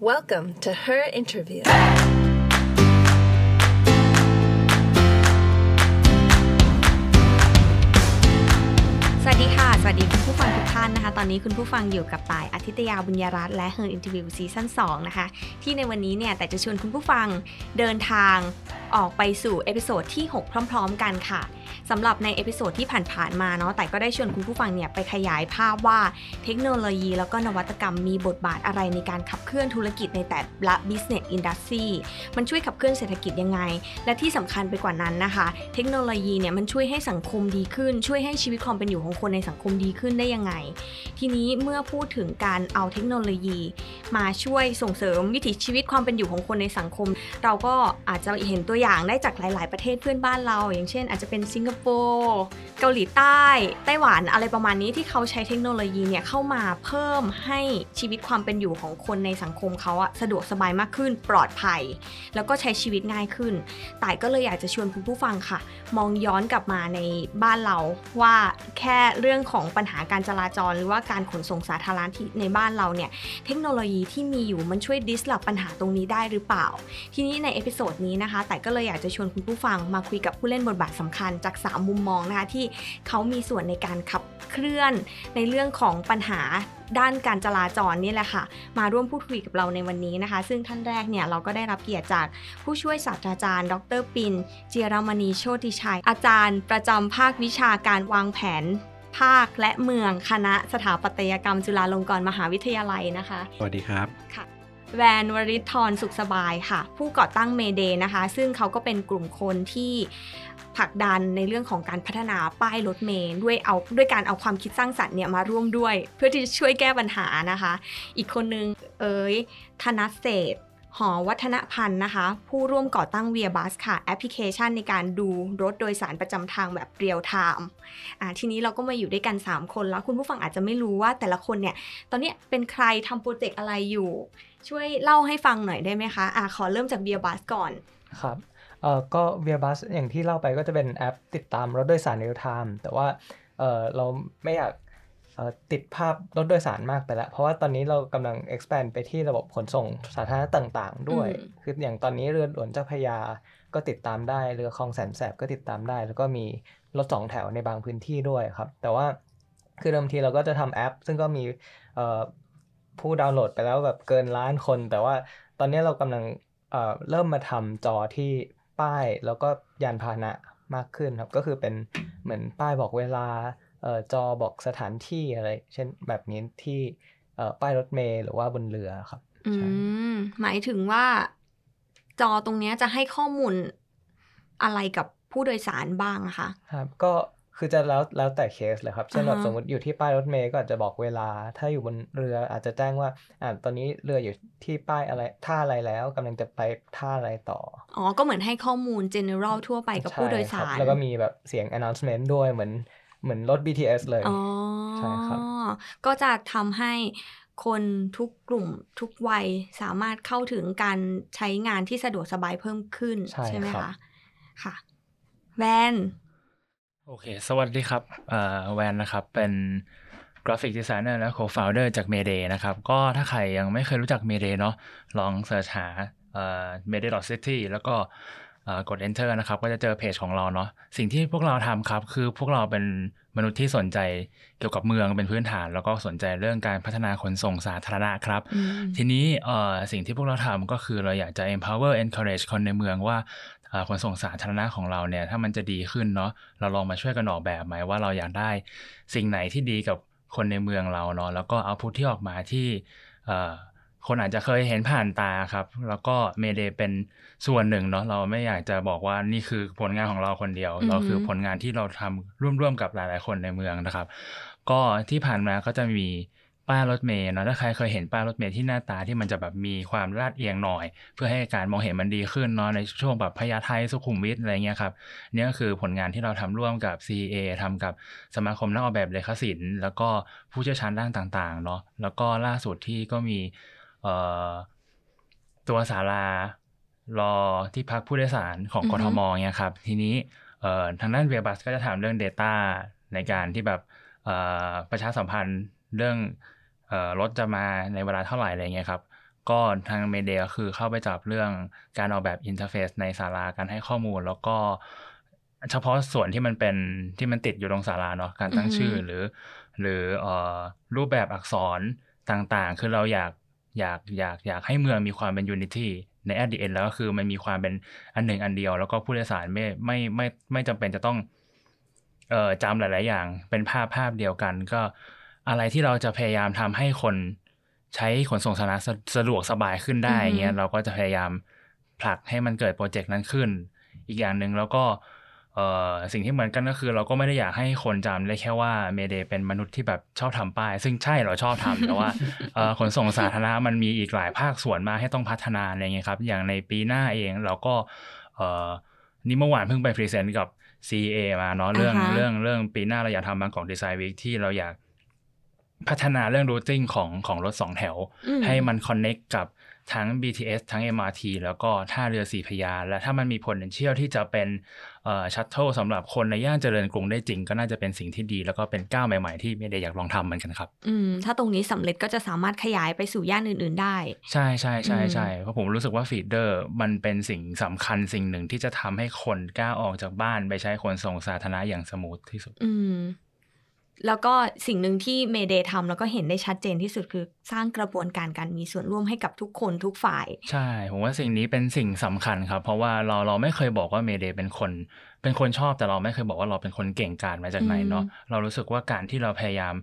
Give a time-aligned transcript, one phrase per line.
[0.00, 1.62] Welcome to her interview.
[9.22, 15.26] สวัสดีค่ะ สวัสดีคุณผู้ฟังทุกท่านนะคะ ตอนนี้คุณผู้ฟังอยู่กับต่ายอาทิตยาบุญยรัตน์และ Her Interview ซีซั่น2นะคะ
[15.62, 17.26] ที่ในวันนี้เนี่ย ต่ายจะชวนคุณผู้ฟัง
[17.78, 18.36] เดินทาง
[18.94, 21.42] ออกไปสู่ episode ที่ 6 พร้อม ๆ กันค่ะ
[21.90, 26.00] สำหรับใน episode ที่ผ่านๆมาเนาะต่ายก็ได้ชวนคุณผู้ฟังเนี่ยไปขยายภาพว่า
[26.44, 31.86] เทคโนโลยีแล้วก็นวัตกรรมมีบทบาทอะไรในการขับเคลื่อนธุรกิจในแต่ละ business industry
[32.36, 33.60] มันช่วยขับเคลื่อนเศรษฐกิจยังไง
[34.04, 40.52] และที่สำคัญไปกว่านั้นนะคะ เทคโนโลยีเนี่ยมันช่วยให้สังคมดีขึ้น ช่วยให้ชีวิตความเป็นอยู่ของคนในสังคมดีขึ้นได้ยังไง
[41.18, 43.58] ทีนี้เมื่อพูดถึงการเอาเทคโนโลยี
[44.16, 47.08] มาช่วยส่งเสริมวิถีชีวิตความเป็นอยู่ของคนในสังคม
[47.44, 47.74] เราก็
[48.08, 52.40] อาจจะเห็นตัวอย่างได้จากหลาย ๆ ประเทศเพื่อนบ้านเรา อย่างเช่น อาจจะเป็นสิงคโปร์
[52.80, 53.44] เกาหลีใต้
[53.86, 57.60] ไต้หวันอะไรประมาณนี้ที่เขาใช้เทคโนโลยีเนี่ยเข้ามาเพิ่มให้
[57.98, 61.82] ชีวิตความเป็นอยู่ของคนในสังคมเขาอะสะดวกสบายมากขึ้นปลอดภัย
[62.34, 63.54] แล้วก็ใช้ชีวิตง่ายขึ้น
[64.00, 65.58] ต่ายก็เลยอยากจะชวนคุณผู้ฟังค่ะ
[65.96, 67.00] มองย้อนกลับมาใน
[67.42, 67.78] บ้านเรา
[68.20, 68.34] ว่า
[68.78, 72.04] แค่เรื่องของปัญหาการจราจร หรือว่าการขนส่งสาธารณะ
[72.40, 73.10] ในบ้านเราเนี่ย
[73.46, 76.66] เทคโนโลยีที่มีอยู่มันช่วยดิ solve ปัญหาตรงนี้ได้หรือเปล่า
[77.14, 82.64] ทีนี้ใน episode นี้นะคะ ต่ายก็เลยอยากจะชวนคุณผู้ฟังมาคุยกับผู้เล่นบทบาทสำคัญจาก 3 มุมมองนะคะที่
[83.08, 84.92] เขามีส่วนในการขับเคลื่อน
[85.34, 86.42] ในเรื่องของปัญหา
[86.98, 88.44] ด้านการจราจรนี่แหละค่ะ
[88.78, 92.26] มาร่วมพูดคุยกับเราในวันนี้นะคะ ซึ่งท่านแรกเนี่ยเราก็ได้รับเกียรติจาก
[92.62, 94.34] ผู้ช่วยศาสตราจารย์ ดรปิน
[94.70, 98.64] เจยรมณีโชติชัย อาจารย์ ประจำภาควิชาการวางแผน
[99.18, 104.44] ภาคและเมืองคณะสถาปัตยกรรมจุฬาลงกรณ์มหาวิทยาลัยนะคะ สวัสดีครับค่ะ
[104.96, 109.94] แวนวริทรสุขสบายค่ะ ผู้ก่อตั้งเมเดนะคะ ซึ่งเขาก็เป็นกลุ่มคนที่
[110.78, 117.72] ผลักดันในเรื่องของการพัฒนาป้ายรถเมล์ด้วยเอาด้วยการเอาความคิดสร้างสรรค์เนี่ยมาร่วมด้วย เพื่อที่จะช่วยแก้ปัญหานะคะ
[118.16, 118.66] อีกคนนึง
[119.00, 119.34] เอ๋ย
[119.82, 120.58] ธนเศรษฐ
[120.98, 125.28] หอวัฒนพันธ์นะคะ ผู้ร่วมก่อตั้ง ViaBus ค่ะ แอปพลิเคชันในการดู
[125.62, 127.66] รถโดยสารประจำทางแบบ real-time
[128.20, 131.74] อ่าทีนี้เราก็มาอยู่ด้วยกัน 3 คนแล้วคุณผู้ฟังอาจจะไม่รู้ว่าแต่ละคนเนี่ย
[132.10, 134.10] ตอนนี้เป็นใครทำ project อะไรอยู่
[134.68, 137.72] ช่วยเล่าให้ฟังหน่อยได้ไหมคะอ่าขอเริ่มจาก ViaBus ก่อน
[138.20, 138.36] ครับ
[138.80, 143.06] เอ่อก็ v i a b u s อย่างที่เล่าไปก็จะเป็นแอปติดตามรถโดยสาร real-time แต่ว่า
[143.56, 144.02] เอ่อเรา
[144.44, 144.72] ไม่อยาก
[145.34, 149.86] เอ่อติดภาพรถโดยสารมากไปแล้ว เพราะว่าตอนนี้เรากำลัง expand ไปที่ระบบขนส่ง
[150.16, 153.12] สาธารณะต่าง ๆ ด้วยอืมคืออย่างตอนนี้เรือด่วนเจ้าพระยา
[153.72, 156.40] ก็ติดตามได้ เรือคลองแสนแสบก็ติดตามได้ แล้วก็มี
[156.96, 159.06] รถสองแถวในบางพื้นที่ด้วยครับ แต่ว่า
[159.80, 161.40] คือเดิมทีเราก็จะทำแอป ซึ่งก็มี
[161.92, 162.02] เอ่อ
[162.98, 165.14] ผู้ดาวน์โหลดไปแล้วแบบเกินล้านคน แต่ว่า
[165.56, 166.24] ตอนนี้เรากำลัง
[166.68, 166.78] เอ่อ
[167.08, 168.24] เริ่มมาทำจอที่
[168.78, 169.46] ป้ายแล้วก็
[169.82, 170.28] ยานพาหนะ
[170.74, 171.74] มากขึ้นครับ ก็คือเป็น
[172.22, 173.18] เหมือนป้ายบอกเวลา
[173.80, 176.80] เอ่อจอบอกสถานที่อะไร เช่นแบบนี้ที่
[177.34, 179.66] เอ่อป้ายรถเมล์หรือว่าบนเรือครับอืใช่
[180.08, 181.04] มหมายถึงว่า
[182.20, 183.54] จอตรงเนี้ยจะให้ข้อมูล
[184.62, 187.12] อะไรกับผู้โดยสารบ้างอะคะครับ ก็
[187.58, 191.22] คือจะแล้วแล้วแต่เคสเลยครับ เช่นแบบอ่าฮะสมมติอยู่ที่ป้ายรถเมล์ก็อาจจะบอกเวลา
[191.56, 193.08] ถ้าอยู่บนเรืออาจจะแจ้งว่า
[193.40, 194.32] อ่าตอนนี้เรืออยู่
[194.62, 196.60] ที่ป้ายอะไรท่าอะไรแล้วกำลังจะไป
[196.94, 197.54] ท่าอะไรต่อ
[197.96, 202.70] อ๋อ ก็เหมือนให้ข้อมูล general ทั่วไปกับผู้โดยสาใช่ครบแล้วก็มีแบบเสียง announcement ด้วยเหมือน
[203.22, 204.30] เหมือนรถ BTS เลย อ๋อ
[204.98, 205.40] ใช่ครับ
[206.04, 206.88] ก็จะทำให้
[207.58, 208.66] คนทุกกลุ่ม
[208.98, 209.46] ทุกวัย
[209.80, 210.98] สามารถเข้าถึงการ
[211.36, 213.90] ใช้งานที่สะดวกสบายเพิ่มขึ้นใช่ไหมครับคะ
[214.62, 214.74] ค่ะ
[215.58, 215.94] แวน
[217.10, 219.52] โอเค สวัสดีครับเอ่อแวนนะครับ เป็น
[220.46, 224.74] graphic designer และ co-founder จาก Mayday นะครับ ก็ถ้าใครยังไม่เคยรู้จัก Mayday เนาะ
[225.18, 225.86] ลอง search หา
[226.34, 227.94] เอ่อ mayday.city แล้วก็
[228.64, 232.84] เอ่อกด enter นะครับ ก็จะเจอเพจของเราเนาะ สิ่งที่พวกเราทำครับ คือพวกเราเป็น
[233.36, 233.98] มนุษย์ที่สนใจ
[234.58, 243.18] เกี่ยวกับเมืองเป็นพื้นฐาน แล้วก็สนใจเรื่องการพัฒนาขนส่งสาธารณะครับอืมทีนี้เอ่อสิ่งที่พวกเราทำก็คือเราอยากจะ empower encourage คนในเมืองว่า
[243.57, 243.57] เอ่อ
[243.88, 246.30] ขนส่งสาธารณะของเราเนี่ยถ้ามันจะดีขึ้นเนาะ
[246.60, 248.50] เราลองมาช่วยกันออกแบบไหมว่าเราอยากได้
[249.14, 249.96] สิ่งไหนที่ดีกับ
[250.36, 252.66] คนในเมืองเราเนาะแล้วก็เอาพุทที่ออกมาที่
[253.26, 253.52] เอ่อ
[254.06, 256.92] คนอาจจะเคยเห็นผ่านตาครับ แล้วก็เมเดเป็น
[257.46, 264.06] ส่วนหนึ่งเนาะเราไม่อยากจะบอกว่านี่คือผลงานของเราคนเดียวอือฮึเราคือผลงานที่เราทำร่วมๆกับหลาย ๆ คนในเมืองนะครับ
[264.70, 264.80] ก็
[265.10, 266.08] ที่ผ่านมาก็จะมี
[266.68, 270.84] ป้ายรถเมล์เนาะถ้าใครเคยเห็นป้ายรถเมล์ที่หน้าตาที่มันจะแบบมีความลาดเอียงหน่อย
[271.14, 274.92] เพื่อให้การมองเห็นมันดีขึ้นเนาะในช่วงแบบพญาไทสุขุมวิทอะไรเงี้ยครับ
[275.34, 277.92] เนี่ยก็คือผลงานที่เราทำร่วมกับ CA ทำกับ
[278.36, 280.08] สมาคมนักออกแบบเลขาศิลป์แล้วก็
[280.52, 283.38] ผู้เชี่ยวชาญด้านต่างๆเนาะแล้วก็ล่าสุดที่ก็มี
[284.02, 284.14] เอ่
[284.48, 284.50] อ
[285.68, 286.24] ตัวศาลา
[287.18, 287.34] รอ
[287.74, 290.14] ที่พักผู้โดยสารของอือฮึกทมเนี่ยครับทีนี้
[290.60, 292.52] เอ่อทางด้านเวียบัสก็จะถามเรื่อง Data
[293.14, 293.80] ในการที่แบบ
[294.24, 294.36] เอ่
[294.70, 295.60] อประชาสัมพันธ์
[295.96, 296.57] เรื่องเอ่อ
[297.20, 297.64] รถจะมา
[297.94, 299.02] ในเวลาเท่าไหร่อะไรเงี้ยครับ
[299.50, 301.50] ก็ทาง Mayday ก็คือเข้าไปจับเรื่อง
[301.98, 304.56] การออกแบบ interface ในศาลาการให้ข้อมูล แล้วก็
[305.70, 306.76] เฉพาะส่วนที่มันเป็น
[307.18, 309.22] ที่มันติดอยู่ตรงศาลาเนาะการตั้งชื่อหรือ
[309.80, 310.56] หรือเอ่อ
[310.96, 311.80] รูปแบบอักษร
[312.30, 313.32] ต่างๆ คือเราอยาก
[313.80, 315.90] อยากอยากอยากให้เมืองมีความเป็น unity
[316.26, 317.74] ใน identity แล้วก็คือมันมีความเป็น
[318.14, 321.18] อันหนึ่งอันเดียว แล้วก็ผู้โดยสารไม่ไม่ไม่ไม่จำเป็นจะต้อง
[322.30, 324.80] เอ่อจำหลาย ๆ อย่างเป็นภาพภาพเดียวกัน ก็
[325.48, 327.16] อะไรที่เราจะพยายามทำให้คน
[327.96, 331.30] ใช้ขนส่งสาธารณะสะสะดวกสบายขึ้นได้อือฮึเงี้ยเราก็จะพยายาม
[332.00, 333.48] ผลักให้มันเกิดโปรเจกต์นั้นขึ้น
[334.08, 334.84] อีกอย่างหนึ่งแล้วก็
[335.54, 342.10] เอ่อสิ่งที่เหมือนกันก็คือเราก็ไม่ได้อยากให้คนจำได้แค่ว่าเมเดเป็นมนุษย์ที่แบบชอบทำป้าย ซึ่งใช่เราชอบทำแต่ว่า
[342.54, 347.74] เอ่อขนส่งสาธารณะมันมีอีกหลายภาคส่วนมากให้ต้องพัฒนาอะไรเงี้ยครับ อย่างในปีหน้าเองเราก็
[348.36, 348.68] เอ่อ
[349.28, 350.48] นี่เมื่อวานเพิ่งไปพรีเซนต์กับ
[350.88, 354.74] CA มาเนาะเรื่องอ่าฮะเรื่องเรื่องปีหน้าเราอยากทำ Bangkok Design Week ที่เราอยาก
[355.88, 357.96] พัฒนาเรื่อง routing ของของรถสองแถว
[358.28, 359.46] อืมให้มัน connect กับ
[359.94, 364.48] ทั้ง BTS ทั้ง MRT แล้วก็ท่าเรือสีพระยา และถ้ามันมี potential ที่จะเป็น
[365.34, 373.96] shuttle สำหรับคนในย่านเจริญกรุงได้จริง ก็น่าจะเป็นสิ่งที่ดี แล้วก็เป็นก้าวใหม่ๆ ที่ไม่ได้อยากลองทำเหมือนกันครับอืมถ้าตรงนี้สำเร็จก็จะสามารถขยายไปสู่ย่านอื่นๆได้
[374.32, 382.98] ใช่ใช่ใช่อืมใช่เพราะผมรู้สึกว่า feeder มันเป็นสิ่งสำคัญสิ่งหนึ่งที่จะทำให้คนกล้าออกจากบ้านไปใช้ขนส่งสาธารณะอย่าง smooth ที่สุด อืม
[384.06, 384.34] แล้วก็
[384.66, 394.70] สิ่งหนึ่งที่ Mayday ทำแล้วก็เห็นได้ชัดเจนที่สุดคือสร้างกระบวนการการมีส่วนร่วมให้กับทุกคนทุกฝ่าย ใช่ ผมว่าสิ่งนี้เป็นสิ่งสำคัญครับ เพราะว่าเราเราไม่เคยบอกว่า Mayday เป็นคน
[395.22, 399.74] เป็นคนชอบแต่เราไม่เคยบอกว่าเราเป็นคนเก่งกาจมาจากไหนเนาะอืมเรารู้สึกว่าการที่เราพยายาม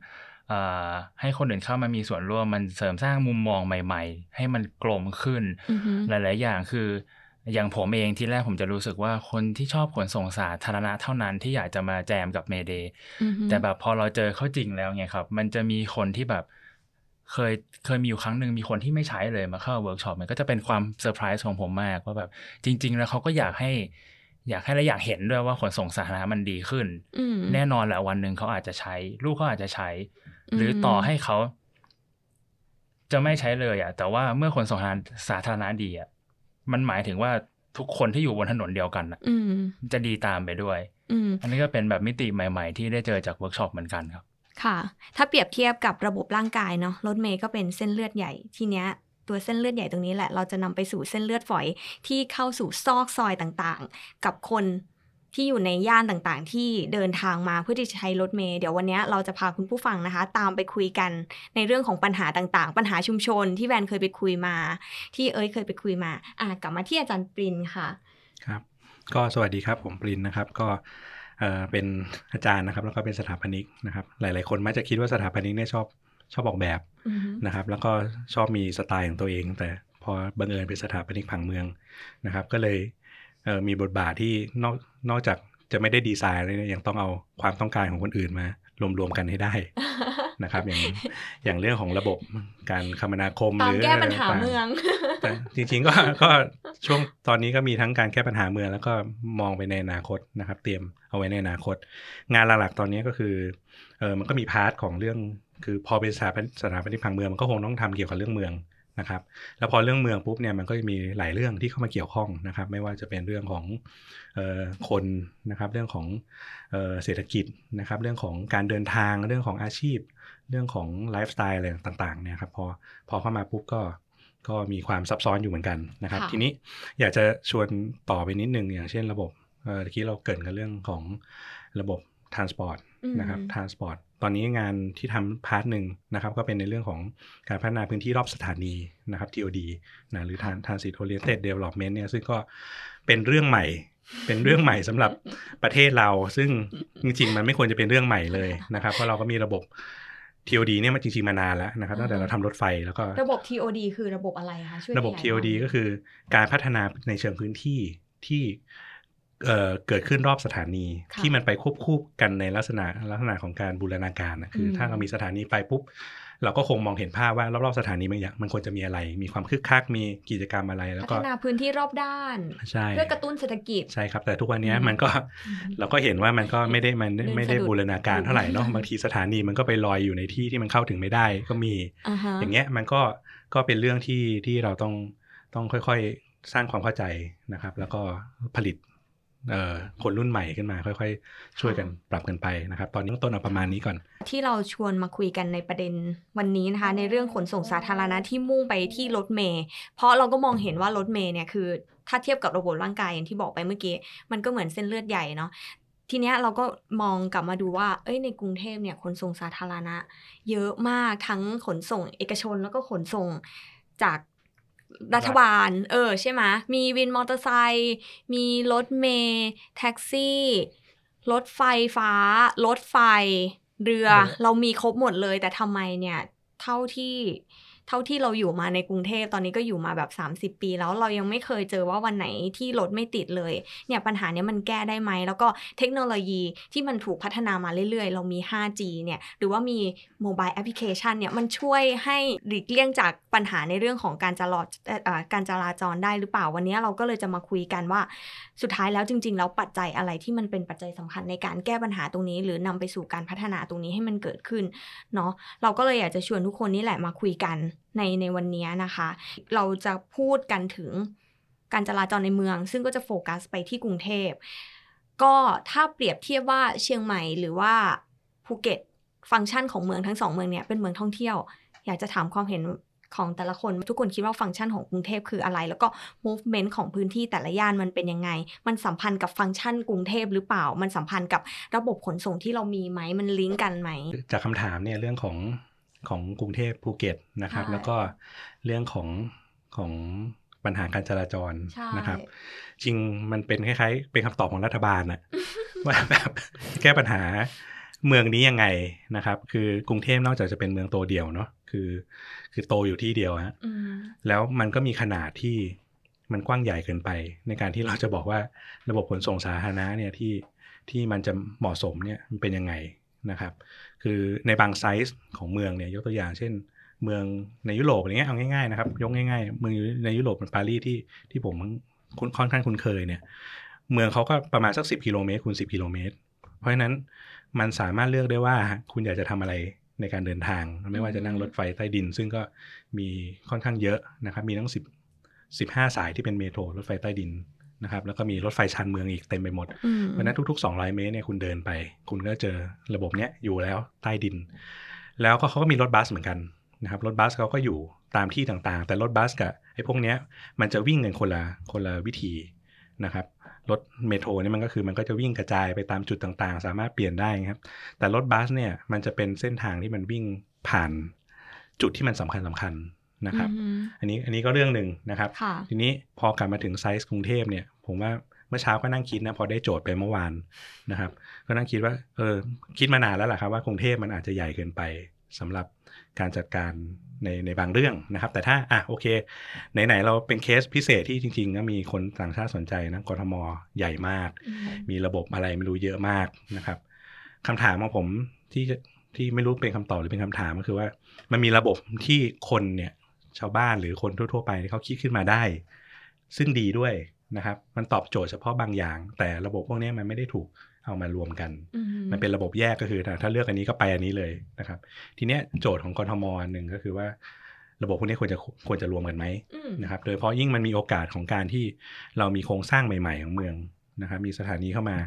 [0.50, 0.90] เอ่อ
[1.22, 6.88] ให้คนอื่นเข้ามามีส่วนร่วมมันเสริมสร้างมุมมองใหม่ ๆ ให้มันกลมขึ้นอือฮึหลาย ๆ อย่างคือ
[7.54, 12.90] อย่างผมเองที่แรกผมจะรู้สึกว่าคนที่ชอบขนส่งสาธารณะเท่านั้นที่อยากจะมาแจมกับ Mayday
[13.24, 16.44] อือฮึแต่แบบพอเราเจอเขาจริงแล้วไงครับ มันจะมีคนที่แบบ
[17.32, 17.54] เคย
[17.86, 22.30] เคยมีอยู่ครั้งหนึ่งมีคนที่ไม่ใช้เลยมาเข้าเวิร์กช็อปมันก็จะเป็นความเซอร์ไพรส์ของผมมากว่าแบบ
[22.66, 23.72] จริง ๆ แล้วเขาก็อยากให้
[24.50, 26.88] อยากให้และอยากเห็นด้วยว่าขนส่งสาธารณะมันดีขึ้น
[27.20, 29.90] อืมแน่นอนแหละวันหนึ่งเขาอาจจะใช้ ลูกเขาอาจจะใช้
[30.52, 31.38] อืมหรือต่อให้เขา
[33.12, 34.80] จะไม่ใช้เลยอะแต่ว่าเมื่อขนส่ง
[35.30, 36.10] สาธารณะดีอะ
[36.72, 37.32] มันหมายถึงว่า
[37.78, 39.52] ทุกคนที่อยู่บนถนนเดียวกันน่ะอืม
[39.94, 40.80] จะดีตามไปด้วย
[41.12, 44.24] อืมอันนี้ก็เป็นแบบมิติใหม่ ๆ ที่ได้เจอจากเวิร์กช็อปเหมือนกันครับ
[44.64, 44.78] ค่ะ
[45.16, 48.88] ถ้าเปรียบเทียบกับระบบร่างกายเนาะรถเมล์ก็เป็นเส้นเลือดใหญ่ทีเนี้ย
[49.28, 51.66] ตัวเส้นเลือดใหญ่ตรงนี้แหละ เราจะนำไปสู่เส้นเลือดฝอย
[52.08, 54.66] ที่เข้าสู่ซอกซอยต่างๆ กับคน
[55.36, 61.12] ที่อยู่ในย่านต่างๆ ที่เดินทางมาเพื่อที่จะใช้รถเมย์เดี๋ยววันเนี้ยเราจะพาคุณผู้ฟังนะคะ ตามไปคุยกัน
[61.56, 64.56] ในเรื่องของปัญหาต่างๆ ปัญหาชุมชนที่แวนเคยไปคุยมา
[65.16, 67.88] ที่เอ้ยเคยไปคุยมาอะกลับมาที่อาจารย์ปรินค่ะ
[68.46, 68.62] ครับ
[69.14, 70.68] ก็สวัสดีครับผมปรินนะครับ ก็
[71.40, 71.86] เอ่อเป็น
[72.34, 75.86] อาจารย์นะครับ แล้วก็เป็นสถาปนิกนะครับ หลาย ๆ คนมักจะคิดว่าสถาปนิกเนี่ยชอบ
[76.34, 77.92] ชอบออกแบบอือฮึนะครับ แล้วก็
[78.34, 79.70] ชอบมีสไตล์ของตัวเอง แต่
[80.04, 81.66] พอบังเอิญเป็นสถาปนิกผังเมือง
[82.26, 83.05] นะครับ ก็เลยเอ่อ
[83.68, 84.34] มีบทบาทที่
[84.64, 84.76] นอก
[85.10, 85.38] นอกจาก
[85.72, 87.10] จะไม่ได้ดีไซน์เลยเนี่ยยังต้องเอา
[87.42, 88.48] ความต้องการของคนอื่นมา
[89.00, 89.54] รวมๆกันให้ได้
[90.44, 90.82] นะครับ อย่าง
[91.46, 92.18] อย่างเรื่องของระบบ
[92.72, 94.68] การคมนาคมตามหรือแก้ปัญหาอะไรต่างๆเมือง
[95.22, 96.30] แต่จริงๆก็ก็
[96.86, 98.94] ช่วงตอนนี้ก็มีทั้งการแก้ปัญหาเมือง แล้วก็
[99.40, 101.76] มองไปในอนาคตนะครับ เตรียมเอาไว้ในอนาคต
[102.34, 103.34] งานหลักๆตอนนี้ก็คือ
[104.00, 105.18] เออมันก็มี part ของเรื่อง
[105.66, 108.54] คือพอเป็นสถาปนิกสถาปนิกผังเมืองมันก็คงต้องทำเกี่ยวกับเรื่องเมือง
[109.00, 109.22] นะครับ
[109.60, 113.64] แล้วพอเรื่องเมืองปุ๊บเนี่ยมันก็จะมีหลายเรื่องที่เข้ามาเกี่ยวข้องนะครับ ไม่ว่าจะเป็นเรื่องของ
[114.36, 115.06] เอ่อคน
[115.52, 116.06] นะครับ เรื่องของ
[116.72, 117.46] เอ่อเศรษฐกิจ
[117.80, 120.00] นะครับ เรื่องของการเดินทางเรื่องของอาชีพ
[120.50, 122.66] เรื่องของไลฟ์สไตล์อะไรต่างๆเนี่ยครับพอ
[123.10, 123.82] พอเข้ามาปุ๊บก็
[124.48, 126.52] ก็มีความซับซ้อนอยู่เหมือนกันนะครับค่ะทีนี้
[127.00, 127.68] อยากจะชวน
[128.12, 129.32] ต่อไปนิดนึงอย่างเช่นระบบ
[129.64, 131.02] เอ่อเมื่อกี้เราเกรินกันเรื่องของ
[131.80, 132.00] ระบบ
[132.36, 137.00] transport อืมนะครับ transport ต อนนี้งานที่ทำ part หนึ่งนะครับก็เป็นในเรื่องของ
[137.50, 138.74] การพัฒนาพื้นที่รอบสถานี
[139.12, 139.60] นะครับ TOD
[140.14, 142.38] นะหรือ Tran- Transit Oriented Development เนี่ยซึ่งก็
[143.08, 143.66] เป็นเรื่องใหม่
[144.28, 145.12] เป็นเรื่องใหม่สำหรับ
[145.64, 146.50] ประเทศเรา ซึ่ง
[147.04, 149.64] จริงๆ มันไม่ควรจะเป็นเรื่องใหม่เลยนะครับ เพราะเราก็มีระบบ
[150.48, 155.88] TOD เนี่ยมันจริงๆมานานแล้วนะครับตั้งแต่เราทำรถไฟแล้วก็ระบบ TOD คือระบบอะไรคะช่วยระบบขยาย TOD ความก็คือ
[156.36, 157.80] การพัฒนาในเชิงพื้นที่
[158.28, 158.44] ที่
[159.46, 165.82] เอ่อเกิดขึ้นรอบสถานีค่ะที่มันไปควบคู่กันในลักษณะลักษณะของการบูรณาการนะคืออมถ้าเรามีสถานีไปปุ๊บ
[166.44, 172.38] เราก็คงมองเห็นภาพว่ารอบๆสถานีมันอยากมันควรจะมีอะไร มีความคึกคักมีกิจกรรมอะไร แล้วพัก็ฒนาพื้นที่รอบด้าน
[172.72, 175.08] ใช่เพื่อกระตุ้นเศรษฐกิจใช่ครับ แต่ทุกวันเนี้ยอืมมันก็
[175.80, 181.74] เราก็เห็นว่ามันก็ไม่ได้มันเดินไม่ได้สะดุดบูรณาการเท่าไหร่เนาะอืมบางทีสถานีมันก็ไปลอยอยู่ในที่ที่มันเข้าถึงไม่ได้ก็มี
[182.08, 183.02] อ่าฮะอย่างเงี้ยมันก็
[183.54, 184.94] ก็เป็นเรื่องที่ที่เราต้อง
[185.56, 187.04] ต้องค่อยๆสร้างความเข้าใจ
[187.54, 188.02] นะครับ แล้วก็
[188.56, 188.95] ผลิตเอ่อ
[190.04, 193.98] คนรุ่นใหม่ขึ้นมาค่อย ๆ ช่วยกันปรับกันไปนะครับ ตอนนี้ต้นเอาประมาณนี้ก่อน
[194.30, 195.94] ที่เราชวนมาคุยกันในประเด็น
[196.38, 199.64] วันนี้นะคะ ในเรื่องขนส่งสาธารณะที่มุ่งไปที่รถเมย์
[199.96, 201.68] เพราะเราก็มองเห็นว่ารถเมย์เนี่ยคือ
[202.10, 203.96] ถ้าเทียบกับระบบร่างกายอย่างที่บอกไปเมื่อกี้
[204.32, 205.50] มันก็เหมือนเส้นเลือดใหญ่เนาะ
[206.10, 206.64] ทีเนี้ยเราก็
[207.02, 209.96] มองกลับมาดูว่า เอ้ย ในกรุงเทพเนี่ยขนส่งสาธารณะ
[210.50, 213.28] เยอะมากทั้งขนส่งเอกชนแล้วก็ขนส่ง
[214.04, 214.18] จาก
[215.16, 217.94] รัฐบาล เออ ใช่ไหมมีวินมอเตอร์ไซค์
[218.34, 219.46] มีรถเมย์
[219.78, 220.42] แท็กซี่
[221.32, 221.62] รถไฟ
[221.98, 222.12] ฟ้า
[222.66, 222.98] รถไฟ
[223.84, 226.20] เรือเรือ เรามีครบหมดเลย แต่ทำไมเนี่ย
[226.62, 227.18] เท่าที่
[227.88, 230.10] เท่าที่เราอยู่มาในกรุงเทพตอนนี้ก็อยู่มาแบบ
[230.56, 232.28] 30 ปี แล้วเรายังไม่เคยเจอว่าวันไหน
[232.58, 233.54] ที่รถไม่ติดเลย
[233.88, 236.42] เนี่ยปัญหาเนี้ยมันแก้ได้ไหมแล้วก็เทคโนโลยี
[236.74, 239.80] ที่มันถูกพัฒนามาเรื่อยๆ เรามี 5G เนี่ยหรือว่ามี
[240.22, 244.62] โมบายแอปพลิเคชันเนี่ยมันช่วยให้หลีกเลี่ยงจากปัญหาในเรื่องของการจรา
[245.34, 248.02] การจราจรได้หรือเปล่าวันนี้เราก็เลยจะมาคุยกันว่า
[248.62, 254.64] สุดท้ายแล้วจริง ๆ แล้วปัจจัยอะไรที่มันเป็นปัจจัยสำคัญในการแก้ปัญหาตรงนี้ หรือนำไปสู่การพัฒนาตรงนี้ให้มันเกิดขึ้น
[255.16, 255.32] เนาะ
[255.64, 257.58] เราก็เลยอยากจะชวนทุกคนนี่แหละมาคุยกัน
[257.98, 259.10] ในในวันนี้นะคะ
[259.54, 260.92] เราจะพูดกันถึง
[261.74, 264.32] การจราจรในเมือง ซึ่งก็จะโฟกัสไปที่กรุงเทพ
[265.22, 265.36] ก็
[265.70, 267.74] ถ้าเปรียบเทียบว่าเชียงใหม่หรือว่า
[268.46, 268.80] ภูเก็ต
[269.32, 271.38] ฟังก์ชันของเมืองทั้งสองเมืองเนี่ยเป็นเมืองท่องเที่ยว
[271.86, 272.62] อยากจะถามความเห็น
[273.16, 275.88] ของแต่ละคน ทุกคนคิดว่าฟังก์ชันของกรุงเทพคืออะไร แล้วก็
[276.26, 278.30] movement ของพื้นที่แต่ละย่านมันเป็นยังไง
[278.68, 281.42] มันสัมพันธ์กับฟังก์ชันกรุงเทพหรือเปล่า มันสัมพันธ์กับ
[281.76, 283.90] ระบบขนส่งที่เรามีไหมมันลิงก์กันไหม
[284.32, 285.36] จากคำถามเนี่ยเรื่องของ
[286.10, 287.96] ของกรุงเทพภูเก็ตนะครับใช่แล้วก็
[288.66, 289.08] เรื่องของ
[289.78, 289.92] ของ
[290.66, 292.20] ปัญหาการจราจรใช่นะครับ
[292.84, 292.98] จริง
[293.32, 295.20] มันเป็นคล้ายๆ เป็นคำตอบของรัฐบาลอะ
[295.88, 296.30] ว่าแบบ
[296.82, 297.22] แก้ปัญหา
[298.08, 298.66] เมืองนี้ยังไง
[299.16, 301.90] นะครับ คือกรุงเทพนอกจากจะเป็นเมืองโตเดียวเนาะคือ
[302.54, 303.96] คือโตอยู่ที่เดียวฮะอืม
[304.28, 305.58] แล้วมันก็มีขนาดที่
[306.32, 307.10] มันกว้างใหญ่เกินไป
[307.48, 308.40] ในการที่เราจะบอกว่า
[308.90, 310.34] ระบบขนส่งสาธารณะเนี่ยที่
[310.90, 312.74] ที่มันจะเหมาะสมเนี่ยมันเป็นยังไง
[313.32, 313.54] นะครับ
[314.04, 316.52] คือในบางไซส์ของเมืองเนี่ยยกตัวอย่างเช่น
[317.04, 317.24] เมือง
[317.68, 319.74] ในยุโรปอะไรเงี้ยเอาง่ายๆนะครับยกง่ายๆ เมือง
[320.06, 320.98] ในยุโรปเป็นปารีสที่
[321.32, 321.56] ที่ผม
[322.20, 323.22] คุ้นค่อนข้างคุ้นเคยเนี่ย
[323.94, 326.16] เมืองเขาก็ประมาณสักสิบกิโลเมตรคูณสิบกิโลเมตร
[326.60, 326.94] เพราะฉะนั้น
[327.60, 328.56] มันสามารถเลือกได้ว่า
[328.94, 329.54] คุณอยากจะทำอะไร
[330.02, 332.42] ในการเดินทาง ไม่ว่าจะนั่งรถไฟใต้ดิน ซึ่งก็
[332.98, 333.08] มี
[333.50, 334.84] ค่อนข้างเยอะนะครับมีทั้งสิบ
[335.60, 337.32] สิบห้าสายที่เป็นเมโทรรถไฟใต้ดิน
[337.86, 341.70] นะครับ แล้วก็มีรถไฟชานเมืองอีกเต็มไปหมดอืมเพราะฉะนั้นทุก ๆ 200 เมตรเนี่ยคุณเดินไป
[342.10, 342.56] คุณก็เจอ
[342.96, 344.36] ระบบเนี้ยอยู่แล้วใต้ดิน
[345.22, 346.38] แล้วก็เขาก็มีรถบัสเหมือนกัน
[346.84, 347.80] นะครับ รถบัสเขาก็อยู่
[348.16, 350.16] ตามที่ต่างๆ แต่รถบัสกับไอ้พวกเนี้ย
[350.62, 352.34] มันจะวิ่งกันคนละคนละวิธี
[353.06, 353.26] นะครับ
[353.70, 357.60] รถ metro เนี่ยมันก็คือมันก็จะวิ่งกระจายไปตามจุดต่างๆ สามารถเปลี่ยนได้ครับ
[358.00, 360.24] แต่รถบัสเนี่ยมันจะเป็นเส้นทางที่มันวิ่ง
[360.68, 360.92] ผ่าน
[361.82, 368.12] จุดที่มันสำคัญสำคัญๆนะครับอืมอันนี้อันนี้ก็เรื่องหนึ่งนะครับค่ะทีนี้พอกลับมาถึงไซส์กรุงเทพเนี่ย ผมว่า
[368.50, 370.34] เมื่อเช้าก็นั่งคิดนะพอได้โจทย์ไปเมื่อวาน
[370.92, 371.12] นะครับ
[371.48, 372.36] ก็นั่งคิดว่าเออ
[372.80, 374.82] คิดมานานแล้วแหละครับว่ากรุงเทพมันอาจจะใหญ่เกินไป
[375.40, 375.66] สำหรับ
[376.20, 376.72] การจัดการ
[377.24, 379.06] ในในบางเรื่องนะครับ แต่ถ้าอะโอเค
[379.74, 383.34] ไหน ๆ เราเป็นเคสพิเศษที่จริง ๆ ก็มีคนต่างชาติสนใจนะกทม
[383.78, 386.28] ใหญ่มากอืมมีระบบอะไรไม่รู้เยอะมาก
[386.58, 386.78] นะครับ
[387.48, 388.08] คำถามของผม
[388.54, 388.78] ที่จะ
[389.16, 390.88] ที่ไม่รู้เป็นคำตอบหรือเป็นคำถามก็คือว่า
[391.32, 392.92] มันมีระบบที่คนเนี่ย
[393.40, 395.44] ชาวบ้านหรือคนทั่ว ๆ ไปที่เขาคิดขึ้นมาได้
[396.38, 396.94] ซึ่งดีด้วย
[397.38, 400.48] นะครับมันตอบโจทย์เฉพาะบางอย่าง แต่ระบบพวกนี้มันไม่ได้ถูก
[400.86, 404.80] เอามารวมกันอืมันเป็นระบบแยกก็คือถ้าถ้าเลือกอันนี้ก็ไปอันนี้เลยนะครับ
[405.18, 407.08] ทีเนี้ยโจทย์ของกทมอันหนึ่งก็คือว่า
[407.84, 411.64] ระบบพวกนี้ควรจะควรจะรวมกันไหมอืมนะครับ โดยเฉพาะยิ่งมันมีโอกาสของการที่
[412.18, 413.56] เรามีโครงสร้างใหม่ ๆ ของเมือง
[414.02, 414.98] นะครับ มีสถานีเข้ามา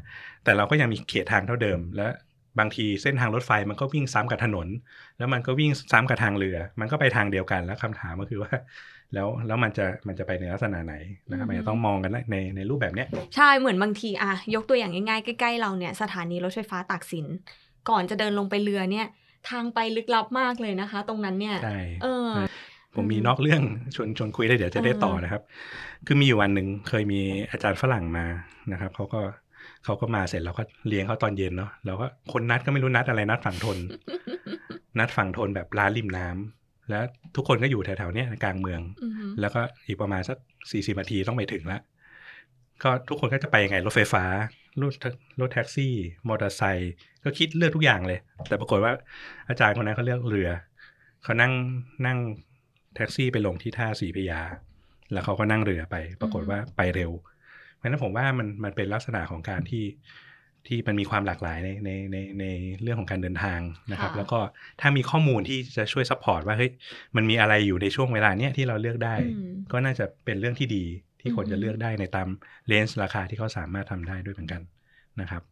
[0.44, 2.08] แต่เราก็ยังมีเขตทางเท่าเดิม และ
[2.58, 4.68] บางทีเส้นทางรถไฟมันก็วิ่งซ้ำกับถนน
[5.18, 8.52] แล้วมันก็วิ่งซ้ำกับทางเรือ มันก็ไปทางเดียวกันแล้วคำถามก็คือว่า
[9.14, 10.94] แล้วแล้วมันจะมันจะไปในลักษณะไหน
[11.30, 17.26] นะครับมันจะต้องมองกันในในรูปแบบเนี้ยใช่เหมือนบางทีอะยกตัวอย่างง่ายๆ ใกล้ๆเราเนี่ยสถานีรถไฟฟ้าตากสิน
[17.88, 19.06] ก่อนจะเดินลงไปเรือเนี่ย
[19.50, 22.30] ทางไปลึกลับมากเลยนะคะ ตรงนั้นเนี่ยใช่เออ
[22.96, 23.62] ผมมีนอกเรื่อง
[23.94, 25.42] ชวนชวนคุยได้เดี๋ยวจะได้ต่อนะครับ
[26.06, 28.26] คือมีอยู่วันหนึ่งเคยมีอาจารย์ฝรั่งมา
[28.72, 29.20] นะครับเขาก็
[29.84, 33.78] เขาก็มาเสร็จเราก็เลี้ยงเขาตอนเย็นเนาะเราก็คนนัดก็ไม่รู้นัดอะไรนัดฝั่งทน
[34.98, 36.57] นัดฝั่งทนแบบร้านริมน้ำ
[36.90, 37.02] แล้ว
[37.37, 40.38] ทุกคนก็อยู่แถวๆเนี้ยกลางเมืองอือหือแล้วก็อีกประมาณสัก
[40.71, 41.80] สี่สิบนาทีต้องไปถึงแล้ว
[42.83, 44.25] ก็ทุกคนก็จะไปยังไงรถไฟฟ้า
[44.83, 44.92] รถ
[45.40, 45.95] รถแท็กซี่
[46.28, 46.92] มอเตอร์ไซค์
[47.25, 48.18] ก็คิดเลือกทุกอย่างเลย
[48.49, 48.92] แต่ปรากฏว่า
[49.49, 50.50] อาจารย์คนนั้นเขาเลือกเรือ
[51.23, 51.52] เขานั่ง
[52.07, 52.18] นั่ง
[52.97, 54.40] แท็กซี่ไปลงที่ท่าสีพระยา
[55.12, 57.11] แล้วเขาก็นั่งเรือไป ปรากฏว่าไปเร็ว
[57.76, 59.85] เพราะฉะนั้นผมว่ามันมันเป็นลักษณะของการที่
[60.66, 62.44] ที่มันมีความหลากหลายในในในใน
[62.82, 63.60] เรื่องของการเดินทาง
[63.90, 64.38] นะครับค่ะแล้วก็
[64.80, 66.70] ถ้ามีข้อมูลที่จะช่วย support ว่าเฮ้ย
[67.16, 70.84] มันมีอะไรอยู่ในช่วงเวลาเนี้ยที่เราเลือกได้อืมก็น่าจะเป็นเรื่องที่ดี
[71.20, 72.28] ที่คนอืมจะเลือกได้ในตาม
[72.68, 74.62] range ราคาที่เขาสามารถทำได้ด้วยเหมือนกัน
[75.20, 75.42] นะครับ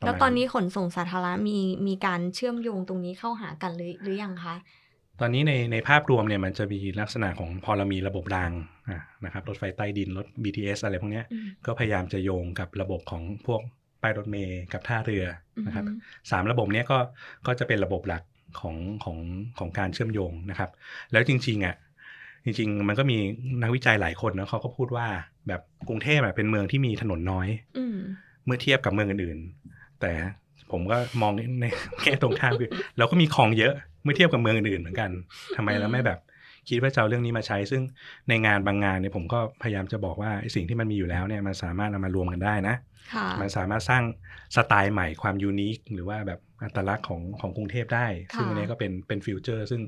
[0.00, 4.54] ประมาณแล้วตอนนี้ขนส่งสาธารณะมีมีการเชื่อมโยงตรงนี้เข้าหากันหรือหรือยังคะ
[5.20, 8.52] ตอนนี้ในในภาพรวมเนี่ยมันจะมีลักษณะของพอเรามีระบบราง
[8.90, 13.60] อะนะครับรถไฟใต้ดินรถ BTS อะไรพวกเนี้ยอืมก็พยายามจะโยงกับระบบของพวก
[14.02, 15.24] ป้ายรถเมย์กับท่าเรือ
[15.66, 15.96] นะครับอืม
[16.30, 16.98] สามระบบเนี้ยก็
[17.46, 18.22] ก็จะเป็นระบบหลัก
[18.60, 19.18] ของของ
[19.58, 20.70] ของการเชื่อมโยงนะครับ
[21.12, 21.76] แล้วจริงๆอะ
[22.44, 23.18] จริงๆ มันก็มี
[23.62, 25.06] นักวิจัยหลายคนนะเขาก็พูดว่า
[25.48, 27.98] แบบกรุงเทพอะเป็นเมืองที่มีถนนน้อยอืม
[28.44, 30.12] เมื่อเทียบกับเมืองอื่นๆ แต่
[30.72, 31.64] ผมก็มองใน
[32.02, 35.10] แง่ตรงข้ามคือเราก็มีของเยอะเมื่อเทียบกับเมืองอื่นๆเหมือนกัน
[35.56, 36.18] ทำไมเราไม่แบบ
[36.68, 37.82] คิดว่าจะเอาเรื่องนี้มาใช้ ซึ่ง
[38.28, 42.76] ในงานบางงานเนี่ยผมก็พยายามจะบอกว่าไอ้สิ่งที่มันมีอยู่แล้วเนี่ยมันสามารถนำมารวมกันได้นะ
[43.14, 44.02] ค่ะมันสามารถสร้าง
[44.56, 49.82] สไตล์ใหม่ความ unique หรือว่าแบบอัตลักษณ์ของของกรุงเทพได้ค่ะซึ่งอันนี้ก็เป็นเป็น future ซึ่ง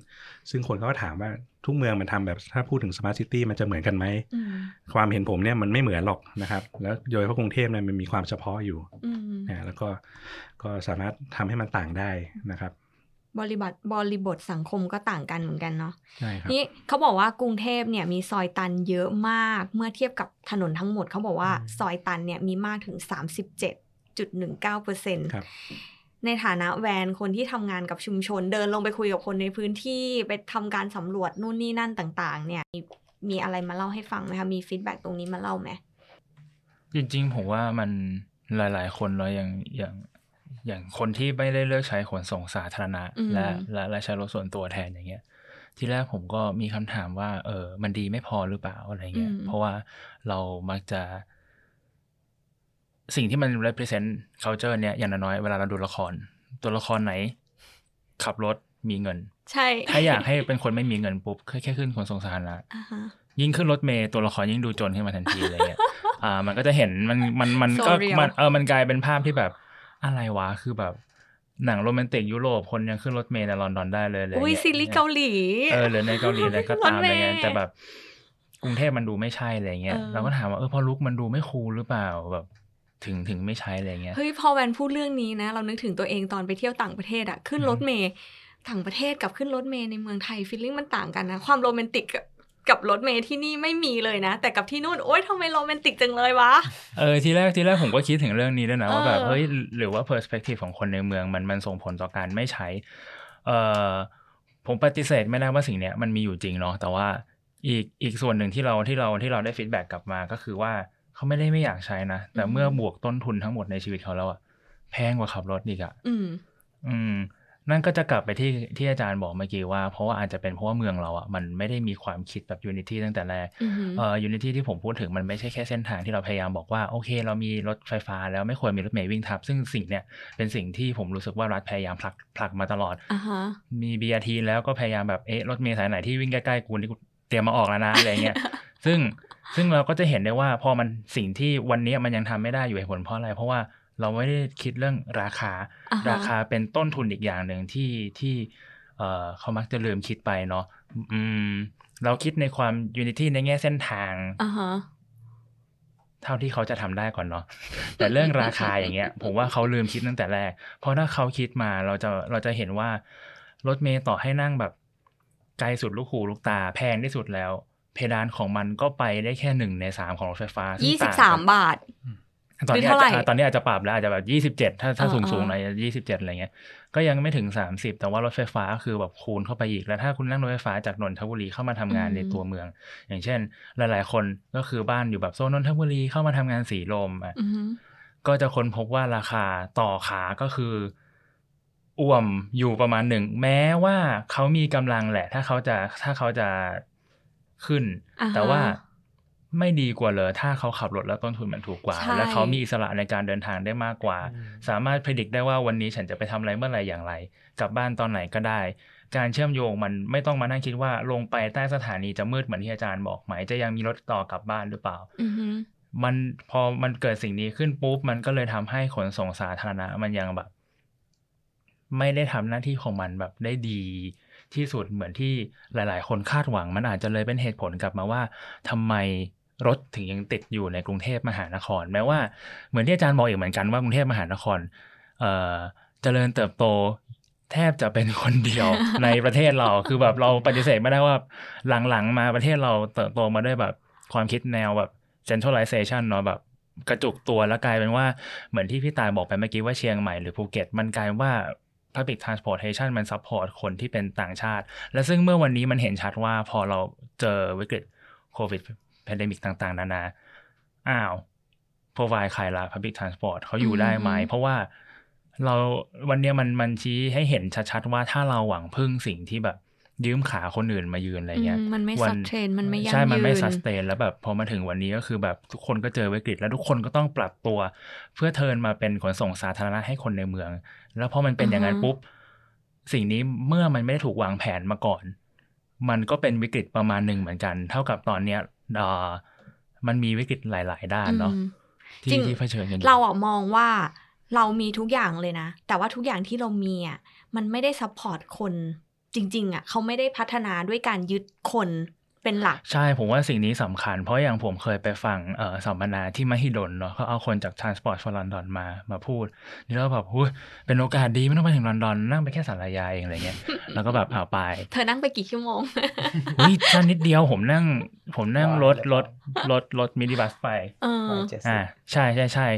[0.51, 1.31] ซึ่งคนเขาก็ถามว่า
[1.65, 4.55] ทุกเมืองมันทำแบบถ้าพูดถึง smart city มันจะเหมือนกันไหมอืม
[4.95, 9.89] ความเห็นผมเนี่ยมันไม่เหมือนหรอกนะครับ แล้วโดยเฉพาะกรุงเทพเนี่ยมันมีความเฉพาะอยู่อืมนะแล้วก็
[10.63, 12.11] ก็สามารถทำให้มันต่างได้
[12.51, 12.73] นะครับ
[13.39, 22.97] บริบทบริบทสังคมก็ต่างกันเหมือนกันเนาะใช่ครับนี่เขาบอกว่ากรุงเทพเนี่ยมีซอยตันเยอะมากเมื่อเทียบกับถนนทั้งหมดเขาบอกว่าอืมซอยตันเนี่ยมีมากถึง
[23.61, 25.47] 37.19เปอร์เซ็นต์ครับ
[26.25, 32.81] ในฐานะแวนคนที่ทำงานกับชุมชน เดินลงไปคุยกับคนในพื้นที่ไปทำการสำรวจนู่นนี่นั่นต่าง ๆ เนี่ยมี
[33.31, 35.69] มีอะไรมาเล่าให้ฟังไหมคะมีฟีดแบ็ตรงนี้มาเล่าไหม
[36.95, 37.91] จริง ๆ ผมว่ามัน
[38.57, 39.95] หลาย ๆ คนเราอย่างอย่าง
[40.67, 45.23] อย่างคนที่ไม่ได้เลือกใช้ขนส่งสาธารณะอืมและและและใช้รถส่วนตัวแทนอย่างเงี้ย
[45.79, 49.73] ที่แรกผมก็มีคำถามว่า เออ มันดีไม่พอหรือเปล่าอะไรเงี้ย เพราะว่า
[50.29, 50.39] เรา
[50.71, 51.03] มักจะ
[53.17, 54.09] สิ่งที่มัน represent
[54.43, 56.13] culture เนี่ย อย่างน้อยๆเวลาเราดูละคร
[56.63, 57.13] ตัวละครไหน
[58.25, 58.57] ขับรถ
[58.91, 59.19] มีเงิน
[59.53, 63.03] ใช่ ถ้าอยากให้เป็นคนไม่มีเงินปุ๊บแค่แค่ขึ้นขนส่งสาธารณะอ่าฮะ
[63.41, 65.81] ยิ่งขึ้นรถเมย์ตัวละครยิ่งดูจนขึ้นมาทันทีอะไรเงี้ย
[66.25, 69.51] อ่า มันก็จะเห็นมันมันมัน So ก็ real มันเออมันกลายเป็นภาพที่แบบ
[70.05, 70.95] อะไรวะคือแบบ
[71.67, 75.31] หนังโรแมนติกยุโรปคนยังขึ้นรถเมย์ในลอนดอนได้เลยอะไรอุ้ยเงี้ยซีรีส์เกาหลี
[75.73, 77.69] เออหรือในเกาหลีอะไรก็ตามรถอะเมไรล์เงี้ยแต่แบบ
[78.63, 82.47] กรุงเทพมันดูไม่ใช่อะไรเงี้ยเออเราก็ถามว่าเออพอลุกมันดูไม่คูลหรือเปล่าแบบ
[83.05, 88.11] ถึงถึงไม่ใช้อะไรเงี้ยเฮ้ยพอแวนพูดเรื่องนี้นะ เรานึกถึงตัวเองตอนไปเที่ยวต่างประเทศอะขึ้นรถเมย์
[88.69, 92.07] ต่างประเทศกับขึ้นรถเมย์ในเมืองไทยฟีลลิ่งมันต่างกันนะ ความโรแมนติก
[92.69, 96.53] กับกับรถเมย์ที่นี่ไม่มีเลยนะ แต่กับที่นู่นโอ๊ยทำไมโรแมนติกจังเลยวะ
[96.99, 99.43] เออทีแรกทีแรกผมก็คิดถึงเรื่องนี้ด้วยนะว่าแบบเออเฮ้ย
[99.77, 102.69] หรือว่า perspective ของคนในเมืองมันมันส่งผลต่อการไม่ใช้
[103.47, 103.93] เอ่อ
[104.67, 107.07] ผมปฏิเสธไม่ได้ว่าสิ่งเนี้ยมันมีอยู่จริงเนาะแต่ว่า
[107.69, 110.73] อีกอีกส่วนหนึ่งที่เราที่เราที่เราได้ feedback กลับมาก็คือว่า
[111.15, 114.39] เขาไม่ได้ไม่อยากใช้นะ แต่อืมเมื่อบวกต้นทุนทั้งหมดในชีวิตเขาแล้วอะ
[114.93, 116.27] แพงกว่าขับรถอีกอะอืม
[116.89, 117.15] อืม
[117.71, 130.05] นั่นก็จะกลับไปที่ที่อาจารย์บอกเมื่อกี้ว่า เพราะว่าอาจจะเป็นเพราะว่าเมืองเราอะมันไม่ได้มีความคิดแบบ unity ตั้งแต่แรกอือหือเอ่อ unity ที่ผมพูดถึงมันไม่ใช่แค่เส้นทางที่เราพยายามบอกว่าโอเค เรามีรถไฟฟ้าแล้วไม่ควรมีรถเมล์วิ่งทับ ซึ่งสิ่งเนี้ย
[130.37, 133.41] เป็นสิ่งที่ผมรู้สึกว่ารัฐพยายามผลักผลักมาตลอดอ่าฮะ
[133.83, 136.97] มี BRT แล้วก็พยายามแบบเอ๊ะรถเมล์สายไหนที่วิ่งใกล้ๆกูนี่กู
[137.29, 138.37] เตรียมมาออกแล้วนะอะไรเงี้ย
[138.85, 138.99] ซึ่ง
[139.57, 143.61] ซึ่งเราก็จะเห็นได้ว่าพอมันสิ่งที่วันนี้มันยังทำไม่ได้อยู่เหตุผลเพราะอะไรเพราะว่า
[144.01, 145.53] เราไม่ได้คิดเรื่องราคา
[145.93, 148.35] อ่าฮะราคาเป็นต้นทุนอีกอย่างหนึ่งที่ที่
[148.99, 150.65] เอ่อเขามักจะลืมคิดไปเนาะ
[151.13, 151.53] อืม
[152.05, 154.73] เราคิดในความ unity ในแง่เส้นทางอ่าฮะ
[156.23, 157.45] เท่าที่เขาจะทำได้ก่อนเนาะ
[157.99, 162.91] แต่เรื่องราคาอย่างเงี้ย ผมว่าเขาลืมคิดตั้งแต่แรก เพราะถ้าเขาคิดมาเราจะเราจะเห็นว่า
[163.67, 164.73] รถเมย์ต่อให้นั่งแบบ
[165.61, 167.51] ไกลสุดลูกหูลูกตาแพงที่สุดแล้ว
[167.95, 171.77] เพดานของมันก็ไปได้แค่หนึ่งในสามของรถไฟฟ้าซึ่งยี่สิบต่งสากัมนบาท
[172.69, 176.53] ตอนนี้หรือเท่าไหร่อาจจะตอนนี้อาจจะปรับแล้วอาจจะแบบยี่สิบเจ็ดถ้าถ้าเออสูงสูงเออหน่อยยี่สิบเจ็ดอะไรเงี้ย
[176.95, 182.67] ก็ยังไม่ถึงสามสิบแต่ว่ารถไฟฟ้าคือแบบคูณเข้าไปอีกแล้วถ้าคุณนั่งรถไฟฟ้าจากนนทบุรีเข้ามาทำงานในตัวเมือง
[183.09, 183.39] อย่างเช่น
[183.77, 184.25] หลาย ๆ คน
[184.57, 187.69] ก็คือบ้านอยู่แบบโซนนนทบุรีเข้ามาทำงานสีลมอะอือหือ
[188.27, 189.45] ก็จะค้นพบว่าราคา
[189.81, 190.75] ต่อขาก็คือ
[192.01, 192.27] อ่วม
[192.59, 193.97] อยู่ประมาณหนึ่งแม้ว่า
[194.33, 196.49] เขามีกำลังแหละ ถ้าเขาจะถ้าเขาจะ
[197.67, 197.85] ขึ้น
[198.21, 198.61] อ่าฮะแต่ว่า
[199.59, 207.13] ไม่ดีกว่าเลยถ้าเขาขับรถแล้วต้นทุนมันถูกกว่าใช่และเขามีอิสระในการเดินทางได้มากกว่าอืมสามารถพิจิตได้ว่าวันนี้ฉันจะไปทำอะไรเมื่อไหร่อย่างไร
[207.61, 208.61] กลับบ้านตอนไหนก็ได้
[209.17, 215.55] การเชื่อมโยงมันไม่ต้องมานั่งคิดว่าลงไปใต้สถานีจะมืดเหมือนที่อาจารย์บอกไหมจะยังมีรถต่อกลับบ้านหรือเปล่าอือหือ
[216.03, 216.15] มัน
[216.51, 220.49] พอมันเกิดสิ่งนี้ขึ้นปุ๊บมันก็เลยทำให้ขนส่งสาธารณะมันยังแบบ
[221.99, 223.83] ไม่ได้ทำหน้าที่ของมันแบบได้ดี
[224.55, 225.33] ที่สุดเหมือนที่
[225.75, 228.23] หลาย ๆ คนคาดหวัง มันอาจจะเลยเป็นเหตุผลกลับมาว่า
[228.69, 228.95] ทำไม
[229.67, 232.19] รถถึงยังติดอยู่ในกรุงเทพมหานคร แม้ว่า
[232.71, 234.59] เหมือนที่อาจารย์บอกอีกเหมือนกันว่ากรุงเทพมหานคร
[235.21, 235.55] เอ่อ
[236.03, 236.65] เจริญเติบโต
[237.53, 238.69] แทบจะเป็นคนเดียว
[239.03, 241.17] ในประเทศเรา คือแบบเราปฏิเสธไม่ได้ว่า
[241.89, 243.75] หลังๆ มาประเทศเราเติบโตมาด้วยแบบ
[244.13, 244.91] ความคิดแนวแบบ
[245.29, 246.41] centralization เนาะแบบ
[246.89, 248.07] กระจุกตัวแล้วกลายเป็นว่า
[248.51, 251.33] เหมือนที่พี่ตายบอกไปเมื่อกี้ว่าเชียงใหม่หรือภูเก็ต มันกลายว่า
[251.95, 256.79] public transportation มัน support คนที่เป็นต่างชาติ และซึ่งเมื่อวันนี้มันเห็นชัดว่าพอเรา
[257.21, 257.85] เจอวิกฤต
[258.35, 258.61] โควิด
[259.07, 259.99] pandemic ต่างๆ นานา
[260.87, 261.15] อ้าว
[261.95, 264.57] provide ใครละ public transport เขาอยู่ได้ไหมอืมเพราะว่า
[265.43, 265.51] เรา
[266.11, 269.57] วันเนี้ยมันมันชี้ให้เห็นชัดๆว่าถ้าเราหวังพึ่งสิ่งที่แบบ
[270.05, 277.59] ยืมขาคนอื่นมายืนอะไรเงี้ยอืมมันไม่ sustainมันไม่ยั่งใช่ มันไม่ยืน standแล้วแบบพอมาถึงวันนี้ก็คือแบบทุกคนก็เจอวิกฤต แล้วทุกคนก็ต้องปรับตัว
[278.15, 280.51] เพื่อ turn มาเป็นขนส่งสาธารณะให้คนในเมือง
[280.97, 281.97] แล้วพอมันเป็นอย่างนั้นอือฮะปุ๊บ
[282.93, 285.05] สิ่งนี้เมื่อมันไม่ได้ถูกวางแผนมาก่อน
[285.89, 288.54] มันก็เป็นวิกฤตประมาณหนึ่งเหมือนกัน เท่ากับตอนเนี้ยเอ่อ
[289.87, 291.47] มันมีวิกฤตหลาย ๆ ด้านเนาะอืม
[292.03, 293.69] ที่จริงที่เผชิญกันอยู่เราอะมองว่า
[294.35, 296.99] เรามีทุกอย่างเลยนะ แต่ว่าทุกอย่างที่เรามีอะ
[297.37, 298.55] มันไม่ได้ support คน
[299.15, 301.69] จริง ๆอะเขาไม่ได้พัฒนาด้วยการยึดคน
[302.25, 309.27] เป็นหลัก ใช่ผมว่าสิ่งนี้สำคัญ เพราะอย่างผมเคยไปฟังเอ่อสัมมนาที่มหิดลเนาะเขาเอาคนจาก Transport for London มามาพูด
[309.67, 310.29] นี่เราแบบหุ้ย
[310.67, 313.39] เป็นโอกาสดีไม่ต้องไปถึงลอนดอนนั่งไปแค่ศาลายาเองอะไรเงี้ย
[313.75, 314.39] แล้วก็แบบเอาไป
[314.73, 315.61] เธอนั่งไปกี่ชั่วโมง
[316.39, 317.65] อุ้ยสั้นนิดเดียวผมนั่ง
[318.17, 319.05] ผมนั่งรถรถ
[319.51, 320.49] รถรถมินิบัสไป
[320.83, 321.59] เออร้อยเจ็ดสิบอ่า
[321.93, 322.49] ใช่ใช่ใช่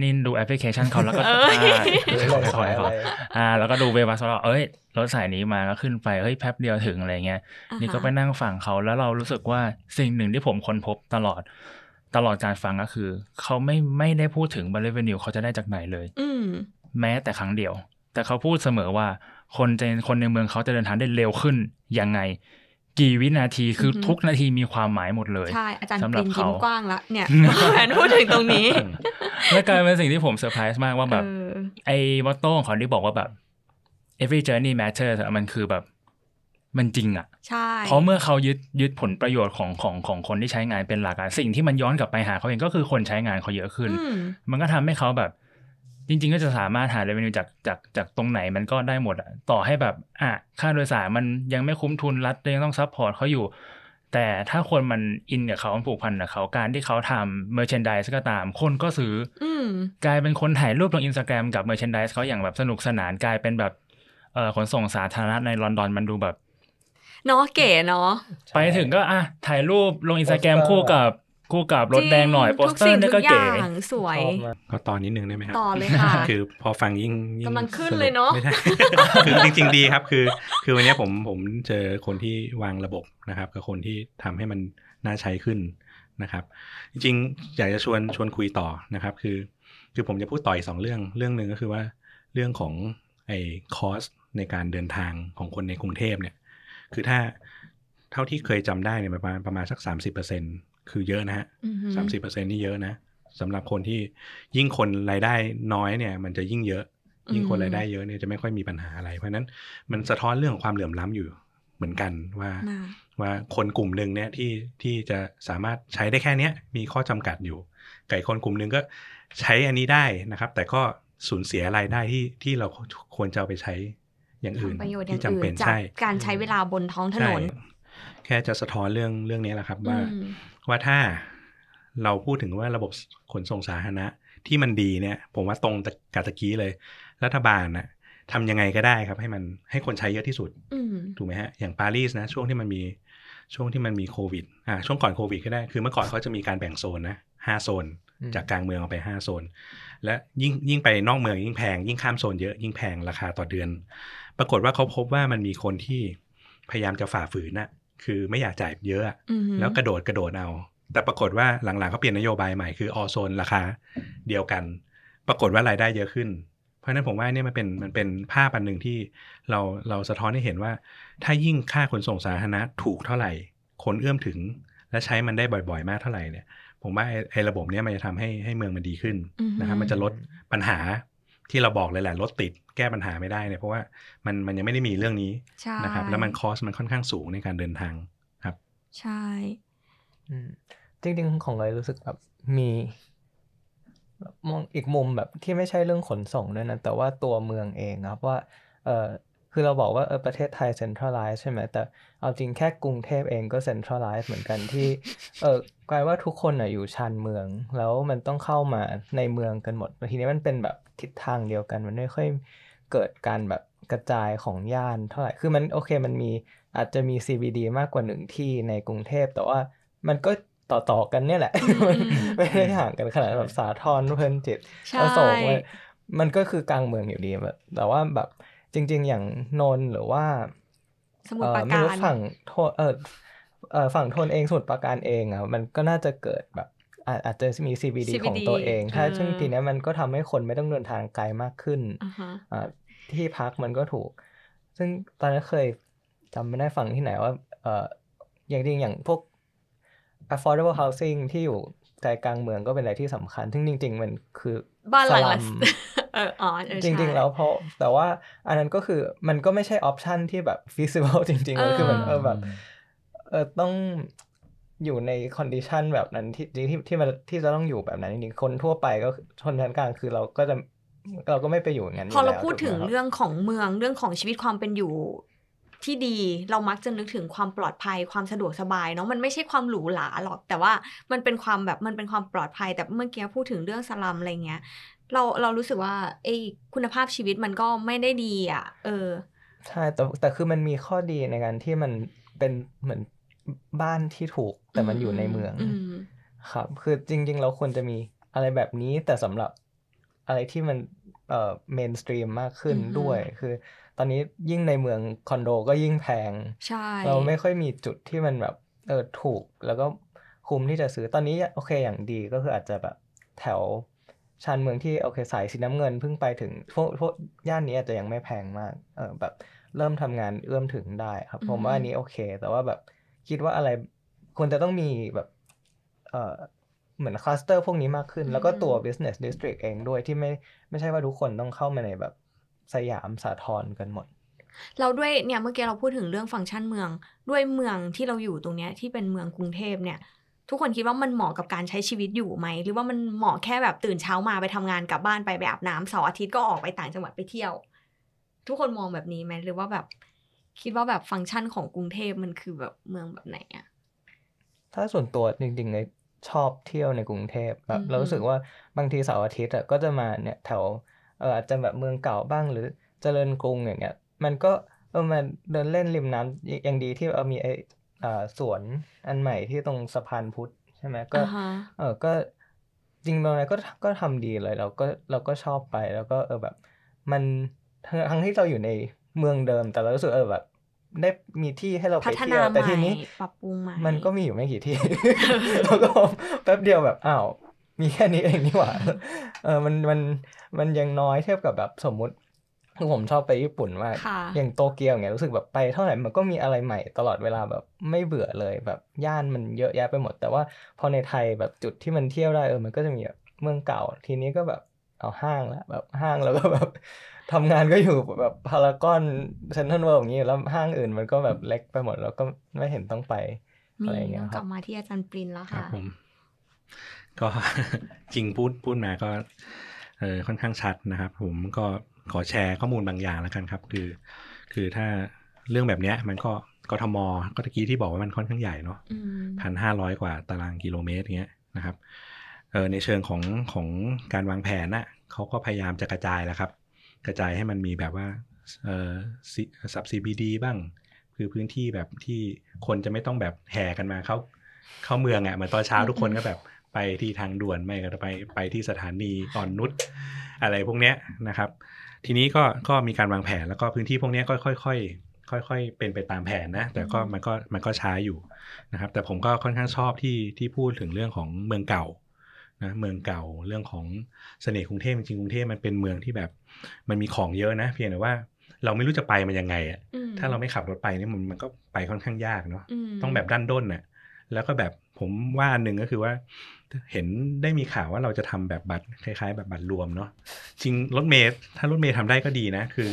[0.00, 2.90] นี่ดูแอปพลิเคชันเขาแล้วก็เอ้ยอ่าหรือขลองงขสายองอะไร
[3.36, 4.62] อ่า แล้วก็ดูเวบัสว่าเอ้ย
[4.96, 9.60] รถสายนี้มาก็ขึ้นไปเฮ้ยแป๊บเดียวถึงอะไรเงี้ยอ่าฮะนี่ก็ไปนั่งฟังเขาแล้วเรารู้สึกว่า
[9.98, 11.42] สิ่งหนึ่งที่ผมค้นพบตลอด
[12.16, 13.08] ตลอดการฟังก็คือ
[13.42, 16.44] เขาไม่ไม่ได้พูดถึงบริเวณเขาจะได้จากไหนเลย อืม
[17.00, 17.72] แม้แต่ครั้งเดียว
[18.14, 19.06] แต่เขาพูดเสมอว่า
[19.56, 21.56] คนจะคนในเมืองเขาจะเดินทางได้เร็วขึ้น
[21.98, 22.20] ยังไง
[23.00, 27.26] กี่วินาทีคือออฮึทุกนาทีมีความหมายหมดเลยใช่อาจารย์สำหปรัริบนยิ้เขามกว้าละเนี่ย
[27.72, 28.66] แผนพูดถึงตรงนี้
[29.52, 31.52] และกลายเป็นสิ่งที่ผมเซอร์ไพรส์มากว่าแบบเออ
[31.86, 33.28] ไอ้ motto ของเขาที่บอกว่าแบบ
[34.22, 35.82] every journey matters อะมันคือแบบ
[36.78, 44.16] มันจริงอะใช่เพราะเมื่อเขายึดยึดผลประโยชน์ของของของคนที่ใช้งานเป็นหลักอะสิ่งที่มันย้อนกลับไปหาเขาเองก็คือคนใช้งานเขาเยอะขึ้นอืม
[44.50, 45.30] มันก็ทำให้เขาแบบ
[46.08, 53.44] จริง ๆ ก็จะสามารถหา revenue จากจากจากตรงไหนมันก็ได้หมดอะต่อให้แบบอะค่าโดยสารมันยังไม่คุ้มทุนรัฐยังต้อง support เขาอยู่
[54.12, 59.66] แต่ถ้าคนมัน in กับเขามันผูกพันกับเขาการที่เขาทำ merchandise ก็ตาม คนก็ซื้อออืม
[60.04, 63.72] กลายเป็นคนถ่ายรูปลงอินสตาแกรมกับ merchandise เขาอย่างแบบสนุกสนานกลายเป็นแบบ
[64.34, 66.34] เอ่อขนส่งสาธารณะในลอนดอนมันดูแบบ
[67.26, 68.10] เนาะเก๋เนาะ
[68.54, 71.10] ไปถึงก็อะถ่ายรูปลงอินสตาแกรมโปสเตอร์คู่กับ
[71.52, 78.52] คู่กับรถแดงหน่อยจริโปสเตอร์นี่ก็ทุเก๋สิ่งทุอย่างสวยชอบมากก็ตอนนิดนึงได้ไหมครับต่อเลยค่ะคือพอฟังยิ่งยิ่งกำลังขึ้นสเลยเนอะไม่ใช่
[79.26, 80.24] คือจริง ๆ ดีครับคือ
[80.64, 84.58] คือวันนี้ผมผมเจอคนที่วางระบบนะครับ กับคนที่ทำให้มัน
[85.04, 85.58] น่าใช้ขึ้น
[86.22, 86.44] นะครับ
[86.92, 89.36] จริงๆอยากจะชวนชวนคุยต่อนะครับ คือ
[89.94, 91.82] คือผมจะพูดต่ออีกสองเรื่องเรื่องหนึ่งก็คือว่า
[92.34, 92.72] เรื่องของ
[93.28, 93.38] ไอ้
[93.76, 94.02] คอส
[94.36, 96.34] ในการเดินทางของคนในกรุงเทพเนี่ย
[96.94, 97.18] คือถ้า
[98.12, 100.42] เท่าที่เคยจำได้เนี่ยประมาณประมาณสักสามสิบเปอร์เซ็น
[100.90, 102.94] คือเยอะนะฮะอือหือสามสิบเปอร์เซ็นนี่เยอะนะ
[103.40, 104.00] สำหรับคนที่
[104.56, 105.34] ยิ่งคนรายได้
[105.74, 106.84] น้อยเนี่ย มันจะยิ่งเยอะ
[107.34, 109.46] ยิ่งคนรายได้เยอะเนี่ยจะไม่ค่อยมีปัญหาอะไร เพราะฉะนั้น
[109.92, 111.26] มันสะท้อนเรื่องของความเหลื่อมล้ำอยู่
[111.76, 112.80] เหมือนกันว่าน่ะ
[113.20, 115.18] ว่าคนกลุ่มหนึ่งเนี่ยที่ที่จะ
[115.48, 117.58] สามารถใช้ได้แค่เนี้ยมีข้อจำกัดอยู่
[118.08, 118.80] ไก่คนกลุ่มหนึ่งก็
[119.40, 120.82] ใช้อันนี้ได้นะครับ แต่ก็
[121.28, 122.66] สูญเสียรายได้ที่ที่เรา
[123.16, 123.74] ควรจะเอาไปใช้
[124.42, 127.30] อย่างอื่นทำประโยชน์อที่ย่างจำเป็อื่นนจากใช่การใช้เวลาบนท้องถนนใช่
[128.26, 130.24] แค่จะสะท้อนเรื่องเรื่องนี้แหละครับว่าอืม
[130.68, 130.98] ว่าถ้า
[132.04, 132.90] เราพูดถึงว่าระบบ
[133.32, 134.06] ขนส่งสาธารณะ
[134.46, 135.74] ที่มันดีเนี่ย ผมว่าตรง
[136.14, 136.72] กับตะกี้เลย
[137.24, 137.86] รัฐบาลนะ
[138.32, 142.82] ทำยังไงก็ได้ครับ ให้มันให้คนใช้เยอะที่สุดอืมถูกไหมฮะอย่างปารีสนะช่วงที่มันมี
[143.54, 147.86] ช่วงที่มันมีโควิดอ่าช่วงก่อนโควิดก็ได้คือเมื่อก่อนเขาจะมีการแบ่งโซนนะห้าโซน
[148.20, 149.42] อืมจากกลางเมืองออกไปห้าโซน
[150.04, 153.68] และยิ่งยิ่งไปนอกเมืองยิ่งแพง ยิ่งข้ามโซนเยอะยิ่งแพงราคาต่อเดือน
[154.38, 156.00] ปรากฏว่าเขาพบว่ามันมีคนที่
[156.70, 157.68] พยายามจะฝ่าฝืนน่ะ
[158.04, 160.48] คือไม่อยากจ่ายเยอะอะอือหือแล้วกระโดดกระโดดเอา
[160.92, 163.62] แต่ปรากฏว่าหลังๆเขาเปลี่ยนนโยบายใหม่คือออโซนราคา
[164.28, 164.62] เดียวกัน
[165.28, 166.28] ปรากฏว่ารายได้เยอะขึ้น
[166.80, 168.96] เพราะฉะนั้นผมว่าเนี่ยมันเป็นมันเป็นภาพอันหนึ่งที่
[169.50, 170.72] เราเราสะท้อนให้เห็นว่า
[171.24, 173.32] ถ้ายิ่งค่าขนส่งสาธารณะถูกเท่าไหร่
[173.84, 174.38] คนเอื้อมถึง
[174.90, 176.46] และใช้มันได้บ่อยๆ มากเท่าไหร่เนี่ย
[176.82, 179.16] ผมว่าไอ้ไอ้ระบบเนี้ยมันจะทำให้ให้เมืองมันดีขึ้น
[179.60, 180.12] นะครับมันจะลด
[180.52, 180.78] ปัญหา
[181.50, 183.80] ที่เราบอกเลยแหละรถติดแก้ปัญหาไม่ได้เนี่ยเพราะว่า
[184.26, 187.94] มันมันยังไม่ได้มีเรื่องนี้ใช่นะครับแล้วมันคอสมันค่อนข้างสูงในการเดินทาง
[188.44, 188.54] ครับ
[188.98, 189.24] ใช่
[190.30, 190.48] อืม
[191.02, 192.16] จริงๆของเลยรู้สึกแบบ
[192.58, 192.70] มี
[194.20, 198.38] แบบมองอีกมุมแบบที่ไม่ใช่เรื่องขนส่งด้วยนะ แต่ว่าตัวเมืองเองครับว่า
[198.86, 199.06] เออ
[199.52, 201.82] คือเราบอกว่าเออประเทศไทยเซ็นทรัลไลซ์ใช่ไหมแต่
[202.20, 204.88] เอาจริงแค่กรุงเทพเองก็เซ็นทรัลไลซ์เหมือนกันที่
[205.42, 205.58] เออ
[205.90, 207.46] กลายว่าทุกคนอะอยู่ชานเมือง
[207.78, 208.82] แล้วมันต้องเข้ามา
[209.16, 212.26] ในเมืองกันหมดทีนี้มันเป็นแบบ ทิศทางเดียวกัน มันไม่ค่อย
[212.88, 216.26] เกิดการแบบกระจายของย่านเท่าไหร่ คือมันโอเคมันมี
[216.76, 219.58] อาจจะมี CBD มากกว่าหนึ่งที่ในกรุงเทพ แต่ว่า
[220.08, 220.30] มันก็
[220.68, 221.50] ต่อต่อๆกันเนี่ยแหละ
[221.88, 221.98] มัน
[222.36, 225.56] ไม่ได้ห่างกันขนาดแบบสาทรเพลินจิตใช่อโศกมัน
[226.20, 228.28] มันก็คือกลางเมืองอยู่ดีแบบแต่ว่าแบบ
[228.74, 229.22] จริง ๆ อย่าง
[229.58, 230.24] นนท์หรือว่า
[231.28, 232.84] สมุทรปราเอ่อไม่การรู้ฝั่งโทนเออ
[233.70, 236.68] เออฝั่งโทนเองสมุทรปราการเองอะมันก็น่าจะเกิดแบบ
[237.06, 242.66] อาอาจจะมี CBD ของตัวเองถ้าเออซึ่งทีเนี้ยมันก็ทำให้คนไม่ต้องเดินทางไกลมากขึ้นอ่าฮะอ่า
[243.16, 244.10] ที่พักมันก็ถูก
[244.78, 244.88] ซึ่ง
[245.20, 245.66] ตอนนั้นเคย
[246.34, 247.30] จำไม่ได้ฟังที่ไหนว่า
[247.62, 247.84] เออ
[248.50, 249.20] อย่างจริงอย่างพวก
[250.34, 251.58] affordable housing ที่อยู่
[252.02, 254.10] ใจกลางเมืองก็เป็นอะไรที่สำคัญ ซึ่งจริง ๆ มัน
[254.40, 254.56] คือ
[254.92, 255.58] บ้านหลังละสม
[256.14, 258.06] เอออ๋อเออจริงใช่ๆแลแล้วเพราะแต่ว่า
[258.48, 262.38] อันนั้นก็คือมันก็ไม่ใช่ option ที่แบบ feasible จริงๆมันคือมันเออเออแบบ
[263.30, 263.72] เออต้อง
[264.84, 270.54] อยู่ใน condition แบบนั้นที่ที่ที่มันที่จะต้องอยู่แบบนั้นจริงๆคนทั่วไปก็คือชนชั้นกลางคือเราก็จะ
[271.30, 274.92] เราก็ไม่ไปอยู่อย่างนั้นพอเราอยู่แล้วพูดถึงถูกไหมครับเรืเรื่องของเมืองเรื่องของชีวิตความเป็นอยู่
[275.84, 276.16] ที่ดี
[276.50, 280.72] เรามักจะนึกถึงความปลอดภัยความสะดวกสบายเนาะมันไม่ใช่ความหรูหราหรอก แต่ว่า
[281.12, 284.60] มันเป็นความแบบมันเป็นความปลอดภัย แต่เมื่อกี้พูดถึงเรื่องสลัมอะไรเงี้ย
[285.12, 286.36] เราเรารู้สึกว่าไอ้
[286.74, 289.08] คุณภาพชีวิตมันก็ไม่ได้ดีอะ เออ
[289.68, 291.92] ใช่แต่แต่คือมันมีข้อดีในการที่มัน
[292.38, 293.00] เป็นเหมือน
[293.82, 295.94] บ้านที่ถูก แต่มันอยู่ในเมืองอืม
[296.52, 297.96] ครับ คือจริง ๆ เราควรจะมี
[298.34, 299.50] อะไรแบบนี้แต่สำหรับ
[300.26, 300.78] อะไรที่มัน
[301.28, 303.52] เอ่อ mainstream มากขึ้นอือฮึด้วย คือ
[303.98, 306.32] ตอนนี้ยิ่งในเมืองคอนโดก็ยิ่งแพง
[306.66, 308.54] ใช่เราไม่ค่อยมีจุดที่มันแบบ
[308.88, 309.86] เออถูกแล้วก็
[310.48, 312.96] คุ้มที่จะซื้อตอนนี้โอเคอย่างดีก็คืออาจจะแบบ
[313.40, 313.60] แถว
[314.44, 317.12] ชานเมืองที่โอเคสายสีน้ำเงินเพิ่งไปถึงพวกพวก
[317.48, 319.32] ย่านนี้อาจจะยังไม่แพงมากเออแบบ
[319.76, 322.78] เริ่มทำงานเอื้อมถึงได้ครับ ผมว่าอันนี้โอเค แต่ว่าแบบ
[323.28, 323.68] คิดว่าอะไร
[324.36, 325.26] ควรจะต้องมีแบบ
[326.10, 326.18] เออ
[326.98, 330.30] เหมือนคลัสเตอร์พวกนี้มากขึ้น แล้วก็ตัว business district เองด้วยที่ไม่
[330.70, 332.12] ไม่ใช่ว่าทุกคนต้องเข้ามาในแบบ
[332.74, 334.06] สยามสาทรกันหมด
[334.78, 336.90] เราด้วยเนี่ยเมื่อกี้เราพูดถึงเรื่องฟังก์ชันเมือง
[337.28, 339.98] ด้วยเมืองที่เราอยู่ตรงเนี้ยที่เป็นเมืองกรุงเทพเนี่ย
[340.48, 347.52] ทุกคนคิดว่ามันเหมาะกับการใช้ชีวิตอยู่ไหม หรือว่ามันเหมาะแค่แบบตื่นเช้ามาไปทำงานกลับบ้านไปไปอาบน้ำเสาร์อาทิตย์ก็ออกไปต่างจังหวัดไปเที่ยว
[348.46, 349.84] ทุกคนมองแบบนี้ไหมหรือว่าแบบ
[350.60, 353.64] คิดว่าแบบฟังก์ชันของกรุงเทพมันคือแบบเมืองแบบไหนอะ
[354.74, 355.84] ถ้าส่วนตัวจริงๆเลย
[356.28, 358.36] ชอบเที่ยวในกรุงเทพแบบอือฮึเรารู้สึกว่า
[358.76, 360.62] บางทีเสาร์อาทิตย์อะก็จะมาเนี่ยแถว
[361.18, 362.66] เอออาจจะแบบเมืองเก่าบ้างหรือ
[363.02, 364.48] เจริญกรุงอย่างเงี้ย มันก็
[364.90, 365.18] เออมา
[365.52, 367.46] เดินเล่นริมน้ำยังดีที่เออมีไอ
[368.02, 368.62] อ่าสวน
[369.06, 372.08] อันใหม่ที่ตรงสะพานพุทธใช่ไหมก็อ่าฮะเออก็
[373.04, 376.54] จริงๆตรงนั้นก็ก็ทำดีเลยเราก็เราก็ชอบไปแล้วก็เออแบบ
[377.12, 377.22] มัน
[377.84, 378.68] ทั้งทั้งที่เราอยู่ใน
[379.18, 380.42] เมืองเดิม แต่เรารู้สึกเออแบบ
[381.00, 381.10] ได้
[381.42, 384.76] มีที่ให้เราไปพัฒเที่นายวใหแต่ม่ทีนี้ปรับปรุงใหม่มันก็มีอยู่ไม่กี่ที่
[385.64, 385.88] แล้วก็
[386.44, 387.24] แป๊บเดียวแบบอ้าว
[387.80, 388.70] มีแค่นี้เองนี่หว่า
[389.44, 390.00] เออมันมัน
[390.58, 392.14] มันยังน้อยเทียบกับแบบสมมุติ
[392.76, 400.42] คือผมชอบไปญี่ปุ่นมากค่ะอย่างโตเกียวเนี่ยรู้สึกแบบไปเท่าไหร่มันก็มีอะไรใหม่ตลอดเวลาแบบไม่เบื่อเลยแบบย่านมันเยอะแยะไปหมด แต่ว่า
[400.78, 404.60] พอในไทยแบบจุดที่มันเที่ยวได้เออมันก็จะมีแบบเมืองเก่าทีนี้ก็แบบ
[405.02, 406.68] เอาห้างละแบบห้างแล้วก็แบบ
[407.28, 409.02] ทำงานก็อยู่แบบพารากอน
[409.52, 412.22] เซ็นทรัลเวิลด์อย่างนี้แล้วห้างอื่นมันก็แบบเล็กไปหมดแล้วก็
[412.58, 413.12] ไม่เห็นต้องไป
[413.82, 415.84] มีอะไรอย่างเงี้ยต้องคกรัลับบมาที่อาจารย์ปรินแล้วครัค่ะบผม
[417.20, 417.28] ก็
[418.14, 419.08] จริงพูดพูดมาก็
[420.00, 421.64] เออค่อนข้างชัดนะครับ ผมก็
[422.12, 423.86] ขอแชร์ข้อมูลบางอย่างแล้วกันครับ คือ
[424.52, 424.86] คือถ้า
[425.50, 426.32] เรื่องแบบเนี้ย มันก็
[426.70, 426.96] กทม
[427.36, 432.11] ก็ตะกี้ที่บอกว่ามันค่อนข้างใหญ่เนาะอืมพันห้าร้อยกว่าตารางกิโลเมตรเงี้ยนะครับเออ
[432.72, 433.68] ในเชิงของของ
[434.12, 436.50] การวางแผนน่ะเขาก็พยายามจะกระจายแหล้วครับ
[437.06, 438.06] กระจายให้มันมีแบบว่า
[438.64, 438.90] เออ
[439.74, 440.56] สับ CBD บ้าง
[441.16, 442.20] คือพื้นที่แบบที่
[442.66, 444.16] คนจะไม่ต้องแบบแห่กันมาเข้า
[444.84, 446.38] เข้าเมืองอะ่ะเหมือนตอนเช้าทุกคนก็แบบ
[446.74, 449.70] ไปที่ทางด่วนไม่ก็ไปไปที่สถานีอ่อนนุช
[450.42, 450.94] อะไรพวกเนี้ย
[451.28, 451.50] นะครับ
[452.06, 458.18] ทีนี้ก็ก็มีการวางแผนแล้วก็พื้นที่พวกเนี้ยก็ค่อยๆค่อยๆเป็นไปตามแผนนะ แต่ก็อืมมันก็มันก็ช้าอยู่
[458.72, 461.84] นะครับ แต่ผมก็ค่อนข้างชอบที่ที่พูดถึงเรื่องของเมืองเก่า
[462.64, 463.84] นะเมืองเก่าเรื่องของ
[464.42, 466.30] เสน่ห์กรุงเทพจริงๆกรุงเทพมันเป็นเมืองที่แบบ
[466.88, 468.12] มันมีของเยอะนะ เพียงแต่ว่า
[468.64, 473.82] เราไม่รู้จะไปมันยังไงอะอืมถ้าเราไม่ขับรถไปนี่มันมันก็ไปค่อนข้างยากเนาะมต้องแบบด้านด้นน่ะ
[474.32, 476.12] แล้วก็แบบผมว่าอันหนึ่งก็คือว่า
[476.92, 477.06] เห็น
[477.42, 480.08] ได้มีข่าวว่าเราจะทำแบบบัตรคล้าย ๆ แบบบัตรรวมเนาะ
[480.62, 482.90] จริงรถเมล์ถ้ารถเมล์ทำได้ก็ดีนะ คือ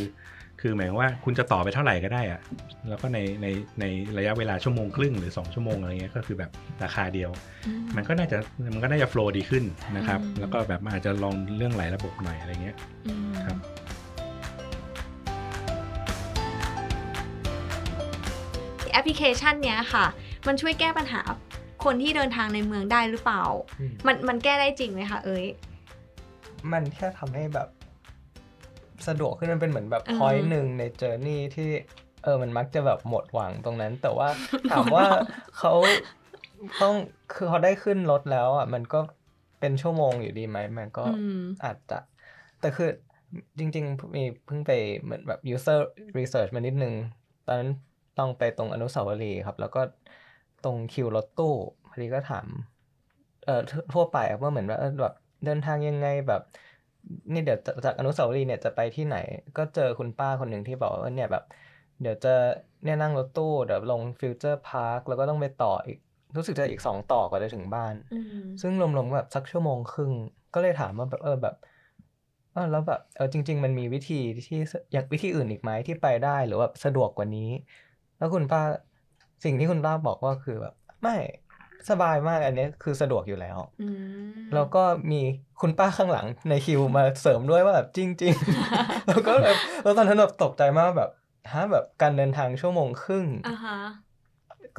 [0.60, 2.40] คือหมายความว่าคุณจะต่อไปเท่าไหร่ก็ได้อะ
[2.88, 3.46] แล้วก็ในใน
[3.80, 3.84] ใน
[4.18, 6.50] ระยะเวลาชั่วโมงครึ่งหรือ 2 ชั่วโมงอะไรเงี้ยก็คือแบบ
[6.84, 7.30] ราคาเดียว
[7.66, 8.38] อืมันก็น่าจะ
[8.74, 9.64] มันก็น่าจะโฟล์ดีขึ้น
[9.96, 13.56] นะครับอืมแล้วก็แบบอาจจะลองเรื่องหลายระบบหน่อยอะไรเงี้ยอืมครับ
[18.92, 20.06] แอปพลิเคชันเนี้ยค่ะ
[20.46, 21.20] มันช่วยแก้ปัญหา
[21.84, 23.42] คนที่เดินทางในเมืองได้หรือเปล่า
[23.80, 25.44] อืมมันมันแก้ได้จริงไหมคะเอ้ย
[26.72, 27.68] มันแค่ทำให้แบบ
[29.08, 31.64] สะดวกขึ้นมันเป็นเหมือนแบบเออ point หนึ่งใน journey ที่
[32.22, 34.28] เออมันมักจะแบบหมดหวังตรงนั้น แต่ว่า
[34.70, 35.04] ถามว่า
[35.58, 35.70] เขา
[36.82, 36.94] ต้อง
[37.30, 38.96] คือเขาได้ขึ้นรถแล้วอะมันก็
[39.60, 41.98] เป็นชั่วโมงอยู่ดีไหมมันก็อืมอาจจะ
[42.60, 42.86] แต่คือ
[43.58, 44.70] จริงๆมีเพิ่งไป
[45.02, 45.78] เหมือนแบบ user
[46.18, 46.94] research มานิดนึง
[47.46, 47.70] ตอนนั้น
[48.16, 49.80] ต้องไปตรงอนุสาวรีย์ครับ แล้วก็
[50.64, 51.46] ตรงคิวรถตู้
[51.88, 52.46] พอดีก็ถาม
[53.44, 56.40] เอ่อทั่วทั่วไปอะว่าเหมือนว่าเออแบบเดินทางยังไงแบบ
[57.32, 59.16] นี่เดี๋ยวจากอนุสาวรีย์เนี่ยจะไปที่ไหน
[59.56, 61.44] ก็เจอคุณป้าคนหนึ่งที่บอกว่าเนี่ยแบบ
[62.00, 62.34] เดี๋ยวจะ
[62.84, 65.98] เนี่ยนั่งรถตู้เดี๋ยวลงฟิวเจอร์พาร์คแล้วก็ต้องไปต่ออีก
[66.36, 67.94] รู้สึกจะอีกสองต่อกว่าจะถึงบ้าน
[68.60, 70.12] ซึ่งรวมๆแบบสักชั่วโมงครึ่ง
[70.54, 71.54] ก็เลยถามว่าแบบเออแบบ
[72.52, 74.14] เออแล้วแบบเออจริง ๆ มันมีวิธี
[74.46, 74.58] ที่
[74.92, 77.50] อย่างวิธีอื่นอีกไหมที่ไปได้หรือว่าสะดวกกว่านี้
[78.16, 78.60] แล้วคุณป้า
[79.44, 81.16] สิ่งที่คุณป้าบอกก็คือแบบ ไม่
[81.90, 83.88] สบายมากอันนี้คือสะดวกอยู่แล้วอื
[84.26, 85.20] มแล้วก็มี
[85.60, 91.10] คุณป้าข้างหลังในคิวมาเสริมด้วยว่าแบบจริงๆแล้วก็แบบแล้วตอนนั้นแบบตกใจมากแบบ
[91.52, 93.78] ฮะแบบการเดินทางชั่วโมงครึ่งอ่าฮะ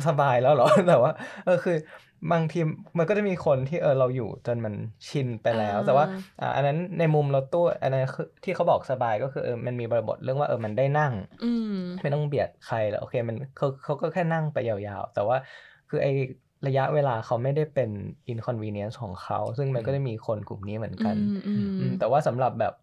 [0.08, 1.12] สบายแล้วเหรอแต่ว่า
[1.46, 1.76] เออคือ
[2.32, 2.60] บางที
[2.98, 4.74] มันก็จะมีคนที่เออเราอยู่จนมัน
[5.08, 6.06] ชินไปแล้วอ่าแต่ว่า
[6.42, 15.38] อ่าอันนั้นในมุมรถตู้อันนั้นคือที่เขาบอกสบายก็คือเออมันมีบริบทเรื่องว่าเออมันได้นั่งอืมไม่ต้องเบียดใครแล้วโอเคมันเขาเขาก็แค่นั่งไปยาวๆ แต่ว่า
[15.90, 16.08] คือไอ
[16.65, 17.89] ระยะเวลาเขาไม่ได้เป็น
[18.32, 22.74] inconvenience ของเขา ซึ่งมันก็จะมีคนกลุ่มนี้เหมือนกันอืมอืมอืมแต่ว่าสำหรับแบบ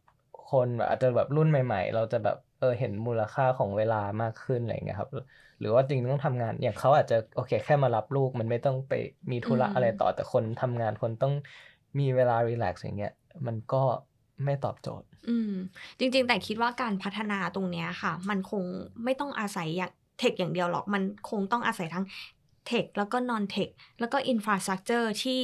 [0.47, 5.11] คนแบบอาจจะแบบรุ่นใหม่ ๆ เราจะแบบเออเห็นมูลค่าของเวลามากขึ้นอะไรอย่างเงี้ยครับ
[5.59, 8.93] หรือว่าจริงๆต้องทำงาน อย่างเขาอาจจะโอเคแค่มารับลูก มันไม่ต้องไป
[9.31, 11.33] มีธุระอืมอะไรต่อแต่คนทำงานคนต้อง
[11.99, 13.11] มีเวลารีแลกซ์อย่างเงี้ย
[13.47, 13.77] มันก็
[14.45, 15.51] ไม่ตอบโจทย์ อืม
[15.99, 18.65] จริง ๆ แต่คิดว่าการพัฒนาตรงเนี้ยค่ะ มันคง
[19.05, 22.05] ไม่ต้องอาศัยอย่าง tech อย่างเดียวหรอก มันคงต้องอาศัยทั้ง
[22.69, 23.69] tech แล้วก็ non-tech
[24.01, 25.43] แล้วก็ infrastructure ที่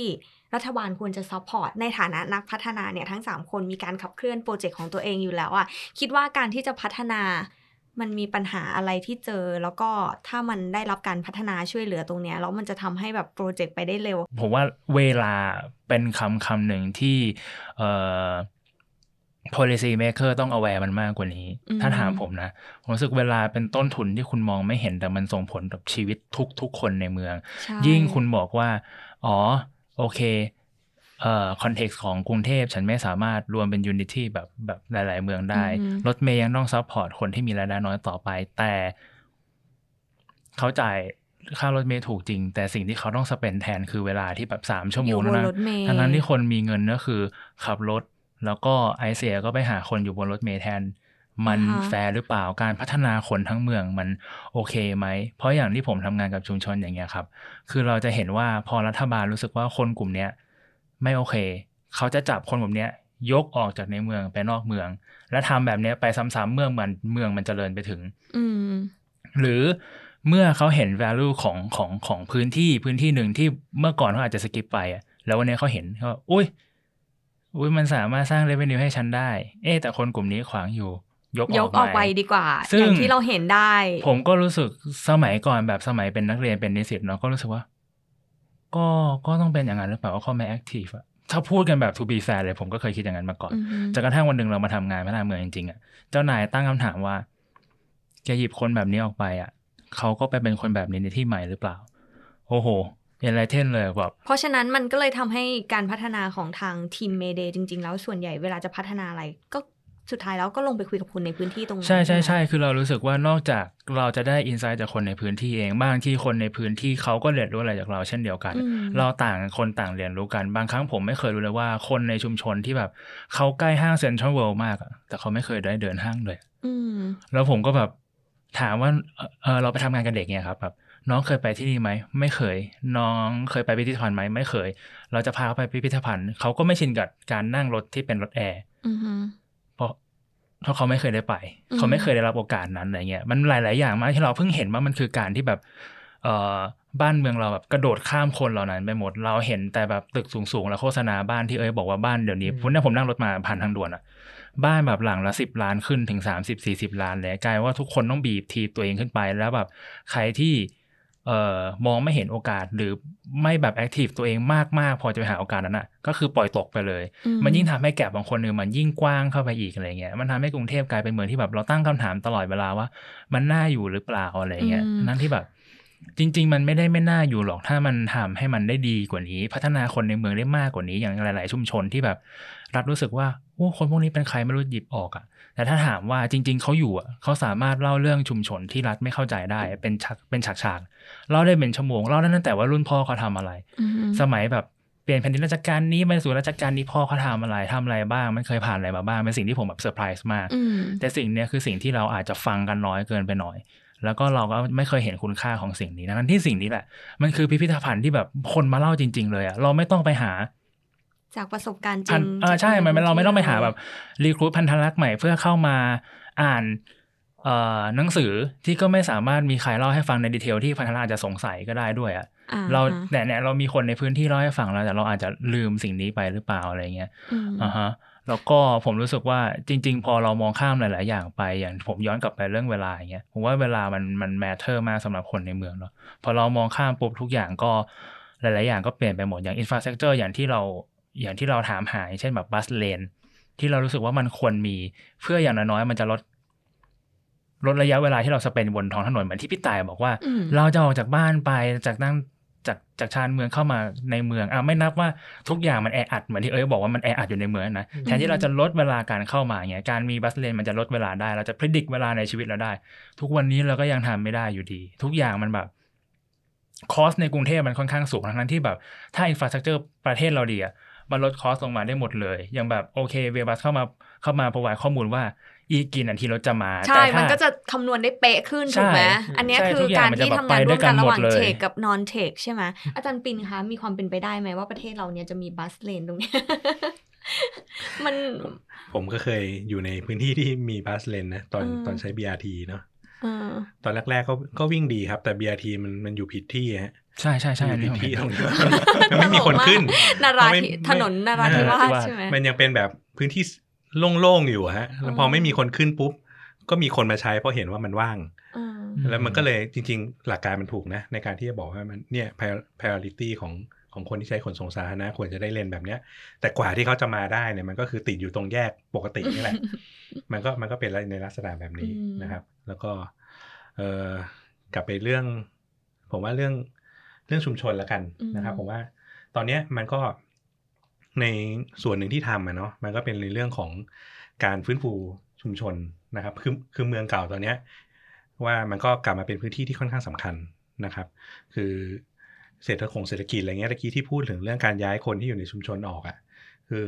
[0.54, 5.66] รัฐบาลควรจะ support ในฐานะนักพัฒนาเนี่ยทั้ง 3 คนมีการขับเคลื่อนโปรเจกต์ของตัวเองอยู่แล้วอะ
[5.98, 7.22] คิดว่าการที่จะพัฒนา
[8.00, 9.90] มันมีปัญหาอะไรที่เจอ แล้วก็
[10.28, 14.62] ถ้ามันได้รับการพัฒนาช่วยเหลือตรงเนี้ยแล้วมันจะทำให้แบบโปรเจกต์ไปได้เร็ว ผมว่า
[14.96, 15.34] เวลา
[15.88, 17.18] เป็นคำคำหนึ่งที่
[17.78, 17.90] เอ่
[18.26, 18.30] อ
[19.56, 22.50] policy maker ต้อง aware มันมากกว่านี้อืมถ้าถามผมนะ
[22.82, 28.68] ผมรู้สึกเวลาเป็นต้นทุนที่คุณมองไม่เห็นแต่มันส่งผลกับชีวิตทุกทุกคนในเมืองใช่ยิ่งคุณบอกว่า
[29.26, 29.36] อ๋อ
[29.98, 30.20] โอเค
[31.20, 38.28] เอ่อ context ของกรุงเทพฉันไม่สามารถรวมเป็น unity แบบแบบหลาย ๆ เมืองได้อืมรถเมล์ยังต้อง support คนที่มีรายได้น้อยต่อไป
[38.58, 38.74] แต่
[40.58, 40.96] เขาจ่าย
[41.58, 47.20] ค่ารถเมล์ถูกจริง แต่สิ่งที่เขาต้อง spend แทนคือเวลาที่แบบสามชั่วโมงอยู่บนนะรถเมล์ทั้งนั้นที่คนมีเงินก็คือ
[47.64, 48.02] ขับรถ
[48.46, 50.82] แล้วก็ไอเสียก็ไปหาคนอยู่บนรถเมล์แทน
[51.46, 54.08] มันอ่าฮะแฟร์หรือเปล่าการพัฒนาคนทั้งเมืองมัน
[54.52, 57.26] โอเคไหม เพราะอย่างที่ผมทำงานกับชุมชนอย่างเงี้ยครับ
[57.70, 60.30] คือเราจะเห็นว่าพอรัฐบาลรู้สึกว่าคนกลุ่มเนี้ย
[61.02, 61.34] ไม่โอเค
[61.96, 62.90] เขาจะจับคนกลุ่มเนี้ย
[63.32, 64.88] ยกออกจากในเมืองไปนอกเมือง
[65.30, 68.00] และทำแบบเนี้ยไปซ้ำๆเมื่อมันเมืองมันเจริญไปถึง
[68.36, 68.72] อืม
[69.40, 69.62] หรือ
[70.28, 73.46] เมื่อเขาเห็น value ของของของพื้นที่พื้นที่หนึ่งที่
[73.80, 76.44] เมื่อก่อนเขาอาจจะสกิปไปอะแล้ววันนี้เขาเห็นเขาอุ้ย
[77.56, 79.30] อุ้ยมันสามารถสร้าง revenue ให้ฉันได้
[79.64, 80.90] เอ๊ะแต่คนกลุ่มนี้ขวางอยู่
[81.38, 83.72] ยกยอกอกออกไปไปดีกว่า ซึ่งอย่างที่เราเห็นได้
[84.06, 84.68] ผมก็รู้สึก
[85.08, 87.62] สมัยก่อนแบบสมัยเป็นนักเรียนเป็นนิสิตเนาะก็รู้สึกว่า
[88.76, 88.86] ก็
[89.26, 95.78] ก็ต้องเป็นอย่างนั้นหรือเปล่าว่าเขาไม่ active อะถ้าพูดกันแบบ to be fair เลยผมก็เคยคิดอย่างนั้นมาก่อนอือฮึจนกระทั่งวันหนึ่งเรามาทำงานพัฒนาเมืองจริงๆอะ
[96.10, 97.16] เจ้านายตั้งคำถามว่า
[98.24, 99.50] แกหยิบคนแบบนี้ออกไปอะ
[99.96, 101.76] เขาก็ไปเป็นคนแบบนี้ในที่ใหม่หรือเปล่า
[102.48, 102.68] โอ้โห
[103.24, 109.22] เอนไลเทนเลยแบบเพราะฉะนั้นมันก็เลยทำให้การพัฒนาของทางทีมเมเดจริง ๆ แล้วส่วนใหญ่เวลาจะพัฒนาอะไร
[109.54, 109.58] ก็
[110.12, 113.64] สุดท้ายแล้วก็ลงไปคุยกับคุณในพื้นที่ตรงนั้นใช่ใช่ใช่ไหมคือเรารู้สึกว่านอกจาก
[113.96, 122.90] เราจะได้อินไซต์จากคนในพื้นที่เองบางที่คนในพื้นที่เขาก็เรียนรู้อะไรจากเราเช่นเดียวกันอืมเราต่างคนต่างเรียนรู้กันบางครั้งผมไม่เคยรู้เลยว่าคนในชุมชนที่แบบ
[123.34, 126.98] เขาใกล้ห้างเซ็นทรัลเวิลด์มากอะแต่เขาไม่เคยได้เดินห้างเลยอืม
[127.32, 127.90] แล้วผมก็แบบ
[128.60, 130.74] ถามว่าเอ่อเออเราไปทำงานกับเด็กเนี่ยครับแบบ
[131.10, 131.90] น้องเคยไปที่นี่ไหม
[132.20, 132.56] ไม่เคย
[132.98, 134.68] น้องเคยไปพิพิธภัณฑ์ไหม ไม่เคย
[135.12, 139.12] เราจะพาเขาไปพิพิธภัณฑ์เขาก็ไม่ชินกับการนั่งรถที่เป็นรถแอร์อือฮึ
[139.76, 139.90] เพราะ
[140.62, 141.34] เพราะเขาไม่เคยได้ไป
[141.70, 145.60] อืมเขาไม่เคยได้รับโอกาสนั้นอะไรเงี้ย มันหลาย ๆ อย่างมากที่เราเพิ่งเห็นว่ามันคือการที่แบบ
[146.24, 146.58] เอ่อ
[147.00, 154.02] บ้านเมืองเราแบบกระโดดข้ามคนเหล่านั้นไปหมด เราเห็นแต่แบบตึกสูงๆ แล้วโฆษณาบ้านที่เอ้ยบอกว่าบ้านเดี๋ยวนี้อืมผมเนี่ยผมนั่งรถมาผ่านทางด่วนอะ
[154.64, 159.68] บ้านแบบหลังละสิบล้านขึ้นถึงสามสิบสี่สิบล้านเลยกลายว่าทุกคนต้องบีบทีบตัวเองขึ้นไปแล้วแบบ
[160.10, 160.54] ใครที่
[161.26, 162.92] เอ่อมองไม่เห็นโอกาสหรือ
[163.42, 164.38] ไม่แบบแอคทีฟตัวเอง
[164.80, 172.86] มากๆ พอจะไปหาโอกาสนั้นอะก็คือปล่อยตกไปเลยอืมันยิ่งทำให้แก็บบางคนหนึ่งมันยิ่งกว้างเข้าไปอีกอะไรเงี้ยมันทำให้กรุงเทพกลายเป็นเมืองที่แบบเราตั้งคำถามตลอดเวลาว่า
[173.34, 175.44] มันน่าอยู่หรือเปล่าอะไรเงี้ยอืมนั่นที่แบบ
[176.18, 182.18] จริง ๆ มันไม่ได้ไม่น่าอยู่หรอกถ้ามันทำให้มันได้ดีกว่านี้ พัฒนาคนในเมืองได้มากกว่านี้อย่างหลาย ๆ ชุมชนที่แบบ
[182.74, 185.24] รัฐรู้สึกว่าโอ้คนพวกนี้เป็นใครไม่รู้หยิบออกอะ
[185.54, 194.64] แต่ถ้าถามว่าจริง ๆเขาอยู่อะเขาสามารถเล่าเรื่องชุมชนที่รัฐไม่เข้าใจได้ เป็นฉากเป็นฉากๆเล่าได้เป็นชั่วโมงเล่าได้ตั้งแต่ว่ารุ่นพ่อเขาทำอะไรอืมสมัยแบบ
[195.04, 203.56] เปลี่ยนแผ่นดินราชการนี้ไปสู่ราชการนี้พ่อเขาทำอะไรทำอะไรบ้างมันเคยผ่านอะไรมาบ้างเป็นสิ่งที่ผมแบบเซอร์ไพรส์มากอืมแต่สิ่งเนี้ยคือสิ่งที่เราอาจจะฟังกันน้อยเกินไปหน่อย
[204.04, 206.84] แล้วก็เราก็ไม่เคยเห็นคุณค่าของสิ่งนี้นะทั้งที่สิ่งนี้แหละ
[207.22, 210.32] มันคือพิพิธภัณฑ์ที่แบบคนมาเล่าจริง ๆ เลยอะเราไม่ต้องไปหา
[211.36, 213.76] จากประสบการณ์จพัรินงเออใช่จกมันเราไม่ต้องไปหาที่แบบ
[214.24, 215.76] รีครูทพันธลักษณ์ใหม่เพื่อเข้ามา
[216.42, 216.64] อ่าน
[217.44, 218.30] เอ่อหนังสือ
[218.64, 227.90] ที่ก็ไม่สามารถมีใครเล่าให้ฟังในดีเทลที่พันธลักษณ์อาจจะสงสัยก็ได้ด้วยอะอ่เราฮะแต่เนี่ยเรามีคนในพื้นที่เล่าให้ฟังแล้วแต่เราอาจจะลืมสิ่งนี้ไปหรือเปล่าอะไรเงี้ยอืมอ่าฮะ
[228.28, 235.92] แล้วก็ผมรู้สึกว่าจริง ๆ พอเรามองข้ามหลาย ๆ อย่างไปอย่างผมย้อนกลับไปเรื่องเวลาอย่างเงี้ยผมว่าเวลามันมันแมทเทอร์มากสำหรับคนในเมืองเนาะ
[236.24, 237.72] พอเรามองข้ามปุ๊บทุกอย่างก็
[238.40, 240.60] หลาย ๆ อย่างก็เปลี่ยนไปหมดอย่าง infrastructure อย่างที่เรา
[241.20, 243.00] อย่างที่เราถามหาอย่างเช่นแบบ bus lane
[243.58, 244.76] ที่เรารู้สึกว่ามันควรมี
[245.22, 246.20] เพื่ออย่างน้อยๆมันจะลด
[247.66, 251.50] ลดระยะเวลาที่เรา spend บนท้องถนนเหมือนที่พี่ต่ายบอกว่าอืมเราจะออกจากบ้านไป
[251.86, 252.14] จากนั่ง
[252.68, 253.78] จากจากชานเมืองเข้ามา
[254.10, 255.08] ในเมืองอะไม่นับว่า
[255.48, 262.72] ทุกอย่างมันแออัดเหมือนที่เอ้ยบอกว่ามันแออัดอยู่ในเมืองนะแทนที่เราจะลดเวลาการเข้ามาเงี้ยการมี bus lane มันจะลดเวลาได้ เราจะ predict เวลาในชีวิตเราได้
[263.20, 265.66] ทุกวันนี้เราก็ยังทำไม่ได้อยู่ดี ทุกอย่างมันแบบ
[266.92, 268.76] cost ในกรุงเทพมันค่อนข้างสูงทั้งนั้นที่แบบ
[269.14, 270.72] ถ้า infrastructure ประเทศเราดีอะ
[271.10, 273.84] มันลด cost ลงมาได้หมดเลย อย่างแบบโอเค ViaBus เข้ามา
[274.22, 275.22] เข้ามา predict ข้อมูลว่า
[275.70, 279.00] อีกกี่นาทีที่รถจะมา ใช่แต่ถ้ามันก็จะคำนวณได้เป๊ะขึ้นใช่ถูกไหม
[279.38, 282.62] อันเนี้ยใช่คือทุกอย่าการงมันจะที่แบบทำงานร่วมกันไปด้วยกันระหว่างหมดเลยเทคกับ non-tech ใช่ไหม
[282.94, 286.34] อาจารย์ปินคะมีความเป็นไปได้ไหมว่าประเทศเราเนี่ยจะมี bus lane ตรงเนี้ย
[288.04, 288.14] มัน
[288.94, 292.82] ผมก็เคยอยู่ในพื้นที่ที่มีบัสเลนนะตอนอืมตอนใช้ BRT เนาะ
[293.22, 293.52] เออ
[293.84, 298.40] ตอนแรกๆก็ก็วิ่งดีครับ แต่ BRT มันมันอยู่ผิดที่ฮะ ใช่ใช่ใช่ออันยู่นี้ผิดผมที่เห็นตรงนี้
[299.10, 299.82] มันไม่มีคนขึ้น
[300.24, 303.42] นาราไม่ธิไม่ถนนนาราธิวาสใช่ไหมมันยังเป็นแบบพื้นที่
[304.20, 306.12] โล่งๆอยู่ฮะแล้วพอไม่มีคนขึ้นปุ๊บ
[306.70, 308.18] ก็มีคนมาใช้เพราะเห็นว่ามันว่าง
[308.54, 308.58] เอ
[309.04, 312.28] อแล้วมันก็เลยจริง ๆ หลักการมันถูกนะ ในการที่จะบอกว่ามันเนี่ย
[312.80, 313.52] priority ของ
[313.94, 315.98] ของคนที่ใช้ขนส่งสาธารณะควรจะได้เลนแบบเนี้ย
[316.40, 319.56] แต่กว่าที่เขาจะมาได้เนี่ยมันก็คือติดอยู่ตรงแยกปกตินี่แหละ
[320.32, 322.92] มันก็มันก็เป็นในลักษณะแบบนี้อืมนะครับ แล้วก็
[323.76, 324.10] เอ่อ
[324.74, 325.24] กลับไปเรื่อง
[326.10, 326.54] ผมว่าเรื่อง
[327.26, 328.02] เรื่องชุมชนแล้วกัน
[328.36, 328.80] นะครับ ผมว่า
[329.36, 330.00] ตอนเนี้ยมันก็
[331.20, 331.26] ใน
[331.82, 333.70] ส่วนหนึ่งที่ทำอะเนาะมันก็เป็นในเรื่องของ
[334.44, 334.92] การฟื้นฟู
[335.42, 335.74] ชุมชน
[336.16, 337.56] นะครับคือคือเมืองเก่าตอนเนี้ย
[338.44, 340.34] ว่ามันก็กลับมาเป็นพื้นที่ที่ค่อนข้างสำคัญ
[340.84, 341.06] นะครับ
[341.54, 341.72] คือ
[342.64, 346.16] เศรษฐคงเศรษฐกิจอะไรเงี้ยตะกี้ที่พูดถึงเรื่องการย้ายคนที่อยู่ในชุมชนออกอะ่ะ
[346.68, 346.86] คือ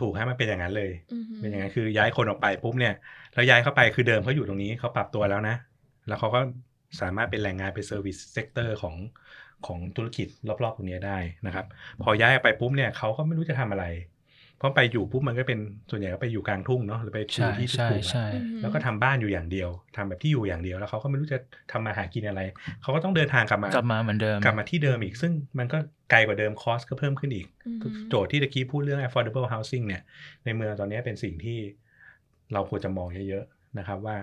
[0.00, 2.94] ถูกให้มันเป็นอย่างนั้นเลยอือฮึเป็นอย่างนั้นคือย้ายคนออกไปปุ๊บเนี่ย
[3.34, 5.56] แล้วย้ายเข้าไปคือเดิมเขาอยู่ตรงนี้เขาปรับตัวแล้วนะ
[6.08, 6.40] แล้วเขาก็
[7.00, 8.94] สามารถเป็นแรงงานเป็น service sector ของ
[9.66, 11.66] ของธุรกิจรอบๆตรงนี้ได้นะครับ
[12.02, 13.86] พอย้ายออกไปปุ๊บเนี่ยเขาก็ไม่รู้จะทำอะไร
[14.58, 21.38] เพราะไปอยู่ปุ๊บมันก็เป็นส่วนใหญ่ก็ไปอยู่กลางทุ่งเนาะหรือไปอยู่ใช่ที่ใช่ถูกๆอะใช่อืมแล้วก็ทำบ้านอยู่อย่างเดียวทำแบบที่อยู่อย่างเดียวแล้วเขาก็ไม่รู้จะ
[21.72, 22.40] ทำมาหากินอะไร
[22.82, 25.78] เขาก็ต้องเดินทางกลับมากลับมาเหมือนเดิมกลับมาที่เดิมอีก ซึ่งมันก็
[26.10, 27.78] ไกลกว่าเดิมคอสก็เพิ่มขึ้นอีกอืม
[28.08, 30.02] โจทย์ที่ตะกี้พูดเรื่อง affordable housing เนี่ย
[30.44, 31.58] ในเมืองตอนนี้เป็นสิ่งที่
[32.52, 34.16] เราควรจะมองเยอะๆนะครับว่า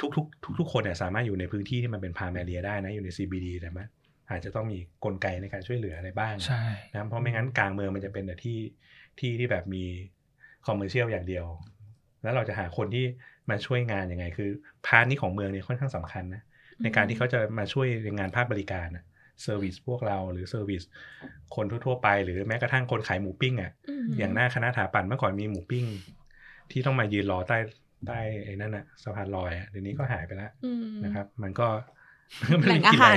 [0.00, 3.86] ทุกๆทุกๆคนเนี่ยสามารถอยู่ในพื้นที่ที่มันเป็นพา m มเรียได้นะอยู่ใน CBD แต่มัน
[4.30, 6.62] อาจจะต้องมีกลไกในการช่วยเหลืออะไรบ้างใช่
[6.92, 8.58] นะครับเพราะไม่งั้นกลางเมืองมันจะเป็นแต่ที่
[9.18, 9.84] ที่ที่แบบมี
[10.66, 11.46] commercial อย่างเดียว
[12.22, 13.04] แล้วเราจะหาคนที่
[13.50, 14.50] มาช่วยงานยังไง คือ
[14.86, 16.42] part นี้ของเมืองเนี่ยค่อนข้างสำคัญนะ
[16.82, 19.04] ในการที่เขาจะมาช่วยในงานภาคบริการนะ
[19.42, 20.82] service พวกเราหรือ service
[21.54, 23.72] คนทั่วๆไป หรือแม้กระทั่งคนขายหมูปิ้งอะ
[24.04, 25.86] มอย่างหน้าคณะถาปัตย์เมื่อก่อนมีหมูปิ้ง
[26.70, 27.58] ที่ต้องมายืนรอใต้
[28.06, 31.68] ใต้ไอ้นั่นอะสะพานลอยอะเดี๋ยวนี้ก็หายไปแล้วอืมนะครับ มันก็
[32.66, 33.16] แหล่งอาหาร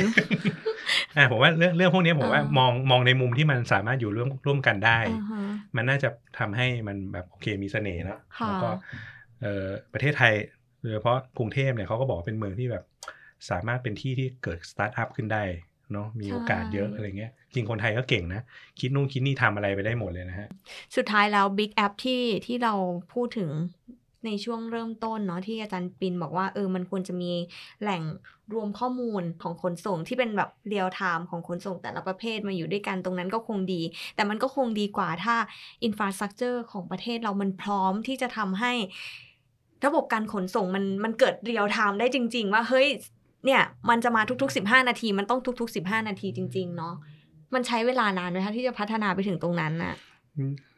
[1.18, 5.42] อะผมว่าเรื่องเรื่องพวกนี้ผมว่าอ่ามมองมองในมุมที่มันสามารถอยู่ร่วมร่วมกันได้อ่าฮะ
[5.76, 6.10] มันน่าจะ
[6.40, 8.70] ทำให้มันแบบโอเคมีเสน่ห์เนอะค่ะแล้วก็
[9.42, 10.34] เอ่อประเทศไทย
[10.82, 12.84] โดยเฉพาะกรุงเทพเนี่ยเขาก็บอกว่าเป็นเมืองที่แบบ
[13.50, 15.44] สามารถเป็นที่ที่เกิดสตาร์ทอัพขึ้นได้
[15.94, 18.42] เนาะมีโอกาสเยอะอะไรเงี้ย จริงคนไทยก็เก่งนะ
[18.80, 20.48] คิดนู่นคิดนี่ทำอะไรไปได้หมดเลยนะฮะ
[20.96, 22.74] สุดท้ายแล้ว Big App ที่ที่เรา
[23.14, 23.52] พูดถึง
[24.26, 27.32] ในช่วงเริ่มต้นเนาะที่อาจารย์ปินบอกว่าเออมันควรจะมี
[27.82, 28.02] แหล่ง
[28.54, 33.82] รวมข้อมูลของขนส่งที่เป็นแบบ real-time ของขนส่งแต่ละประเภทมาอยู่ด้วยกันตรงนั้นก็คงดี
[34.16, 35.36] แต่มันก็คงดีกว่าถ้า
[35.84, 38.74] infrastructure ของประเทศเรามันพร้อมที่จะทำให้
[39.86, 42.88] ระบบการขนส่งมันมันเกิด real-time ได้จริง ๆ ว่าเฮ้ย
[43.46, 46.94] เนี่ยมันจะมาทุก ๆ 15 นาที มันต้องทุก ๆ 15 นาทีจริง ๆ เนาะ
[47.54, 49.94] มันใช้เวลานานไหมคะที่จะพัฒนาไปถึงตรงนั้นน่ะ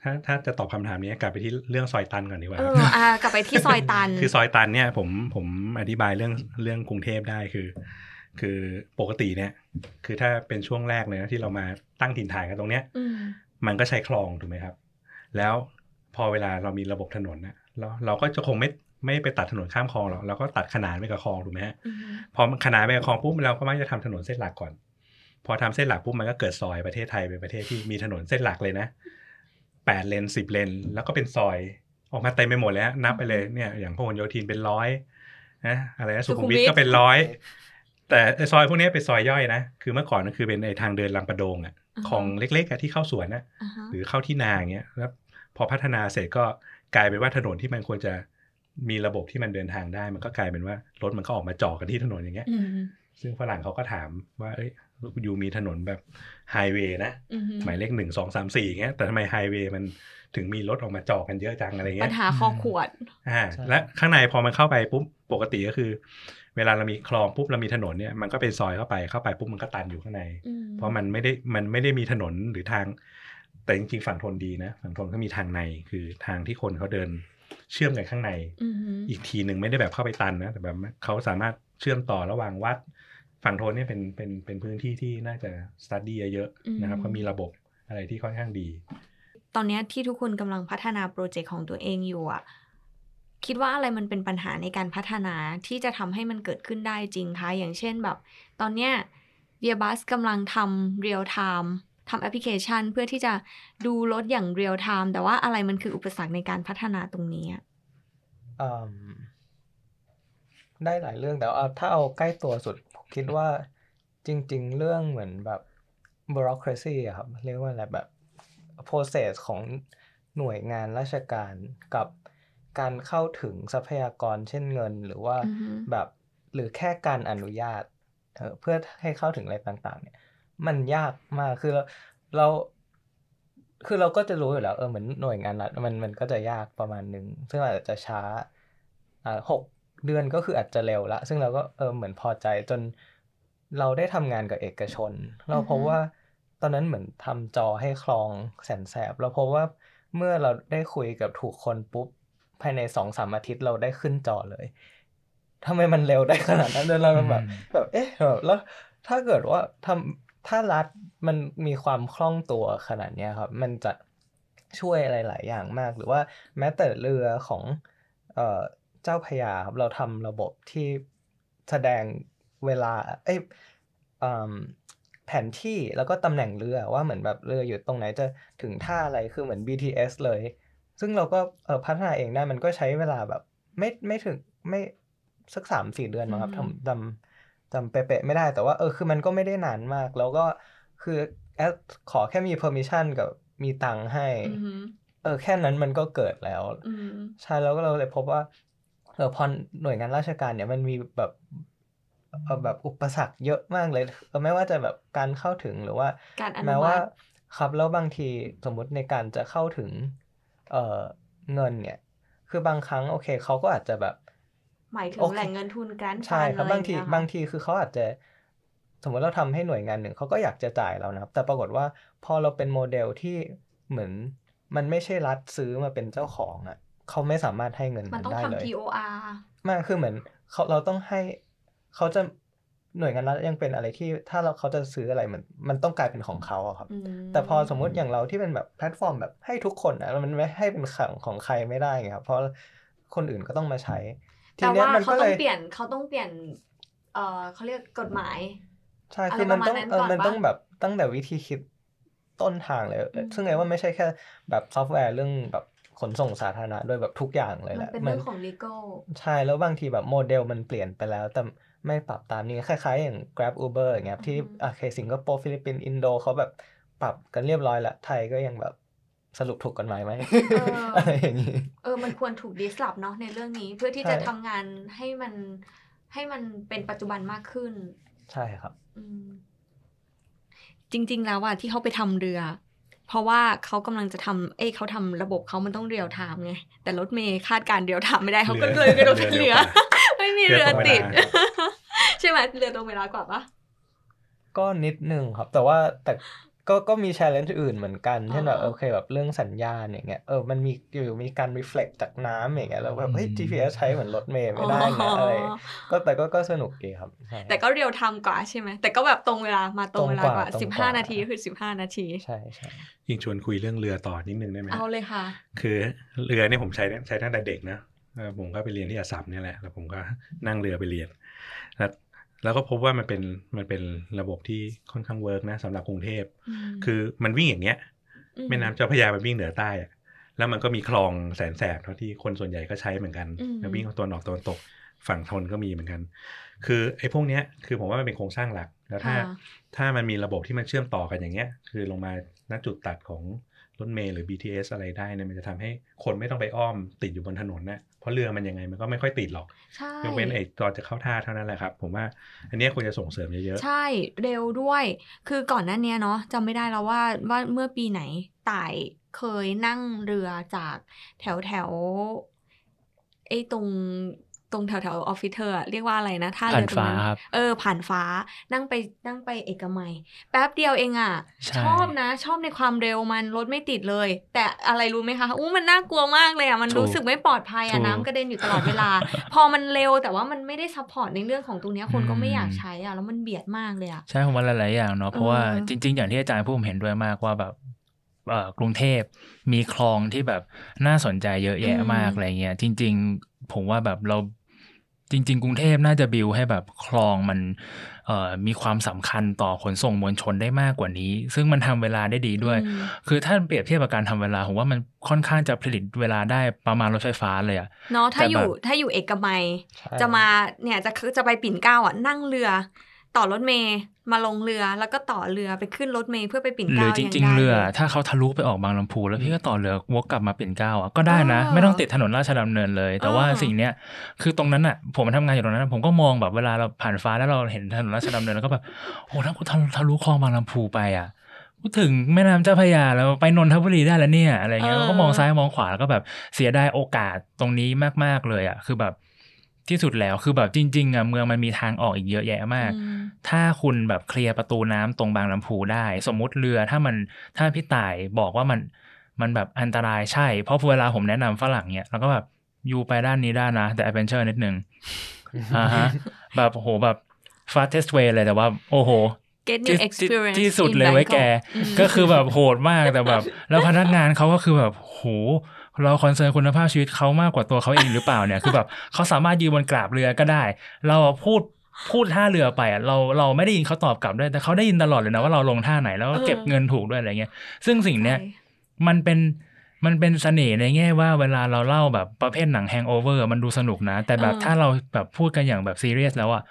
[0.04, 5.46] ถ้าถ้าจะตอบคำถามนี้กลับไปที่เรื่องซอยตันก่อนดีกว่าเอออ่ากลับไปที่ซอยตัน คือซอยตันเนี่ยผมผม
[5.80, 6.34] อธิบายเรื่อง
[6.64, 7.68] เรื่องกรุงเทพได้คือ
[8.40, 8.58] คือ
[9.00, 9.52] ปกติเนี่ย
[10.06, 11.66] คือถ้าเป็นช่วงแรกเลยนะที่เรามา
[12.02, 13.16] ตั้งถิ่นฐานกันตรงเนี้ยอืม
[13.68, 14.76] มันก็ใช้คลองถูกไหมครับ
[15.38, 15.54] แล้ว
[16.16, 18.70] พอเวลาเรามีระบบถนนนะเราเราก็จะคงไม่
[19.06, 24.72] ไม่ไปตัดถนนข้ามคลองหรอกเราก็ตัดขนานไปกับคลองถูกไหมฮะอือฮึพอมันขนานไปกับคลองปุ๊บเราก็มักจะทำถนนเส้นหลักก่อน
[25.46, 28.88] พอทำเส้นหลักปุ๊บมันก็เกิดซอยประเทศไทยเป็นประเทศที่มีถนนเส้นหลักเลยนะ
[29.90, 31.58] แปดเลนสิบเลน แล้วก็เป็นซอย
[32.12, 34.90] ออกมาเต็มไปหมดเลยฮะนับไปเลยเนี่ย อย่างพหลโยธินเป็นร้อย
[35.68, 37.18] นะอะไรนะสุขุมวิทก็เป็นร้อย
[38.10, 41.74] แต่ไอ้ซอยพวกนี้เป็นซอยย่อยนะ คือเมื่อก่อนก็คือเป็นไอ้ทางเดินลำประโดงอะ
[42.10, 45.10] ของเล็กๆอะที่เข้าสวนนะอ่าฮะหรือเข้าที่นาอย่างเงี้ยแล้ว
[45.56, 46.44] พอพัฒนาเสร็จก็
[46.96, 48.14] กลายเป็นว่าถนนที่มันควรจะ
[48.90, 52.68] มีระบบที่มันเดินทางได้ มันก็กลายเป็นว่ารถมันก็ออกมาจอดกันที่ถนนอย่างเงี้ยอืม
[53.22, 54.10] ซึ่งฝรั่งเขาก็ถาม
[54.42, 54.70] ว่าเอ้ย
[55.24, 56.00] อยู่มีถนนแบบ
[56.52, 59.84] ไฮเวย์นะอือฮึหมายเลขหนึ่งสองสามสี่เงี้ยแต่ทำไมไฮเวย์มัน
[60.36, 62.90] ถึงมีรถออกมาจอดกันเยอะจังอะไรปัเงี้ญยหาคอขวด
[63.30, 65.90] อ่าใช่และข้างในพอมันเข้าไปปุ๊บปกติก็คือ
[66.58, 72.86] เวลาเรามีคลองปุ๊บเรามีถนนเนี่ยมันก็เป็นซอยเข้าไปเข้าไปปุ๊บมันก็ตันอยู่ข้างในอืมเพราะมันไม่ได้มันไม่ได้มีถนนหรือทาง
[73.66, 77.10] แต่จริงๆฝั่งทนดีนะ ฝั่งทนเขามีทางในคือทางที่คนเขาเดิน
[77.74, 78.32] เชื่อมกันข้างใน
[78.64, 82.78] อือฮึอีกทีหนึ่งไม่ได้แบบเข้าไปตันนะแต่แบบเขาสามารถเชื่อมต่อระหว่างวัด
[83.44, 85.52] ฝั่งโทนเนี่ยเป็นเป็นเป็นพื้นที่ที่น่าจะ
[85.84, 87.50] สตัดดี้เยอะๆนะครับเขามีระบบ
[87.88, 88.68] อะไรที่ค่อนข้างดี
[89.56, 92.44] ตอนเนี้ยที่ทุกคนกำลังพัฒนาโปรเจกต์ของตัวเองอยู่อะ
[93.46, 95.36] คิดว่าอะไรมันเป็นปัญหาในการพัฒนา
[95.68, 98.18] ที่จะทำให้มันเกิดขึ้นได้จริงคะ อย่างเช่นแบบ
[98.62, 98.94] ตอนเนี้ย
[99.60, 101.74] ViaBus กำลังทำ real-time
[102.10, 103.34] ทำแอปพลิเคชันเพื่อที่จะ
[103.86, 107.64] ดูรถอย่าง real-time แต่ว่าอะไรมันคืออุปสรรคในการพัฒนาตรงนี้อะ
[108.62, 108.72] อื
[109.12, 109.12] ม
[110.86, 113.48] ได้หลายเรื่องแต่ว่าถ้าเอาใกล้ตัวสุดผม คิดว่า
[114.28, 115.62] จริง ๆ เรื่องเหมือนแบบ
[116.34, 118.08] bureaucracy อะครับ เรียกว่าอะไรแบบ
[118.90, 119.62] process ของ
[120.38, 121.54] หน่วยงานราชการ
[121.96, 122.08] กับ
[122.80, 126.08] การเข้าถึงทรัพยากรเช่นเงิน หรือว่าอือฮึแบบ
[126.54, 127.84] หรือแค่การอนุญาต
[128.36, 130.16] เอ่อเพื่อให้เข้าถึงอะไรต่าง ๆ เนี่ย
[130.68, 131.84] มันยากมากคือเรา
[132.36, 132.48] เรา
[133.86, 138.22] คือเราก็จะรู้อยู่แล้วเออเหมือนหน่วยงานรัฐมันมันก็จะยากประมาณหนึ่งซึ่งอาจจะช้า
[139.26, 139.62] อ่าหก
[140.06, 142.82] เดือนก็คืออาจจะเร็วละ ซึ่งเราก็เออเหมือนพอใจจน
[143.78, 145.14] เราได้ทำงานกับเอกชน
[145.48, 146.00] เราพบอือฮึว่า
[146.60, 148.32] ตอนนั้นเหมือนทำจอให้คลอง
[148.66, 149.64] แสนแสบ เราพบว่า
[150.16, 152.08] เมื่อเราได้คุยกับถูกคนปุ๊บ
[152.60, 154.66] ภายในสองสามอาทิตย์เราได้ขึ้นจอเลย
[155.66, 157.44] ทำไมมันเร็วได้ขนาดนั้นเดินเราแบบอืม
[157.74, 158.58] แบบเอ๊ะแบบแล้ว
[159.08, 160.86] ถ้าเกิดว่าทำถ้ารัฐ
[161.28, 161.38] มัน
[161.68, 163.92] มีความคล่องตัวขนาดเนี้ยครับ มันจะ
[164.80, 166.22] ช่วยอะไรหลายอย่างมาก หรือว่า
[166.60, 167.64] แม้แต่เรือของ
[169.04, 170.82] เอ่อเจ้าพระยาครับเราทำระบบที่
[171.70, 172.06] แสดง
[172.66, 172.88] เวลา
[173.24, 173.38] เอ้ย
[174.22, 174.54] อืม
[175.24, 178.24] แผนที่แล้วก็ตำแหน่งเรือว่าเหมือนแบบเรืออยู่ตรงไหนจะ
[178.60, 180.42] ถึงท่าอะไรคือเหมือน BTS เลย
[181.00, 183.42] ซึ่งเราก็เออพัฒนาเองได้มันก็ใช้เวลาแบบ
[183.80, 184.38] ไม่ไม่ถึง
[184.70, 184.78] ไม่
[185.56, 190.42] สักสามสี่เดือนมั้งครับอืมทำจำจำเป๊ะๆไม่ได้แต่ว่าเออคือมันก็ไม่ได้นานมาก แล้วก็
[191.00, 191.14] คือ
[191.56, 191.74] แอด
[192.08, 193.28] ขอแค่มี permission กับ
[193.64, 194.74] มีตังค์ให้อือฮึ
[195.22, 197.12] เออแค่นั้นมันก็เกิดแล้วอืม
[197.44, 198.42] ใช่แล้วก็เราเลยพบว่า
[199.16, 199.44] เออพอ
[199.82, 201.30] หน่วยงานราชการเนี่ยมันมีแบบ
[202.30, 206.08] เออแบบอุปสรรคเยอะมากเลยเออไม่ว่าจะแบบการเข้าถึงหรือว่า
[206.40, 207.06] การอนุแม้มัว่าติ
[207.54, 208.24] ครับแล้วบางที
[208.64, 209.92] สมมุติในการจะเข้าถึง
[210.68, 210.78] เอ่อ
[211.54, 211.96] เงินเนี่ย
[212.50, 214.14] คือบางครั้งโอเคเขาก็อาจจะแบบ
[214.94, 218.02] หมายถึงโอเคแหล่งเงินทุนแกรนด์ใช่ครับอะไรบางทีอย่เยค่ะบางทีคือเขาอาจจะ
[219.04, 221.86] สมมติเราทำให้หน่วยงานหนึ่งเขาก็อยากจะจ่ายเรานะครับ แต่ปรากฏว่า
[222.22, 223.30] พอเราเป็นโมเดลที่
[223.90, 224.12] เหมือน
[224.76, 226.76] มันไม่ใช่รัฐซื้อมาเป็นเจ้าของอะ
[227.10, 229.18] เขาไม่สามารถให้เงินมันต้องได้เลยทำ TOR
[229.66, 230.16] ไมากคือเหมือน
[230.50, 231.18] เขาเราต้องให้
[231.94, 232.20] เขาจะ
[232.98, 242.40] หน่วยงานรัฐยังเป็นอะไรที่ถ้าเราเขาจะซื้ออะไรมันมันต้องกลายเป็นของเขาอะครับอืมแต่พอสมมุติอย่างเราที่เป็นแบบแพลตฟอร์มแบบให้ทุกคนนะแล้วมันไม่ให้เป็นของของใครไม่ได้ไงครับ เพราะ
[243.12, 243.94] คนอื่นก็ต้องมาใช้
[244.60, 246.32] ทีแต่เนี้ยว่ามันเขาก็ต้เลองยเปลี่ยนเขาต้องเปลี่ยน
[247.12, 247.22] เอ่อ
[247.54, 248.40] เขาเรียกกฎหมาย
[249.14, 251.60] ใช่อะไรคือมันต้องประมาณนั้นเออก่อนมันปะต้องแบบตั้งแต่วิธีคิด
[252.38, 254.06] ต้นทางเลยอืมซึ่งไงว่าไม่ใช่แค่
[254.50, 255.64] แบบซอฟต์แวร์เรื่องแบบ
[256.00, 258.80] ขนส่งสาธารณะด้วยแบบทุกอย่างเลยมัแหนละเป็นมัเรื่องของ legal
[259.20, 261.40] ใช่แล้วบางทีแบบโมเดลมันเปลี่ยนไปแล้ว แต่
[261.88, 266.50] ไม่ปรับตามนี้คล้ายๆ อย่าง Grab Uber อย่างเงี้ยครับที่อือฮึอะเคสิงคโปร์ฟิลิปปินส์อินโดเขาแบบ
[267.00, 268.74] ปรับกันเรียบร้อยแล้วไทยก็ยังแบบ
[269.38, 270.14] สรุปถูกกฎหมายไหม
[270.96, 271.52] อะไรอย่างนี้
[271.84, 274.66] เออมันควรถูก disrupt เนาะในเรื่องนี้เพื่อที่ใช่จะทำงาน
[274.98, 275.34] ให้มัน
[276.14, 277.74] ให้มันเป็นปัจจุบันมากขึ้น
[278.32, 279.26] ใช่ครับอืม
[280.92, 282.40] จริง ๆ แล้วอะที่เขาไปทำเรือ
[283.10, 286.54] เพราะว่าเขากำลังจะทำเอ้ยเขาทำระบบเขามันต้อง real-time ไง
[286.84, 289.64] แต่รถเมย์คาดการณ์ real-time ไม่ได้เขาก็เรือเลยกระโดดเรือเรือเร็วกว่า
[290.18, 291.02] ไม่มีเรืเรืออตรงเวลาติด
[292.20, 293.42] ใช่ไหมเรือตรงเวลากว่าปะ
[294.58, 296.14] ก็นิดนึงครับ แต่ว่าแต่
[296.70, 305.34] ก็ก็มี challenge อื่นเหมือนกันเช่นแบบอ๋อโอเคแบบเรื่องสัญญาณอย่างเงี้ยเออมันมีอยู่มีการ reflect จากน้ำอย่างเงี้ยแล้วแบบเฮ้ยอืม GPS ใช้เหมือนรถเมล์ไม่ได้นะอะไร
[305.92, 312.70] ก็แต่ก็ก็สนุกดีครับใช่แต่ก็ real-time กว่าใช่ไหมแต่ก็แบบตรงเวลามาตรงเวลากว่าตรงกว่าตรงกว่า15 นาทีคือ15 นาทีใช่ใช่
[313.08, 315.24] ยิ่งชวนคุยเรื่องเรือต่อนิดนึงได้ไหมเอาเลยค่ะ
[315.62, 315.78] คือ
[316.26, 317.80] เรือเนี่ยผมใช้ใช้ตั้งแต่เด็กนะ
[318.16, 320.00] เออผมก็ไปเรียนที่อัสสัมเนี่ยแหละแล้วผมก็
[320.48, 321.08] นั่งเรือไปเรียน
[321.78, 321.92] แล้ว
[322.44, 323.22] แล้วก็พบว่ามันเป็น
[323.58, 323.82] มันเป็น
[324.20, 324.62] ระบบที่
[324.92, 326.24] ค่อนข้าง work นะสำหรับกรุงเทพ
[326.86, 327.78] คือมันวิ่งอย่างเงี้ย
[328.50, 329.90] แม่น้ำเจ้าพระยามันวิ่งเหนือใต้อะ
[330.38, 334.60] แล้วมันก็มีคลองแสนแสบเท่าที่คนส่วนใหญ่ก็ใช้เหมือนกันอืมแล้ววิ่งตะวันออกตะวันตก
[335.08, 336.02] ฝั่งทนก็มีเหมือนกัน
[336.66, 339.24] คือไอ้พวกเนี้ยคือผมว่ามันเป็นโครงสร้างหลัก แล้วถ้าค่ะ
[339.76, 342.12] ถ้ามันมีระบบที่มันเชื่อมต่อกันอย่างเงี้ย คือลงมา
[342.52, 343.24] ณจุดตัดของ
[343.80, 345.70] รถเมล์หรือ BTS อะไรได้เนี่ยมันจะทำให้
[346.04, 352.06] คนไม่ต้องไปอ้อมติดอยู่บนถนนนะเพราะเรือมันยังไงมันก็ไม่ค่อยติดหรอกใช่ยกเว้นไอ้ตอนจะเข้าท่าเท่านั้นแหละครับ ผมว่า
[352.50, 353.86] อันเนี้ยควรจะส่งเสริมเยอะใช่
[354.24, 354.84] เร็วด้วย
[355.28, 358.02] คือก่อนหน้าเนี้ยเนาะจำไม่ได้แล้วว่าว่าเมื่อปีไหน
[358.52, 358.74] ต่าย
[359.18, 360.78] เคยนั่งเรือจาก
[361.20, 361.70] แถวแถว
[363.28, 363.66] ไอ้ตรง
[364.52, 368.04] ตรงแถวแถวออฟฟิศเธออะเรียกว่าอะไรนะท่าเรือตรงนั้นผ่านฟ้าครับเออ ผ่านฟ้า
[368.54, 368.74] นั่งไป
[369.08, 369.94] นั่งไปเอกมัย
[370.32, 371.14] แป๊บเดียวเองอะ
[371.46, 378.90] ใช่ชอบนะ ชอบในความเร็วมันรถไม่ติดเลย แต่อะไรรู้ไหมคะอู้มันน่ากลัวมากเลยอะมันถูกรู้สึกไม่ปลอดภัยถูอะกน้ำกระเด็นอยู่ตลอดเวลา
[379.34, 387.54] พอมันเร็วแต่ว่ามันไม่ได้ support ในเรื่องของตรงเนี้ยคนก็ไม่อืมอยากใช้อะแล้วมันเบียดมากเลยอะใช่ผมว่าหลายๆอย่างเนาะเพราะว่าเออจริง ๆ อย่างที่อาจารย์พูดผมเห็นด้วยมากว่าแบบ
[388.30, 389.02] เอ่อกรุงเทพ
[389.54, 390.42] มีคลองที่แบบ
[390.88, 392.94] น่าสนใจเยอะแยะมากอะไรเงี้ยจริง
[393.24, 394.18] ๆ ผมว่าแบบเรา
[395.12, 397.40] จริง ๆ กรุงเทพน่าจะบิวให้แบบคลองมัน
[398.08, 409.44] เอ่อมีความสำคัญต่อขนส่งมวลชนได้มากกว่านี้ ซึ่งมันทำเวลาได้ดีด้วยอืมคือถ้าเปรียบเทียบกับการทำเวลาผมว่ามันค่อนข้างจะผลิตเวลาได้ประมาณรถไฟฟ้าเลยอะเนาะถ้าแต่อแบบยู่ถ้าอยู่เอกมัย
[409.78, 410.26] ใช่จะมา
[410.64, 412.50] เนี่ยจะจะไปปิ่นเกล้าอะนั่งเรือ
[413.18, 413.78] ต่อรถเมย์
[414.12, 423.72] มาลงเรือแล้วก็ต่อเรือไปขึ้นรถเมย์เพื่อไปปิ่นหเกรืล้าอจยังริงได้ๆเรือลยถ้าเขาทะลุไปออกบางลำพู แล้วพี่ก็ต่อเรือวกกลับมาปิ่นเกล้าอะก็ได้นะเออไม่ต้องติดถนนราชดำเนินเลย แต่ว่าเออสิ่งเนี้ย
[424.22, 428.64] คือตรงนั้นอะ ผมทำงานอยู่ตรงนั้นอะผมก็มองแบบเวลาเราผ่านฟ้าแล้วเราเห็นถนนราชดำเนินแล้วก็แบบ
[429.08, 431.08] โอ้ถ้ากูทะทะลุคลองบางลำพูไปอะ
[431.62, 436.04] กูถึงแม่น้ำเจ้าพระยาแล้วไปนนทบุรีได้แล้วเนี่ยอะไรเงี้ยเออก็มองซ้ายมองขวาแล้วก็แบบ
[436.36, 437.70] เสียดายโอกาสตรงนี้
[438.04, 438.94] มากๆเลยอะคือแบบ
[439.70, 443.00] ที่สุดแล้วคือแบบจริง ๆอะเมืองมันมีทางออกอีกเยอะแยะมากอืม
[443.30, 446.96] ถ้าคุณแบบเคลียร์ประตูน้ำตรงบางลำพูได้ สมมุติเรือถ้ามัน
[447.38, 448.60] ถ้าพี่ต่ายบอกว่ามัน
[449.22, 452.26] มันแบบอันตรายใช่ เพราะเวลาผมแนะนำฝรั่งเนี่ยแล้วก็แบบ
[452.68, 454.56] อยู่ไปด้านนี้ได้นะ แต่ adventure นิดนึง
[455.58, 455.88] อ่าฮะ
[456.38, 456.98] แบบโหแบบ
[457.54, 458.92] fastest way เลยแต่ว่า โอ้โห
[459.50, 465.02] get ที่ new experience ที่สุด in เลยไว้แก Bangkok อืมก็คือแบบโหดมากแต่แบบ แล้วพนักงานเขาก็คือแบบโห
[465.84, 470.44] เรา concern คุณภาพชีวิตเขามากกว่าตัวเขาเองหรือเปล่าเนี่ยคือแบบเขาสามารถยืนบนกราบเรือก็ได้
[470.88, 471.42] เราพูด
[471.92, 477.32] พูดท่าเรือไปอะเราเราไม่ได้ยินเขาตอบกลับด้วยแต่เขาได้ยินตลอดเลยนะว่าเราลงท่าไหนแล้วก็เก็บเออเงินถูกด้วยอะไรเงี้ย
[477.66, 478.28] ซึ่งสิ่งเนี้ยใช่
[478.88, 479.20] มันเป็น
[479.86, 486.44] มันเป็นเสน่ห์ในแง่ว่าเวลาเราเล่าแบบประเภทหนัง Hangover มันดูสนุกนะ แต่แบบเออถ้าเราแบบพูดกันอย่างแบบซีเรียสแล้วอะ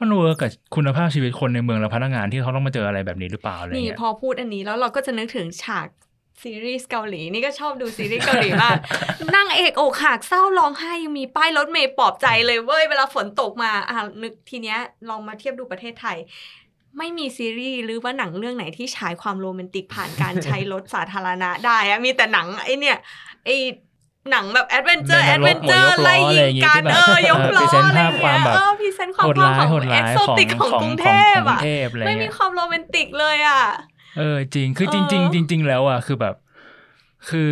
[0.00, 5.88] มัน work กับคุณภาพชีวิตคนในเมืองและพนักงานที่เขาต้องมาเจออะไรแบบนี้หรือเปล่าอะไรนี่เงี้ยพอพูดอันนี้แล้วเราก็จะนึกถึงฉาก
[6.42, 8.76] ซีรีส์เกาหลีนี่ก็ชอบดูซีรีส์เกาหลีมาก
[9.34, 14.78] นั่งเอกอกหักเศร้าร้องไห้ยังมีป้ายรถเมย์ปลอบใจเลยเว้ยเวลาฝนตกมาอะนึกทีเนี้ย
[15.08, 16.18] ลองมาเทียบดูประเทศไทย
[16.98, 22.98] ไม่มีซีรีส์หรือว่าหนังเรื่องไหนที่ฉายความโรแมนติกผ่านการใช้รถสาธารณะได้อะมีแต่หนังไอเนี่ย
[23.44, 23.50] ไอ
[24.30, 33.62] หนังแบบแอดเวนเจอร์แม่แอดนรเวกนหมเจวอยกร์ล้อไล่อะไรยิอย่างงงี้กันที่แบบเออยกเออล้อ present อะไรภาพความเงี้ยแบบเออพรีเซนต์ความโหดภาพร้ายของโหดเอ็ร้ากยโซของติกของของกรุงเทพของกรุอะงเทพอะไรไม่มีเงี้ยความโรแมนติกเลยอะ
[34.18, 36.34] เออจริงคือจริงเออๆจริง ๆ แล้วอะคือแบบ
[37.28, 37.50] คือ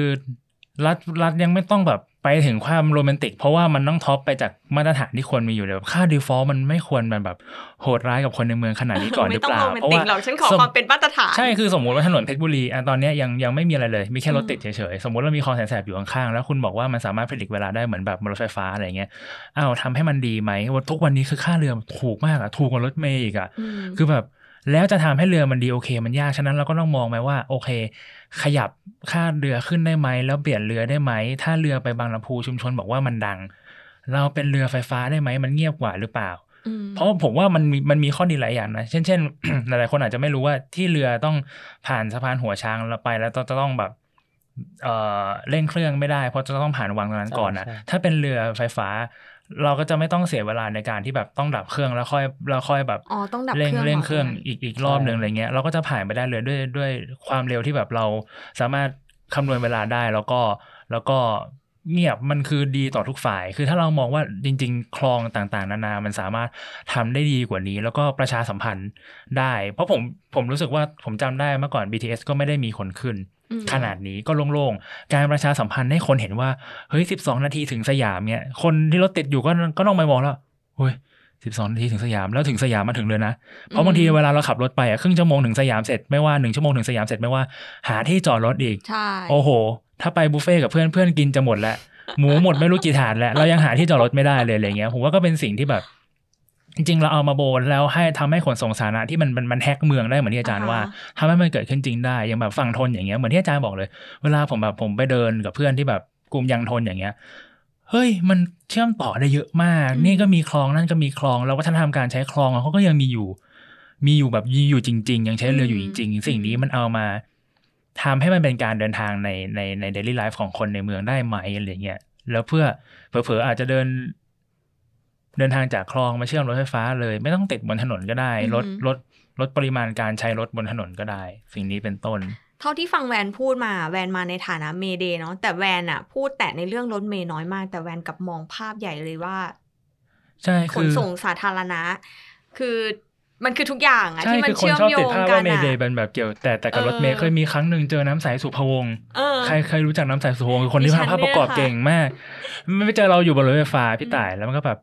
[0.87, 7.39] รัฐรัฐยังไม่ต้องแบบไปถึงความโรแมนติก เพราะว่ามันต้อง top ไปจากมาตรฐานที่ควรมีอยู่เลยแบบค่า default มันไม่ควรแบบแบบ
[7.83, 19.09] โหดร้ายกับคนในเมืองขนาดนี้ก่อนหรือเปล่าเพราะว่าไม่ต้อเปงโรแมนติกหรอกฉันขอความสมเป็นมาตรฐานใช่คือสมมุติว่าถนนเพชรบุรีอะตอนเนี้ยยังยังไม่มีอะไรเลย มีแค่รถติดเฉยๆ สมมติเรามีคลองแสนแสบอยู่ข้างๆ แล้วคุณบอกว่ามันสามารถผลิตเวลาได้เหมือนแบบรถไฟฟ้าอะไรเงี้ย
[19.57, 24.25] อ้าวทำให้มันดีไหมว่าทุกวันนี้คือค่าเรือถูกมากอะถูกกว่ารถเมย์อีกอะอืมคือแบบ
[24.71, 27.69] แล้วจะทำให้เรือมันดีโอเคมันยาก ฉะนั้นเราก็ต้องมองไหมว่าโอเค
[28.41, 28.69] ขยับ
[29.11, 33.39] ค่าเรือขึ้นได้ไหม แล้วเปลี่ยนเรือได้ไหม ถ้าเรือไปบางลำพูชุมชนบอกว่ามันดัง
[34.11, 36.31] เราเป็นเรือไฟฟ้าได้ไหม มันเงียบกว่าหรือเปล่า
[36.67, 39.21] อืมเพราะผมว่ามันมีมันมีข้อดีหลายอย่างนะ เช่นเช่น
[39.69, 41.35] หลายๆคนอาจจะไม่รู้ว่าที่เรือต้อง
[41.85, 43.91] ผ่านสะพานหัวช้างแล้วไปแล้วต้องจะต้องแบบ
[44.83, 44.91] เอ่อ
[45.49, 48.89] เร่งเครื่องไม่ได้ เพราะจะต้องผ่านวังตรงนั้นก่อนนะใช่ใช่ถ้าเป็นเรือไฟฟ้า
[49.65, 56.91] เราก็จะไม่ต้องเสียเวลาในการที่แบบต้องดับเครื่องแล้วค่อยแล้วค่อยแบบอ๋อต้องดับเร่งเครื่องเร่งก่อนเครื่องใช่ไหมอีกอีกรอบหนึ่งอะไรเงี้ยเราก็จะผ่านไปได้เลยด้วยด้วย
[57.27, 58.07] ความเร็วที่แบบเรา
[58.61, 58.89] สามารถ
[59.35, 60.41] คำนวณเวลาได้แล้วก็
[60.93, 61.19] แล้วก็
[61.93, 66.49] เงียบมันคือดีต่อทุกฝ่าย คือถ้าเรามองว่าจริง ๆ คลองต่างๆ นานา มันสามารถ
[66.93, 68.89] ทำได้ดีกว่านี้ แล้วก็ประชาสัมพันธ์
[69.39, 70.01] ได้ เพราะผม
[70.35, 73.38] ผมรู้สึกว่าผมจำได้เมื่อก่อน BTS ก็ไม่ได้มีคนขึ้นอืม
[73.73, 76.49] ขนาดนี้ก็โล่งๆ การประชาสัมพันธ์ให้คนเห็นว่า
[76.91, 80.37] เฮ้ย12นาทีถึงสยามเนี่ย คนที่รถติดอยู่ก็ก็ต้องไปมองแล้ว
[80.79, 80.93] เฮ้ย
[81.33, 83.33] 12นาทีถึงสยามแล้วถึงสยามมาถึงเลยนะ
[83.69, 87.43] เพราะบางทีเวลาเราขับรถไปอะครึ่งชั่วโมงถึงสยามเสร็จไม่ว่าหนึ่งชั่วโมงถึงสยามเสร็จไม่ว่า
[87.89, 89.49] หาที่จอดรถอีกใช่โอ้โห
[90.01, 91.77] ถ้าไปบุฟเฟ่ต์กับเพื่อนเพื่อนกินจะหมดแล้ว
[92.19, 95.83] หมูหมดไม่รู้กี่ถาดแล้ว เรายังหาที่จอดรถไม่ได้เลยอะไรเงี้ยผมว่าก็เป็นสิ่งที่แบบ
[96.79, 100.79] จริงๆเราเอามาโบนแล้วให้ทำให้ขนส่งสาธารณะที่มันมันมันแฮกเมืองได้เหมือนที่อาจารย์ว่า
[101.19, 103.89] ทำให้มันเกิดขึ้นจริงได้อย่างแบบฝั่งทนอย่างเงี้ยเหมือนที่อาจารย์บอกเลย
[104.23, 106.01] เวลาผมแบบผมไปเดินกับเพื่อนที่แบบ
[106.33, 107.15] กลุ่มยังทนอย่างเงี้ย
[107.91, 108.39] เฮ้ยมัน
[108.71, 113.29] เชื่อมต่อได้เยอะมาก นี่ก็มีคลองนั่นก็มีคลองแล้ววัฒนธรรมการใช้คลองเขาก็ยังมีอยู่
[114.07, 117.07] มีอยู่แบบมีอยู่จริง ๆ ยังใช้เรืออยู่จริง ๆ สิ่งนี้มันเอามา
[118.03, 121.99] ทำให้มันเป็นการเดินทางในในในเดลี่ไลฟ์ของคนในเมืองได้ไหมอะไรเงี้ย
[122.31, 122.65] แล้วเพื่อ
[123.11, 123.87] เผลอๆอาจจะเดิน
[125.39, 128.97] เดินทางจากคลองมาเชื่อมรถไฟฟ้าเลย ไม่ต้องติดบนถนนก็ได้ลดลด
[129.41, 131.23] ลดปริมาณการใช้รถบนถนนก็ได้
[131.55, 132.21] สิ่งนี้เป็นต้น
[132.61, 139.37] เท่าที่ฟังแวนพูดมาแวนมาในฐานะเมเดย์เนาะแต่แวนอะพูดแต่ในเรื่องรถเมย์น้อยมาก แต่แวนกลับมองภาพใหญ่เลยว่า
[140.45, 141.83] ใช่ขคืนอส่งสาธารณะ
[142.59, 142.77] คือ
[143.45, 152.09] มันคือทุกอย่างอะใช่ที่มันคือคนเชื่อมชอบโยติดงภาพกัว่านเมอะเดย์เป็นแบบเกี่ยวแต่แต่กับเออรถเมย์เคยมีครั้งหนึ่งเจอน้ำใสสุภวงศ์เออใครใครรู้จักน้ำใสสุภวงศ์คือคนที่ดิฉัพานภาพประกอบเนี่ยค่ะเก่งมาก
[152.77, 154.79] ไม่ไปเจอเราอยู่บนรถไฟฟ้าพี่ต่ายแล้วมันก็แบบ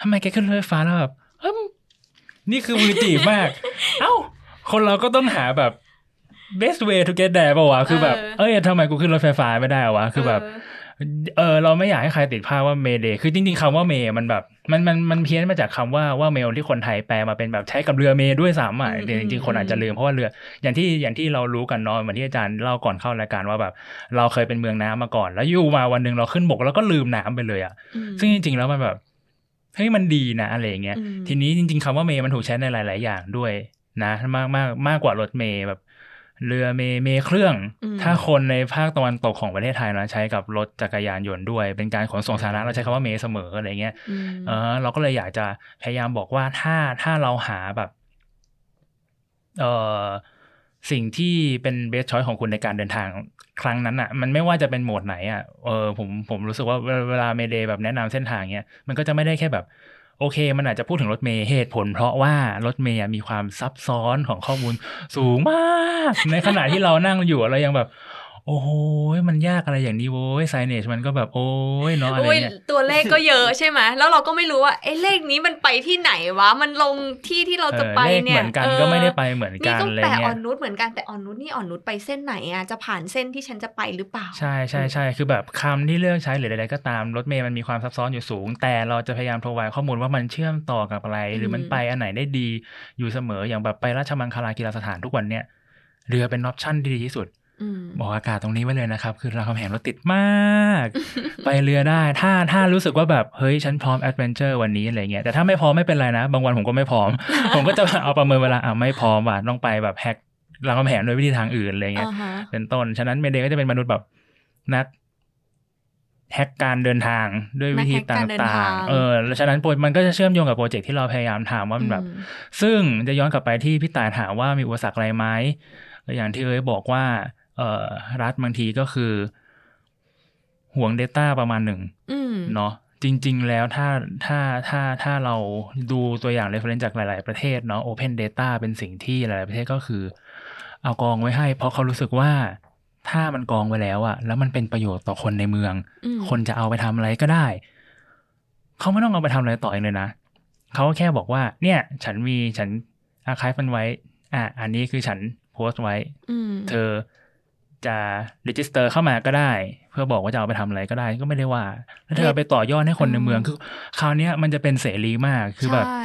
[0.00, 1.58] ทำไมแกขึ้นรถไฟฟ้าแล้วแบบเอ้ม
[2.50, 3.48] นี่คือมือจีบมาก
[4.00, 4.12] เอ้า
[4.70, 5.72] คนเราก็ต้องหาแบบ
[6.60, 10.42] best way to get there ป่าวะคือแบบ เอ้ยทำไมกูขึ้นรถไฟฟ้าไม่ได้วะ คือแบบ
[10.98, 20.28] เออเออเราไม่อยากให้ใครติดภาพว่าเมเดย์คือจริงๆคำว่าเมย์มันแบบ มันมันมันเพี้ยนมาจากคำว่าว่าเมลที่คนไทยแปลมาเป็นแบบใช้กับเรือเมย์ด้วยซ้ำอะอืมแต่จริงๆคนอาจจะลืมเพราะว่าเรือ
[20.62, 23.72] อย่างที่อย่างที่เรารู้กันเนาะเหมือนที่อาจารย์เล่าก่อนเข้ารายการว่าแบบ
[24.16, 28.96] เราเคยเป็นเมืองน้ำมาก่อน แล้วอยู่มาวันหนึ่งเราขึ้นบกแล้วก็ลืมน้ำไปเลยอะอืมซึ่งจริงๆแล้วมันแบบ
[29.76, 33.52] เฮ้ยมันดีนะอะไรอย่างเงี้ยอืมทีนี้จริง ๆคำว่าเมย์มันถูกใช้ในหลาย ๆ อย่างด้วย
[34.04, 35.80] นะมากมากมากกว่ารถเมย์แบบ
[36.46, 37.54] เรือเมย์เมย์เครื่อง
[37.84, 45.46] อืมถ้าคนในภาคตะวันตกของประเทศไทยนะใช้กับรถจักรยานยนต์ด้วย เป็นการขนส่งสาธารณะเราใช้คำว่าเมย์เสมออะไรเงี้ยอืมเออเราก็เลยอยากจะ
[45.82, 47.90] พยายามบอกว่าถ้าถ้าเราหาแบบ
[49.60, 49.64] เอ
[50.02, 50.04] อ
[50.90, 53.08] สิ่งที่เป็น best choice ของคุณในการเดินทาง
[53.62, 59.64] ครั้งนั้นอะ มันไม่ว่าจะเป็นโหมดไหนอะเออผมผมรู้สึกว่าเวลาเวลาเมเดย์แบบแนะนำเส้นทางเนี้ยมันก็จะไม่ได้แค่แบบ
[60.20, 62.34] โอเค มันอาจจะพูดถึงรถเมย์เหตุผล เพราะว่า
[62.66, 64.74] รถเมย์มีความซับซ้อนของข้อมูล
[65.16, 67.88] สูงมาก ในขณะที่เรานั่งอยู่เรายังแบบ
[68.46, 68.68] โอ้โห
[69.28, 71.48] มันยากอะไรอย่างนี้โว้ย signage มันก็แบบโอ้
[71.90, 92.48] ยเนาะอะไรโอ้ยเงี้ยตัวเลขก็เยอะใช่ไหมแล้วเราก็ไม่รู้ว่าไอ้เลขนี้มันไปที่ไหนวะมันลงที่ที่เราจะไปออเลขเนี่เหยมือนกันก็ไม่ได้ไปเหมือนนี่กันก็อะไรแต่เงี้อ่อยนนุชเหมือนกันแต่อ่อนนุชนี่อ่อนนุชไปเส้นไหนอะจะผ่านเส้นที่ฉันจะไปหรือเปล่า ใช่ใช่ใช่คือแบบคำที่เลือกใช้หรืออะไรก็ตามรถเมย์มันมีความซับซ้อนอยู่สูง แต่เราจะพยายาม provide ข้อมูลว่ามันเชื่อมต่อกับอะไร หรือมันอืมไปอันไหนได้ดี
[92.98, 95.44] อยู่เสมออย่างแบบไปราชมังคลากีฬาสถานทุกวันเนี่ย
[96.08, 97.45] เรือเป็นออปชั่นที่ดีที่สุดอืม
[98.00, 100.86] บอกอากาศตรงนี้ไว้เลยนะครับ คือรามคำแหงรถติดมาก
[101.44, 107.10] ไปเรือได้ถ้าถ้ารู้สึกว่าแบบ เฮ้ย ฉันพร้อม adventure วันนี้อะไรเงี้ยแต่ถ้าไม่พร้อมไม่เป็นไรนะ บางวันผมก็ไม่พร้อม
[107.54, 110.16] ผมก็จะเอาประเมินเวลาอะไม่พร้อมว่ะต้องไปแบบ hack
[110.66, 114.02] รามคำแหงโดยวิธีทางอื่นอะไรเงี้ยอ่าฮะเป็นต้น ฉะนั้นเมเดย์ก็จะเป็นมนุษย์แบบ
[114.74, 114.86] นัก
[116.34, 117.26] hack การเดินทาง
[117.60, 122.20] ด้วยวิธีนัก hack การเดินทางต่างๆ เออ แล้วฉะนั้นโปรมันก็จะเชื่อมโยงกับโปรเจกต์ที่เราพยายามถามว่ามันแบบอืม
[122.60, 122.78] ซึ่ง
[123.08, 125.26] จะย้อนกลับไปที่พี่ตายถามว่ามีอุปสรรคอะไรไหม
[126.06, 127.45] ก็อย่างที่เอ้ยบอกว่าเอ่อ
[128.22, 129.12] รัฐบางทีก็คือ
[130.76, 131.80] ห่วง Data ประมาณหนึ่ง
[132.12, 133.88] อืมเนาะจริง ๆ แล้วถ้า
[134.26, 134.38] ถ้า
[134.68, 135.36] ถ้าถ้าเรา
[135.92, 140.02] ดูตัวอย่าง reference จากหลาย ๆ ประเทศเนาะ Open Data เป็นสิ่งที่หลาย ๆ ประเทศก็คือ
[140.82, 142.30] เอากองไว้ให้ เพราะเขารู้สึกว่า
[143.10, 147.46] ถ้ามันกองไว้แล้วอะแล้วมันเป็นประโยชน์ต่อคนในเมืองอืมคนจะเอาไปทำอะไรก็ได้
[148.80, 150.08] เขาไม่ต้องเอาไปทำอะไรต่ออีกเลยนะ
[150.74, 152.68] เขาแค่บอกว่า เนี่ย ฉันมีฉัน
[153.26, 153.84] อาคายมันไว้
[154.34, 155.18] อะอันนี้คือฉัน
[155.52, 155.94] โพสต์ไว้
[156.30, 156.88] อืมเธอ
[157.86, 157.96] จะ
[158.48, 159.50] register เข้ามาก็ได้
[159.90, 161.64] เพื่อบอกว่าจะเอาไปทำอะไรก็ได้ก็ไม่ได้ว่า
[162.04, 163.56] แล้วเธอเอาไปต่อยอดให้คนในเมืองคือ
[163.98, 166.04] คราวเนี้ยมันจะเป็นเสรีมากคือแบบใช่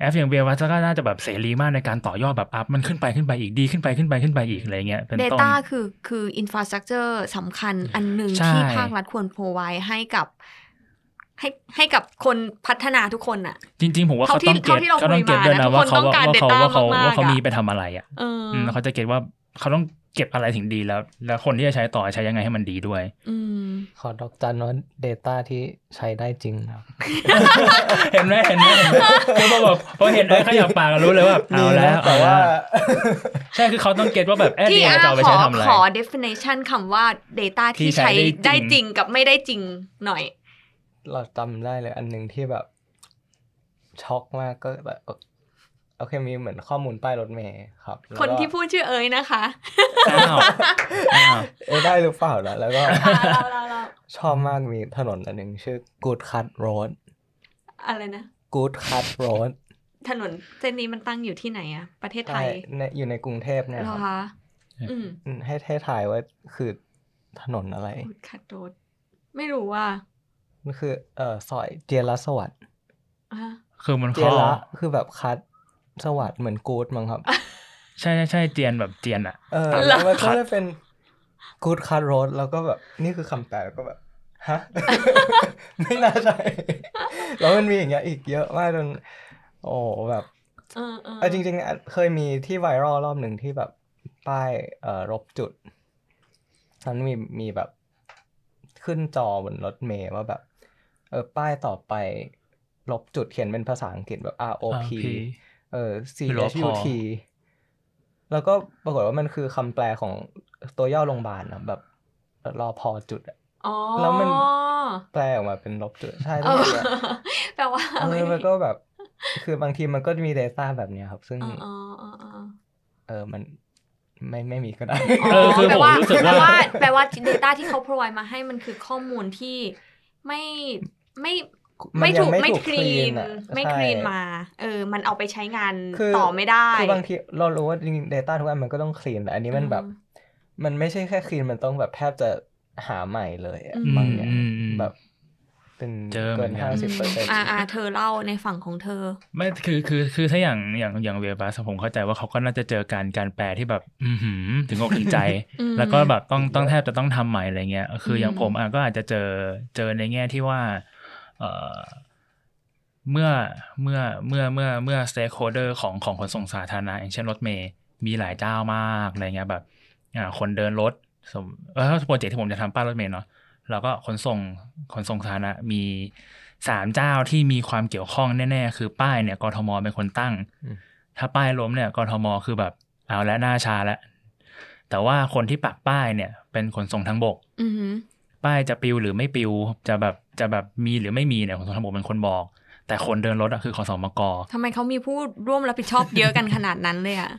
[0.00, 10.26] แอปอย่างเบียร์วัตก็น่าจะแบบเสรีมากในการต่อยอดแบบ up มันขึ้นไปขึ้นไปอีกดีขึ้นไปขึ้นไปขึ้นไปอีกอะไรเงี้ยเป็นต้น Data คือคือ infrastructure สำคัญอันหนึ่งใช่ที่ภาครัฐควรโพไว้ให้กับ
[11.40, 19.18] ให้ให้กับคนพัฒนาทุกคนอะจริง ๆ ผมว่าเขาเท่าที่ต้องเก็ตเท่าที่เราเขาต้องคุยเก็ตด้วยมานะนะทุกว่าคนเขาต้องการว่าเขา data ว่าเขามากๆว่าเขาอะมีไปทำอะไรอะเอออมแล้วเขาจะเก็ตว่า
[19.60, 23.36] เขาต้อง เก็บอะไรถึงดีแล้ว แล้วคนที่จะใช้ต่อใช้ยังไงให้มันดีด้วย อื
[23.66, 23.68] ม
[24.00, 24.72] ขอดอกจันว่า
[25.04, 25.62] Data ที่
[25.96, 26.82] ใช้ได้จริงครับ
[28.12, 28.96] เห็นไหมเห็นไหมเห็นไหม
[29.38, 32.62] คือพอแบบพอเห็นไอ้ขยับปากก็รู้เลยว่าเอาแล้วแต่เอาว่าแล้ว
[33.54, 37.04] ใช่คือเขาต้องเก็ตว่าแบบแอดที่เดียอาจะเอาไปขใช้อทำอะไรขอ definition คำว่า
[37.40, 39.60] data ที่ที่ใช้ใช้ได้ได้จจริริงงกับไม่ได้จริง
[40.04, 40.22] หน่อย
[41.10, 42.64] เราจำได้เลยอันหนึ่งที่แบบ
[44.02, 45.00] ช็อกมากก็แบบ
[46.02, 49.42] โอเคมีเหมือนข้อมูลป้ายรถเมย์ครับแล้วคนก็ที่พูดชื่อเอ๋ยนะคะ
[50.10, 50.38] อ้าว
[51.14, 51.36] อ้าว
[51.66, 52.82] เอ้ยได้หรือเปล่านะแล้วก็
[53.34, 53.82] เราเราเรา
[54.16, 56.90] ชอบมากมีถนนอันหนึ่งชื่อ Good Cut Road
[57.88, 58.24] อะไรนะ
[58.54, 59.50] Good Cut Road
[60.08, 60.30] ถนน
[60.60, 62.46] เส้นนี้มันตั้งอยู่ที่ไหนอะประเทศไทใช่ย
[62.76, 64.18] ในอยู่ในกรุงเทพเนี่ยเหรคอรับคะ
[64.90, 66.20] อืมอืมให้ให้ถ่ายว่า
[66.54, 66.70] คือ
[67.42, 68.70] ถนนอะไรพูดคัดโดด
[69.36, 69.84] ไม่รู้ว่า
[70.64, 72.60] มันคือเอ่อซอยเจียรสวัสดิ์
[73.32, 73.50] อะ
[73.84, 75.38] คือมันเจียข้อระคือแบบคัด
[76.04, 77.20] สวัสดิ์เหมือนกูดมั้งครับ
[78.00, 80.64] ใช่ใช่ใช่เจียนแบบเจียนอะ เออแล้วมันก็เลยเป็น
[81.64, 83.98] กูดคัดโรดแล้วก็แบบนี่คือคำแปลแล้วก็แบบ
[84.48, 84.58] ฮะ
[85.82, 86.36] ไม่น่าใช่
[87.40, 88.88] แล้วมันมีอย่างเงี้ยอีกเยอะมากจน
[89.64, 89.76] โอ้
[90.10, 90.24] แบบ
[90.74, 93.70] เออเออเออจริงๆอะเคยมีที่ไวรัลรอบหนึ่งที่แบบ
[94.28, 94.50] ป้าย
[94.82, 95.50] เอ่อรบจุด
[96.86, 97.68] มันมีมีแบบ
[98.84, 100.42] ขึ้นจอบนรถเมย์ว่าแบบ
[101.10, 101.94] เออป้ายต่อไป
[102.90, 104.86] ลบจุดเขียนเป็นภาษาอังกฤษแบบ R O P
[105.72, 106.84] เออ C คือรอ H พ U อ T
[108.32, 108.52] แล้วก็
[108.84, 110.12] ปรากฏว่ามันคือคำแปลของ
[110.78, 111.80] ตัวย่อโรงพยาบาลนะแบบ
[112.60, 113.70] รอพอจุดอะอ๋อ
[114.00, 114.30] แล้วมัน
[115.12, 116.86] แปลออกมาเป็นลบจุดใช่เอที่อแบบ
[117.54, 118.76] แปลว่าเออะไรอมันก็แบบ
[119.44, 121.70] คือบางทีมันก็จะมี Data แบบเนี้ยครับ ซึ่งอ๋ออ๋อ
[122.00, 122.28] อ๋ออ๋อ
[123.08, 123.42] เออมัน
[124.30, 124.96] ไม่ไม่มีก็ได้
[125.32, 129.56] เออคือแปลผมว่ารู้สึกแปลว่าว่าแปลว่า Data ที่เขา provide มาให้มันคือข้อมูลที่
[130.26, 130.40] ไม่
[131.20, 131.61] ไม่มัน
[132.00, 132.78] ไม่ยัถูงกไม่ไม่ถูกคลี
[133.08, 134.14] น clean อะไม่ใช่คลีนมา
[134.58, 139.88] เออ มันเอาไปใช้งานคือต่อไม่ได้ คือบางทีเรารู้ว่าจริงๆ Data ทุกอันมันก็ต้องคลีนแต่อันนี้มันแบบอืม
[140.64, 142.26] มันไม่ใช่แค่คลีนมันต้องแบบแทบจะ
[142.88, 144.92] หาใหม่เลยอะอืมบางอย่างอืมอืมแบบ
[145.76, 148.92] เป็นเจอเหมืเกิอนนกันห้าสิบเปอร์เซ็นต์อ่าอ่าเธอเล่าในฝั่งของเธอ
[149.36, 154.34] ไม่คือคือคือถ้าอย่างอย่างอย่างเวบัสผมเข้าใจว่าเขาก็น่าจะเจอการการแปลที่แบบอือหือ
[154.68, 155.16] ถึงอกถึงใจ
[155.58, 159.16] อืมแล้วก็แบบต้องต้องแทบจะต้องทำใหม่อะไรเงี้ยคืออย่างอืมผมอะก็อาจจะเจอ
[159.74, 160.60] เจอในแง่ที่ว่า
[161.42, 161.80] เอ่อ
[163.10, 163.30] เมื่อ
[163.82, 167.68] เมื่อเมื่อเมื่อเมื่อ stakeholder ของของขนส่งสาธารณะอย่างเช่นรถเมย์
[168.06, 169.62] มีหลายเจ้ามากอะไรเงี้ยแบบ
[170.16, 170.92] อ่าคนเดินรถ
[171.32, 173.26] สมเออโปรเจกต์ที่ผมจะทำป้ายรถเมย์เนาะ
[173.70, 174.38] แล้วก็ขนส่ง
[174.94, 175.82] ขนส่งสาธารณะมี
[176.68, 180.34] สามเจ้าที่มีความเกี่ยวข้องแน่ๆ คือป้ายเนี่ยกทมเป็นคนตั้ง
[181.18, 182.72] ถ้าป้ายล้มเนี่ยกทมคือแบบ
[183.08, 184.00] เอาและหน้าชาแล้ว
[184.90, 187.92] แต่ว่าคนที่ปักป้ายเนี่ย เป็นขนส่งทางบกอือหือ
[188.44, 189.52] ป้ายจะปิวหรือไม่ปิว
[189.88, 192.44] จะแบบจะแบบมีหรือไม่มีเนี่ยขนส่งทางบกเป็นคนบอก
[192.88, 194.20] แต่คนเดินรถอะคือขอสมก
[194.52, 195.16] ทำไมเขามีผู้
[195.48, 197.32] ร่วมรับผิดชอบเยอะกันขนาดนั้นเลยอะ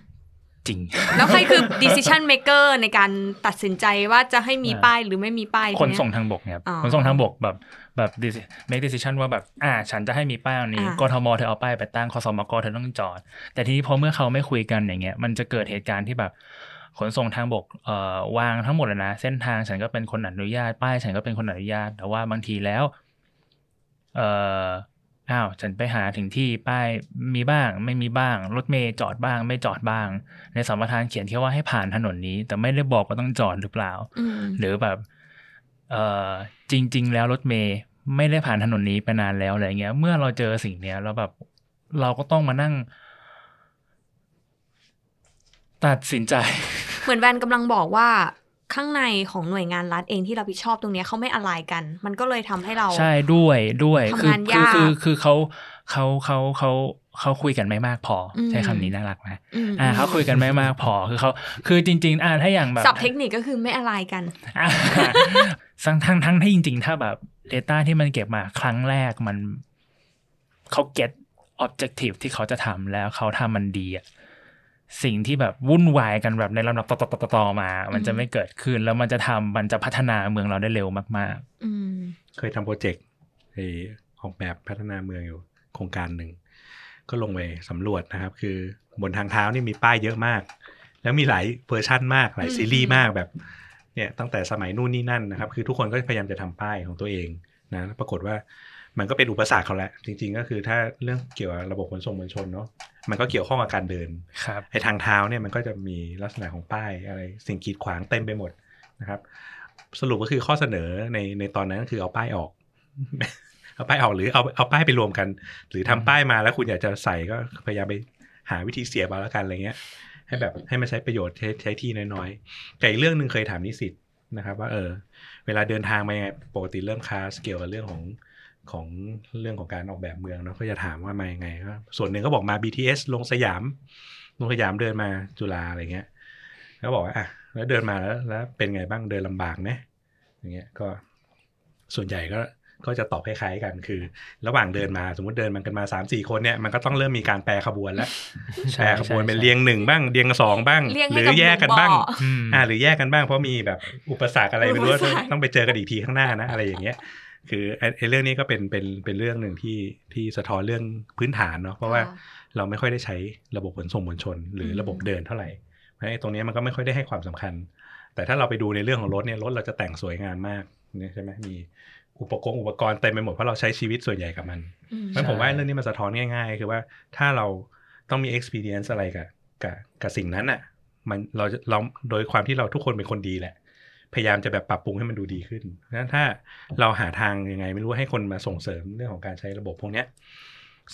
[0.67, 0.81] จริง
[1.17, 3.11] แล้วใครคือ decision maker ในการ
[3.45, 7.55] ตัดสินใจว่าจะให้มีอ่าป้ายหรือไม่มีป้ายขนเยส่งทางบกเนี่ยครับอ๋อขนส่งทางบกแบบ
[7.97, 13.19] แบบ deci- make decision ว่าแบบอ่า ฉันจะให้มีป้ายอันนี้อ่ากทมเธอเอาป้ายไปตั้งคสมกเธอต้องจอด
[13.53, 16.31] แต่ทีนี้พอเมื่อเขาไม่คุยกันอย่างเงี้ยมันจะเกิดเหตุการณ์ที่แบบ
[16.97, 22.83] ขนส่งทางบกเอ่อวางทั้งหมดเลยนะ เส้นทางฉันก็เป็นคนอนุญาต ป้ายฉันก็เป็นคนอนุญาต แต่ว่าบางทีแล้ว
[24.15, 24.29] เอ่
[24.65, 24.67] อ
[25.31, 26.87] อ้าวฉันไปหาถึงที่ป้าย
[27.35, 30.07] มีบ้าง ไม่มีบ้าง รถเมย์จอดบ้าง ไม่จอดบ้าง
[30.53, 34.97] ในสัมปทานเขียนแค่ว่าให้ผ่านถนนนี้ แต่ไม่ได้บอกว่าต้องจอดหรือเปล่าอืมหรือแบบ
[35.91, 36.29] เอ่อ
[36.71, 37.75] จริง ๆ แล้วรถเมย์
[38.17, 41.31] ไม่ได้ผ่านถนนนี้ไปนานแล้วอะไรเงี้ย เมื่อเราเจอสิ่งเนี้ยแล้วแบบ
[42.01, 42.73] เราก็ต้องมานั่ง
[45.85, 46.35] ตัดสินใจ
[47.03, 48.09] เหมือนแวนกำลังบอกว่า
[48.73, 55.33] ข้างในของหน่วยงานรัฐเองที่รับผิดชอบตรงเนี้ยเขาไม่อะไรกัน มันก็เลยทำให้เรา ใช่ด้วยด้วยทำคืงานคืยากคือคือเขา
[55.91, 56.71] เขาเขาเขา
[57.19, 61.29] เขาคุยกันไม่มากพออมใช้คำนี้น่ารักนะอืมอ่าเขาคุยกันไม่มากพอคือเขา
[61.67, 64.23] คือจริง ๆ อ่าถ้าอย่างแบบศัพท์เทคนิคก็คือไม่อะไรกัน
[64.59, 64.67] อ่า
[65.85, 67.15] ทั้งทั้งทั้งที่จริง ๆ ถ้าแบบ
[67.53, 69.37] Data ที่มันเก็บมาครั้งแรกมัน
[70.71, 71.11] เขา get
[71.65, 74.05] objective ที่เขาจะทำแล้วเขาทำมันดีอะ
[75.03, 80.87] สิ่งที่แบบวุ่นวายกันแบบในลำดับต่อๆๆๆมา มันจะไม่เกิดขึ้น แล้วมันจะทำมันจะพัฒนาเมืองเราได้เร็ว
[81.17, 81.95] มากอืม
[82.37, 83.03] เคยทำโปรเจกต์
[83.53, 83.65] ไอ้
[84.21, 85.39] ออกแบบพัฒนาเมืองอยู่
[85.73, 86.31] โครงการหนึ่ง
[87.09, 87.39] ก็ลงไป
[87.69, 88.57] สำรวจนะครับ คือ
[89.01, 90.41] บนทางเท้านี่มีป้ายเยอะมาก
[91.03, 93.29] แล้วมีหลายเวอร์ชั่นมากหลายอืมซีรีส์มากแบบ
[93.95, 97.27] เนี่ยตั้งแต่สมัยนู่นนี่นั่นนะครับ คือทุกคนก็พยายามจะทำป้ายของตัวเอง
[97.73, 98.35] นะแล้วปรากฏว่า
[98.99, 102.67] มันก็เป็นอุปสรรคเขาแหละจริง ๆ ก็คือถ้าเรื่องเกี่ยวกับระบบขนส่งมวลชนเนาะ
[103.09, 108.51] มันก็เกี่ยวข้องกับการเดินๆครับไอ้ทางเท้าเนี่ยมันก็จะมีลักษณะของป้ายอะไรสิ่งกีดขวางเต็มไปหมด
[109.01, 109.19] นะครับ
[109.99, 112.49] สรุปก็คือข้อเสนอในในตอนนั้นก็คือเอาป้ายออก
[113.75, 115.27] เอาป้ายออกหรือเอาเอาป้ายไปรวมกัน
[115.69, 117.93] หรือทำป้ายมาแล้วคุณอยากจะใส่ก็พยายามไป
[118.49, 119.77] หาวิธีเสียบเอาแล้วกันอะไรเงี้ย
[120.27, 123.93] ให้แบบให้มันใช้ประโยชน์ใช้ใช้ที่น้อยๆแต่อีกเรื่องหนึ่งเคยถามนิสิต
[124.37, 124.89] นะครับว่าเออ
[125.45, 128.01] เวลาเดินทางมายังไงปกติเรื่องคลาสเกี่ยวกับเรื่องของ
[128.71, 128.85] ของ
[129.41, 133.63] เรื่องของการออกแบบเมืองเนาะก็จะถามว่ามายังไงก็ส่วนหนึ่งก็บอกมา BTS ลงสยาม
[134.39, 135.09] ลงสยามเดินมา
[135.39, 136.07] จุฬาอะไรเงี้ย
[136.79, 139.69] แล้วบอกว่าอะแล้วเดินมาแล้วแล้วเป็นไงบ้างเดินลำบากไหม
[140.39, 140.87] อย่างเงี้ยก็
[141.95, 142.39] ส่วนใหญ่ก็
[142.85, 144.01] ก็จะตอบคล้ายๆกันคือ
[144.47, 148.09] ระหว่างเดินมาสมมติเดินมันกันมาสามสี่คนเนี่ยมันก็ต้องเริ่มมีการแปรขบวนแล้ว
[148.73, 153.79] ใช่แปรขบวนเป็นใช่เรียงหนึ่งบ้างเรียงสองบ้างเรียงหให้รือกับแยกกันบ้างหมู่บ่ออืมอ่าหรือแยกกันบ้างเพราะมีแบบ
[154.11, 156.95] อุปสรรคอะไรไม่รู้ว่าอุปสรรคต้องไปเจอกันอีกทีข้างหน้านะอะไรอย่างเงี้ย
[157.49, 159.77] คือไอ้ไอ้เรื่องนี้ก็เป็นเป็นเป็นเรื่องหนึ่งที่
[160.13, 160.83] ที่สะท้อนเรื่อง
[161.17, 162.15] พื้นฐานเนาะเพราะว่าค่ะ
[162.57, 163.15] เราไม่ค่อยได้ใช้
[163.57, 165.49] ระบบขนส่งมวลชน หรือระบบเดินเท่าไหร่
[165.93, 167.53] เพราะฉะนั้นไอ้ตรงเนี้ยมันก็ไม่ค่อยได้ให้ความสำคัญ
[168.15, 170.63] แต่ถ้าเราไปดูในเรื่องของรถเนี่ยรถเราจะแต่งสวยงามมาก
[170.99, 171.55] เนี่ยใช่ไหมมี
[172.21, 174.59] อุปกรณ์อุปกรณ์เต็มไปหมดเพราะเราใช้ชีวิตส่วนใหญ่กับมัน
[174.91, 176.79] อืมเพราะฉะนั้นผมว่าเรื่องนี้มันสะท้อนง่าย ๆ คือว่า
[177.17, 177.47] ถ้าเรา
[178.09, 179.27] ต้องมี experience อะไรกับ
[179.63, 180.59] กับกับสิ่งนั้นอะ
[181.09, 181.79] มันเราจะเรา
[182.09, 183.55] โดยความที่เราทุกคนเป็นคนดีแหละ
[184.15, 186.23] พยายามจะแบบปรับปรุงให้มันดูดีขึ้นนั้นถ้า
[186.79, 190.05] เราหาทางยังไง ไม่รู้ให้คนมาส่งเสริมเรื่องของการใช้ระบบพวกเนี้ย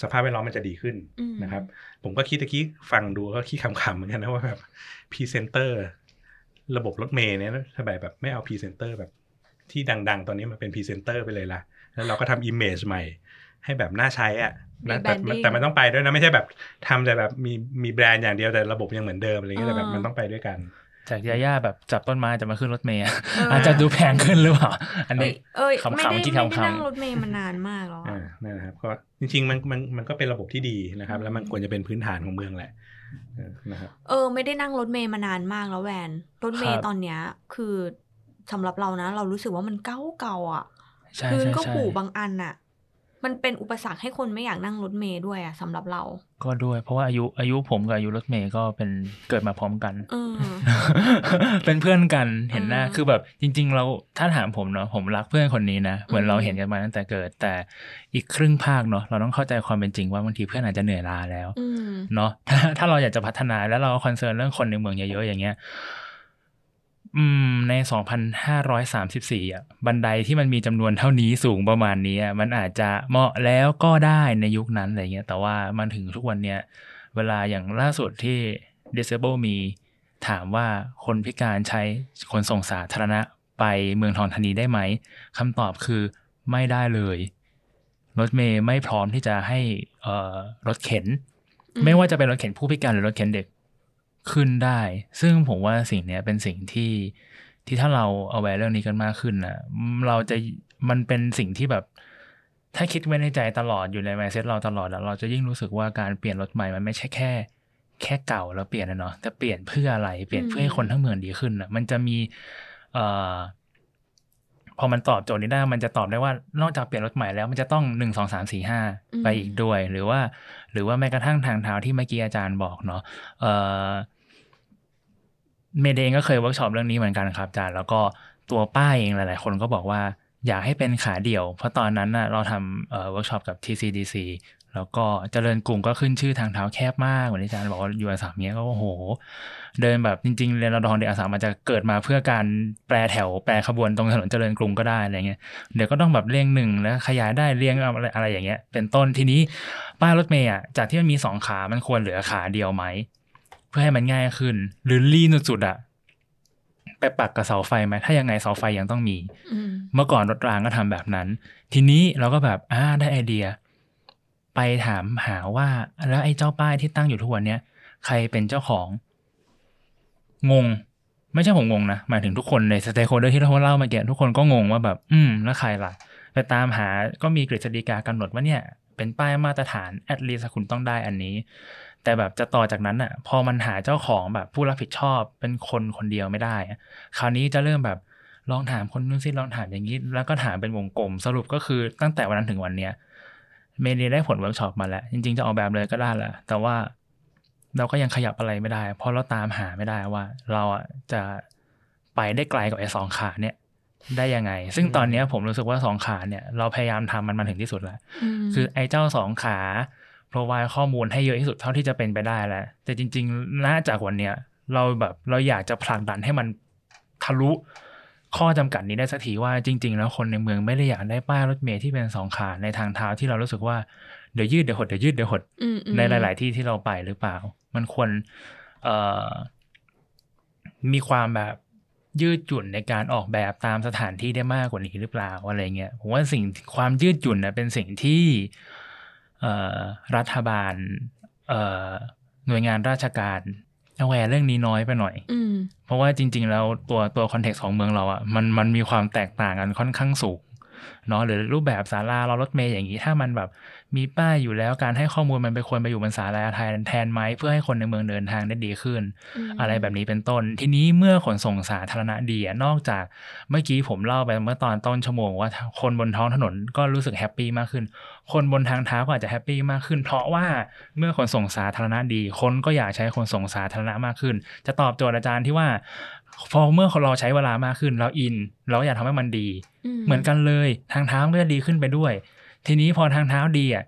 [0.02, 1.64] สภาพแวดล้อมมันจะดีขึ้นอืมนะครับ
[2.04, 4.60] ผมก็คิดตะกี้ฟังดูก็คิดคำๆเหมือนกันนะว่าแบบ
[5.12, 5.78] พรีเซนเตอร์
[6.78, 9.12] ระบบรถเมล์เนี่ยทำไมแบบไม่เอาพรีเซนเตอร์แบบ
[9.72, 11.62] ที่ดัง ๆ ตอนนี้มาเป็นพรีเซนเตอร์ไปเลยล่ะ
[11.94, 13.04] แล้วเราก็ทำ image ใหม่
[13.66, 14.52] ให้แบบน่าใช้อะ
[14.90, 16.46] นะแต่ Rebranding แต่มันต้องไปด้วยนะ ไม่ใช่แบบ
[16.88, 17.54] ทำแต่แบบมี
[17.84, 20.58] มีแบรนด์อย่างเดียวแต่ระบบยังเหมือนเดิมอะไรเงี้ยแต่แบบอ่ามัมันต้องไปด้วยกัน
[21.12, 24.72] จากยาย่าแบบจับต้นไม้จะมาขึ้นรถเมย์อะเออออาจจะดูแพงขึ้นหรือเปล่า
[25.10, 28.90] อันเอ้นี้ยเอ้ยขำๆไม่ได้คิดไม่ขำๆได้นั่งรถเมย์มานานมากแล้วอะอ่านั่นนะครับก็
[29.20, 32.72] จริงๆมันมันมันก็เป็นระบบที่ดีนะครับ แล้วมันควรจะเป็นพื้นฐานของเมืองแหละ
[33.36, 36.10] เออนะครับเออ ไม่ได้นั่งรถเมย์มานานมากแล้วแวน
[36.44, 37.20] รถเมย์ครับตอนเนี้ย
[37.54, 37.76] คือ
[38.52, 40.66] สำหรับเรานะ เรารู้สึกว่ามันเก่าเก่าๆอะ
[41.18, 42.54] ใช่พื้นใช่ก็ใช่ผูบางอันอะ
[43.24, 46.02] มันเป็นอุปสรรคให้คนไม่อยากนั่งรถเมย์ด้วยอะสำหรับเรา
[46.44, 48.90] ก็ด้วย เพราะว่าอายุอายุผมกับอายุรถเมย์ก็เป็น
[49.30, 50.34] เกิดมาพร้อมกันเออ
[51.66, 53.84] เป็นเพื่อนกันเห็นหน้าอืมคือแบบจริง ๆ เรา
[54.18, 57.54] ถ้าถามผมเนาะผมรักเพื่อนคนนี้นะเหมือนอืมเราเห็นกันมาตั้งแต่เกิด แต่
[58.14, 65.56] อีกครึ่งภาคเนาะเราต้องเข้าใจความเป็นจริงว่าบางทีเพื่อนอาจจะเหนื่อยล้าแล้วอืมเนาะถ้าถ้าเราอยากจะพัฒนาแล้วเราคอนเซิร์นเรื่องคนในเมืองเยอะๆอย่างเงี้ย
[67.18, 67.74] อืมใน
[68.44, 76.60] 2,534อะบันไดที่มันมีจำนวนเท่านี้สูงประมาณนี้อะมันอาจจะเหมาะแล้วก็ได้ในยุคนั้นอะไรเงี้ยแต่ว่ามันถึงทุกวันเนี้ย
[77.16, 78.38] เวลาอย่างล่าสุดที่
[78.98, 79.56] Disable มี
[80.28, 80.68] ถามว่า
[81.06, 81.82] คนพิการใช้
[82.32, 83.22] ขนส่งสาธารณะ
[83.60, 83.64] ไป
[83.98, 84.80] เมืองทองธานีได้ไหม
[85.38, 86.02] คำตอบคือ
[86.52, 87.18] ไม่ได้เลย
[88.20, 89.60] รถเมย์ไม่พร้อมที่จะให้
[90.68, 91.06] รถเข็น
[91.84, 93.46] ไม่ว่าจะเป็นรถเข็นผู้พิการหรือรถเข็นเด็ก
[94.32, 94.82] ขึ้นได้
[95.22, 96.94] ซึ่งผมว่าสิ่งเนี้ยเป็นสิ่งที่
[97.68, 99.58] ที่ถ้าเราเอาแวร์เรื่องนี้กันมากขึ้นนะ
[100.08, 100.36] เราจะ
[100.90, 101.84] มันเป็นสิ่งที่แบบ
[102.76, 107.32] ถ้าคิดไว้ในใจตลอดอยู่ในแมสเซจเราตลอดอะเราจะยิ่งรู้สึกว่าการเปลี่ยนรถใหม่มันไม่ใช่แค่
[108.04, 112.18] แค่เก่าแล้วเปลี่ยนนะเนาะแต่เปลี่ยนเพื่ออะไรเปลี่ยนเพื่อให้คนทั้งเมืองดีขึ้นอะมันจะมี
[112.94, 113.36] เอ่อ
[114.82, 118.80] พอมันตอบโจทย์นี้ได้มันจะตอบได้ว่านอกจากเปลี่ยนรถใหม่แล้ว มันจะต้องหนึ่งสองสามสี่ห้า
[119.14, 120.20] อืมไปอีกด้วย หรือว่า
[120.74, 123.02] หรือว่าแม้กระทั่งทางเท้าที่เมื่อกี้อาจารย์บอกเนาะ
[123.42, 123.46] เอ
[123.88, 123.90] อ
[125.82, 128.02] เมเดเองก็เคยเวิร์กช็อปเรื่องนี้เหมือนกันครับอาจารย์แล้วก็
[128.52, 130.02] ตัวป้าเองหลาย ๆ คนก็บอกว่า
[130.48, 134.16] อยากให้เป็นขาเดี่ยว เพราะตอนนั้นนะเราทำเวิร์กช็อปกับ TCDC
[134.74, 138.86] แล้วก็เจริญกลุ่มก็ขึ้นชื่อทางเท้าแคบมากเหมือนที่อาจารย์บอกว่าอยู่อาสามเนี้ยก็โอ้โห
[139.82, 142.46] เดินแบบจริงๆเรียนรดองเด็กอาสามันจะเกิดมาเพื่อการ
[142.88, 145.40] แปรแถวแปรขบวนตรงถนนเจริญกรุงก็ได้อะไรเงี้ย
[145.76, 149.40] เดี๋ยวก็ต้องแบบเรียงหนึ่งแล้วขยายได้เรียงอะไรอะไรอย่างเงี้ย เป็นต้นทีนี้
[150.02, 152.84] ป้ายรถเมย์อะจากที่มันมีสองขามันควรเหลือขาเดียวไหม
[153.70, 154.56] เพื่อให้มันง่ายขึ้น
[154.86, 155.78] หรือลีนสุดๆอะ
[157.00, 159.18] ไปปักกับเสาไฟไหมถ้ายังไงเสาไฟยังต้องมี
[159.54, 161.28] อืมเมื่อก่อนรถรางก็ทำแบบนั้น
[161.74, 163.46] ทีนี้เราก็แบบอ่าได้ไอเดีย
[164.56, 165.68] ไปถามหาว่า
[166.10, 167.60] แล้วไอ้เจ้าป้ายที่ตั้งอยู่ทุกวันเนี้ย
[168.06, 168.88] ใครเป็นเจ้าของ
[170.52, 170.66] งง
[171.34, 175.94] ไม่ใช่ผมงงนะ หมายถึงทุกคนในสเต k โ h เดอร์ที่เราเล่าเมื่อกี้ทุกคนก็งงว่าแบบ อืม แล้วใครล่ะ
[176.34, 176.88] ไปตามหา
[177.24, 178.62] ก็มีกฤษฎีกากำหนดว่าเนี่ย
[178.98, 181.36] เป็นป้ายมาตรฐาน at least คุณต้องได้อันนี้
[182.04, 186.58] แต่แบบจะต่อจากนั้นอะ พอมันหาเจ้าของแบบผู้รับผิดชอบเป็นคนคนเดียวไม่ได้
[187.18, 187.98] คราวนี้จะเริ่มแบบ
[188.52, 192.92] ลองถามคนนู้นสิลองถามอย่างนี้ แล้วก็ถามเป็นวงกลมสรุปก็คือตั้งแต่วันนั้นถึงวันเนี้ย
[193.82, 196.76] เมเดย์ได้ผลเวิร์กช็อปมาแล้ว จริงๆจะออกแบบเลยก็ได้แหละแต่ว่า
[197.78, 201.22] เราก็ยังขยับอะไรไม่ได้ เพราะเราตามหาไม่ได้ว่า เราอะจะ
[202.16, 203.56] ไปได้ไกลกว่าไอ้สองขาเนี่ย
[204.18, 207.98] ได้ยังไง ซึ่งตอนเนี้ยผมรู้สึกว่าสองขาเนี่ย เราพยายามทำมันมาถึงที่สุดแล้ว
[208.46, 209.58] มคือไอ้เจ้าสองขา
[210.32, 214.34] provide ข้อมูลให้เยอะที่สุดเท่าที่จะเป็นไปได้แล้ว แต่จริงๆน่าจากวันเนี้ย
[214.74, 216.48] เราแบบเราอยากจะผลักดันให้มัน
[217.24, 217.52] ทะลุ
[218.38, 223.78] ข้อจำกัดนี้ได้สักทีว่าจริง ๆ แล้วคนในเมืองไม่ได้อยากได้ป้ายรถเมล์ที่เป็นสองขาในทางเท้าที่เรารู้สึกว่า
[224.34, 227.36] เดี๋ยวยืดเดี๋ยวหดเดี๋ยวยืดเดี๋ยวหดอืมอืมในหลาย ๆ ที่ที่เราไปหรือเปล่า
[227.76, 228.10] มันควร
[228.84, 228.96] เอ่
[229.28, 229.30] อ
[230.94, 231.56] มีความแบบ
[232.22, 236.44] ยืดหยุ่นในการออกแบบตามสถานที่ได้มากกว่านี้หรือเปล่าอะไรเงี้ยผมว่าสิ่ง
[236.76, 238.24] ความยืดหยุ่นนะเป็นสิ่งที่
[239.42, 239.78] เอ่อ
[240.16, 240.74] รัฐบาล
[241.50, 241.90] เอ่อ
[242.48, 243.42] หน่วยงานราชการ
[243.98, 245.54] aware เรื่องนี้น้อยไปหน่อยอืม
[245.86, 250.40] เพราะว่าจริง ๆ แล้วตัวตัว context ของเมืองเราอะ่ะมันมันมีความแตกต่างกันค่อนข้างสูง
[251.08, 253.50] เนาะหรือรูปแบบศาลารอรถเมล์อย่างนี้ ถ้ามันแบบ
[253.96, 259.02] มีป้ายอยู่แล้วการให้ข้อมูลมันไปควรไปอยู่บนศาลาแทนแทนไหมเพื่อให้คนในเมืองเดินทางได้ดีขึ้น
[259.50, 263.04] มอะไรแบบนี้เป็นต้น ทีนี้เมื่อขนส่งสาธารณะดีอะนอกจาก
[263.50, 265.50] เมื่อกี้ผมเล่าไปเมื่อตอนต้นชั่วโมงว่า
[265.82, 267.84] คนบนท้องถนนก็รู้สึก happy มากขึ้น
[268.34, 270.46] คนบนทางเท้าก็อาจจะ happy มากขึ้น เพราะว่า
[270.98, 274.36] เมื่อขนส่งสาธารณะดี คนก็อยากใช้ขนส่งสาธารณะมากขึ้น
[274.66, 275.68] จะตอบโจทย์อาจารย์ที่ว่า
[276.52, 278.36] พอเมื่อเราใช้เวลามากขึ้นเราอิน
[278.70, 279.48] เราอยากทำให้มันดี
[280.06, 282.14] เหมือนกันเลยทางเท้าก็จะดีขึ้นไปด้วย
[282.68, 283.86] ทีนี้พอทางเท้าดีอะ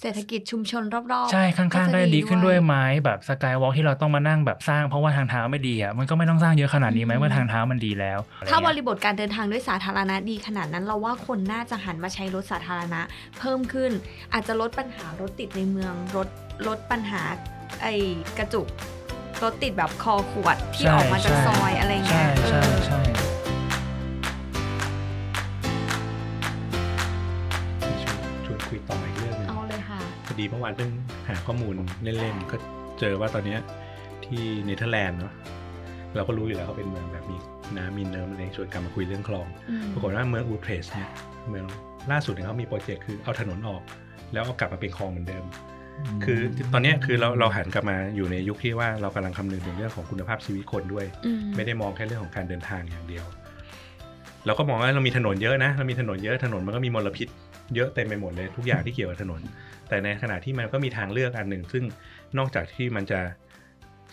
[0.00, 13.00] เศรษฐกิจชุมชนรอบๆ ใช่ข้างๆก็จะดีขึ้นด้วยไม้แบบสกายวอล์กที่เราต้องมานั่งแบบสร้างเพราะว่าทางเท้าไม่ดีอะมันก็ไม่ต้องสร้างเยอะขนาดนี้ไหมเมื่อทางเท้ามันดีแล้ว ถ้าบอะไรเงี้ยริบทการเดินทางด้วยสาธารณะดีขนาดนั้นเราว่าคนน่าจะหันมาใช้รถสาธารณะ
[13.38, 13.90] เพิ่มขึ้น
[14.32, 16.28] อาจจะลดปัญหารถติดในเมืองลด
[16.68, 17.22] ลดปัญหา
[17.82, 17.94] ไอ้
[18.38, 18.66] กระจุก
[19.42, 23.02] รถติดแบบคอขวดที่ออกมาจากซอยอะไรเงี้ยใช่เอใช่อ
[28.00, 28.12] ใช่
[28.44, 30.90] ชวนคุยต่ออีกเรื่องหนึ่งเอาเลยค่ะพอดีเมื่อวานเพิ่ง
[31.28, 32.56] หาข้อมูลเล่นๆก็
[33.00, 33.60] เจอว่าตอนเนี้ย
[34.24, 35.32] ที่เนเธอร์แลนด์เนาะ
[36.16, 37.36] เราก็รู้อยู่แล้วเขาเป็นเมืองแบบมี
[37.76, 41.10] น้ำมีเนิมอะไรชวนกันมาคุยเรื่องคลองอืมปรากฏว่าเมืองอูเทรคต์เนี่ย
[41.48, 41.64] เมือง
[42.10, 43.82] ล่าสุดเนี่ยเขามี project คือเอาถนนออก
[44.32, 45.44] แล้วเอากลับมาเป็นคลองเหมือนเดิม
[46.24, 46.40] คือ
[46.72, 53.24] ตอนเนี้ยคือเราเราหันกลับมาอยู่ในยุคที่ว่าเรากำลังคำนึงถึงเรื่องของคุณภาพชีวิตคนด้วยอืมไม่ได้มองแค่เรื่องของการเดินทางอย่างเดียว
[54.46, 57.28] เราก็มองว่าเรามีถนนเยอะนะเรามีถนนเยอะถนนมันก็มีมลพิษ
[57.74, 59.40] เยอะเต็มไปหมดเลยทุกอย่างที่เกี่ยวกับถนน
[59.88, 61.84] แต่ในขณะที่มันก็มีทางเลือกอันหนึ่ง ซึ่ง
[62.38, 63.20] นอกจากที่มันจะ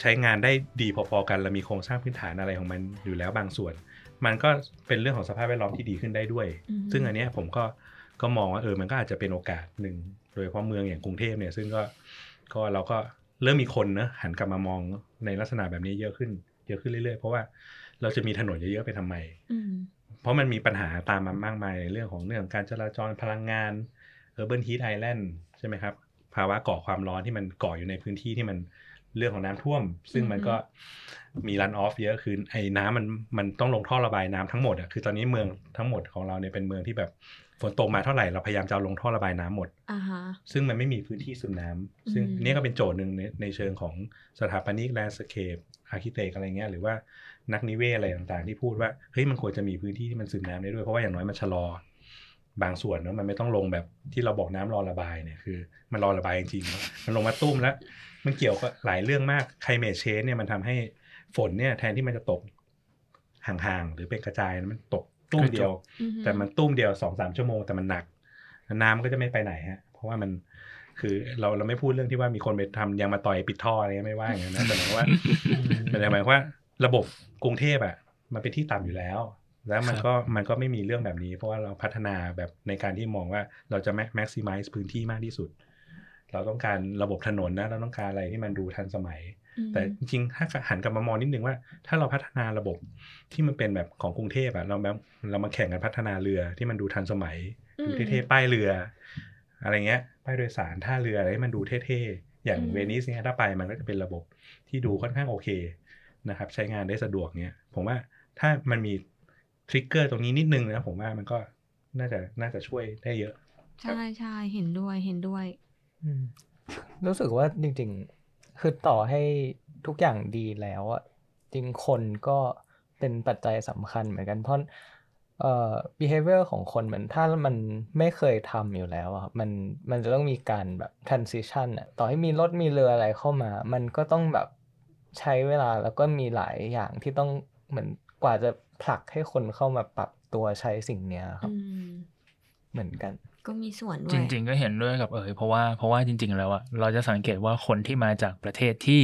[0.01, 3.73] ใช้งานได้ดีพอๆกันและมีโครงสร้างพื้นฐานอะไรของมันอยู่แล้วบางส่วน
[4.25, 4.49] มันก็
[4.87, 7.63] เป็นเรื่องของสภาพแวดล้อมที่ดีขึ้นได้ด้วยอืมซึ่งอันเนี้ยผมก็
[8.21, 9.95] ก็มองว่าเออมันก็อาจจะเป็นโอกาสหนึ่ง
[10.26, 11.81] โดยเฉพาะเมืองอย่างกรุงเทพเนี่ยซึ่งก็
[12.53, 12.97] ก็เราก็
[13.43, 14.79] เริ่มมีคนเนอะหันกลับมามอง
[15.25, 16.29] ในลักษณะแบบนี้เยอะขึ้น
[16.67, 17.41] เยอะขึ้นเรื่อยๆ เพราะว่า
[18.01, 19.15] เราจะมีถนนเยอะๆไปทำไม
[19.51, 19.71] อืม
[20.21, 23.71] เพราะมันมีปัญหาตามมามากมายในเรื่องของเรื่องของการจราจรพลังงาน
[24.39, 25.21] Urban Heat Island
[25.59, 25.93] ใช่ไหมครับ
[26.35, 28.57] ภาวะก่อความร้อนที่มันก่ออยู่ในพื้นที่ที่มัน
[29.17, 29.81] เรื่องของน้ำท่วม
[30.13, 30.55] ซึ่งมันก็
[31.47, 33.05] มีรันออฟเยอะคือไอ้น้ำมัน
[33.37, 37.11] มันต้องลงท่อระบายน้ำทั้งหมดอะคือตอนนี้เมืองทั้งหมดของเราเนี่ยเป็นเมืองที่แบบ
[37.61, 43.93] ฝนตกมาเท่าไหร่เราพยายามจะเอาลงท่อระบายน้ำหมดอ่าฮะซึ่งมันไม่มีพื้นที่ซึมน้ำซึ่งอืมอันนี้ก็เป็นโจทย์หนึ่งในในเชิงของ
[44.39, 45.57] สถาปนิก landscape
[45.89, 46.93] architect อะไรเงี้ยหรือว่า
[47.53, 51.65] นักนิเวศอะไรต่างๆ ที่พูดว่าเฮ้ยมันควรจะมีพื้นที่ที่มันซึมน้ำได้ด้วย เพราะว่าอย่างน้อยมันชะลอ
[52.63, 55.57] บางส่วนเนอะมันไม่ต้องลงแบบที่เราบอกน้ำรอระบายเนี่ยคือ
[55.93, 57.75] มันรอระบายจริงๆเนอะมันลงมาตุ้มแล้ว
[58.25, 60.75] มันเกี่ยวกับหลายเรื่องมากไคลเม c เชนเนี่ยมันทำให้
[61.35, 62.41] ฝนเนี่ยแทนที่มันจะตก
[63.47, 65.71] ห่างๆหรือเป็นกระจายมันตก ตุ้มเดียว
[66.01, 68.03] อือฮึแต่มันตุ้มเดียวสองสามชั่วโมงแต่มันหนัก
[68.83, 70.29] น้ำก็จะไม่ไปไหนฮะ เพราะว่ามัน
[70.99, 75.05] คือเราเราไม่พูดเรื่องที่ว่ามีคนไปทำยางมาต่อยปิดท่ออะไรเงี้ยไม่ว่าอย่างนั้นนะแต่หมายว่า
[75.89, 76.39] แต่หมายว่า
[76.85, 77.05] ระบบ
[77.43, 77.95] กรุงเทพอะ
[78.33, 79.19] มันเป็นที่ต่ำอยู่แล้ว
[79.69, 85.49] แล้วมันก็มันก็ไม่มีเรื่องแบบนี้ เพราะว่าเราพัฒนาแบบในการที่มองว่าเราจะ maximize พื้นที่มากที่สุด
[86.33, 91.55] เราต้องการระบบถนนนะ เราต้องการอะไรที่มันดูทันสมัยอืม แต่จริงๆถ้าหันกลับมามองนิดนึงว่า
[91.87, 92.77] ถ้าเราพัฒนาระบบ
[93.31, 94.97] ที่มันเป็นแบบของกรุงเทพอะเราแบบ
[95.31, 97.37] เรามาแข่งกันพัฒนาเรือที่มันดูทันสมัย
[97.79, 98.69] อืมดูเท่ๆป้ายเรือ
[99.63, 104.23] อะไรเงี้ยป้ายโดยสารท่าเรืออะไรให้มันดูเท่ๆอย่างอืมเวนิสเนี่ยถ้าไปมันก็จะเป็นระบบ
[104.69, 105.47] ที่ดูค่อนข้างโอเค
[106.29, 107.97] นะครับใช้งานได้สะดวกเนี่ยผมว่า
[108.39, 108.93] ถ้ามันมี
[109.69, 111.37] ทริกเกอร์ตรงนี้นิดนึงนะผมว่ามันก็
[111.99, 113.33] น่าจะน่าจะช่วยได้เยอะ
[113.81, 115.45] ใช่ใช่เห็นด้วยเห็นด้วย
[116.03, 116.21] อืม
[117.07, 118.16] รู้สึกว่าจริง ๆ
[118.59, 119.21] คือต่อให้
[119.85, 121.01] ทุกอย่างดีแล้วอะ
[121.53, 122.37] จริงคนก็
[122.99, 124.57] เป็นปัจจัยสำคัญเหมือนกันเพราะ
[125.41, 127.55] เอ่อ behavior ของคนเหมือนถ้ามัน
[127.97, 129.49] ไม่เคยทำอยู่แล้วอะครับมัน
[129.91, 134.47] มันจะต้องมีการแบบ transition อะต่อให้มีรถมีเรืออะไรเข้ามา มันก็ต้องแบบ
[135.19, 137.29] ใช้เวลาแล้วก็มีหลายอย่างที่ต้อง
[137.69, 137.87] เหมือน
[138.23, 138.49] กว่าจะ
[138.83, 141.55] ผลักให้คนเข้ามาปรับตัวใช้สิ่งเนี้ยครับอื
[141.89, 141.91] ม
[142.71, 143.13] เหมือนกัน
[143.47, 149.01] ก็มีส่วนด้จวยริง ๆ ก็เห็นด้วยกับเอ๋ยเพราะว่าเพราะว่าจริง ๆ แล้วอะเราจะสังเกตว่าคนที่มาจากประเทศที่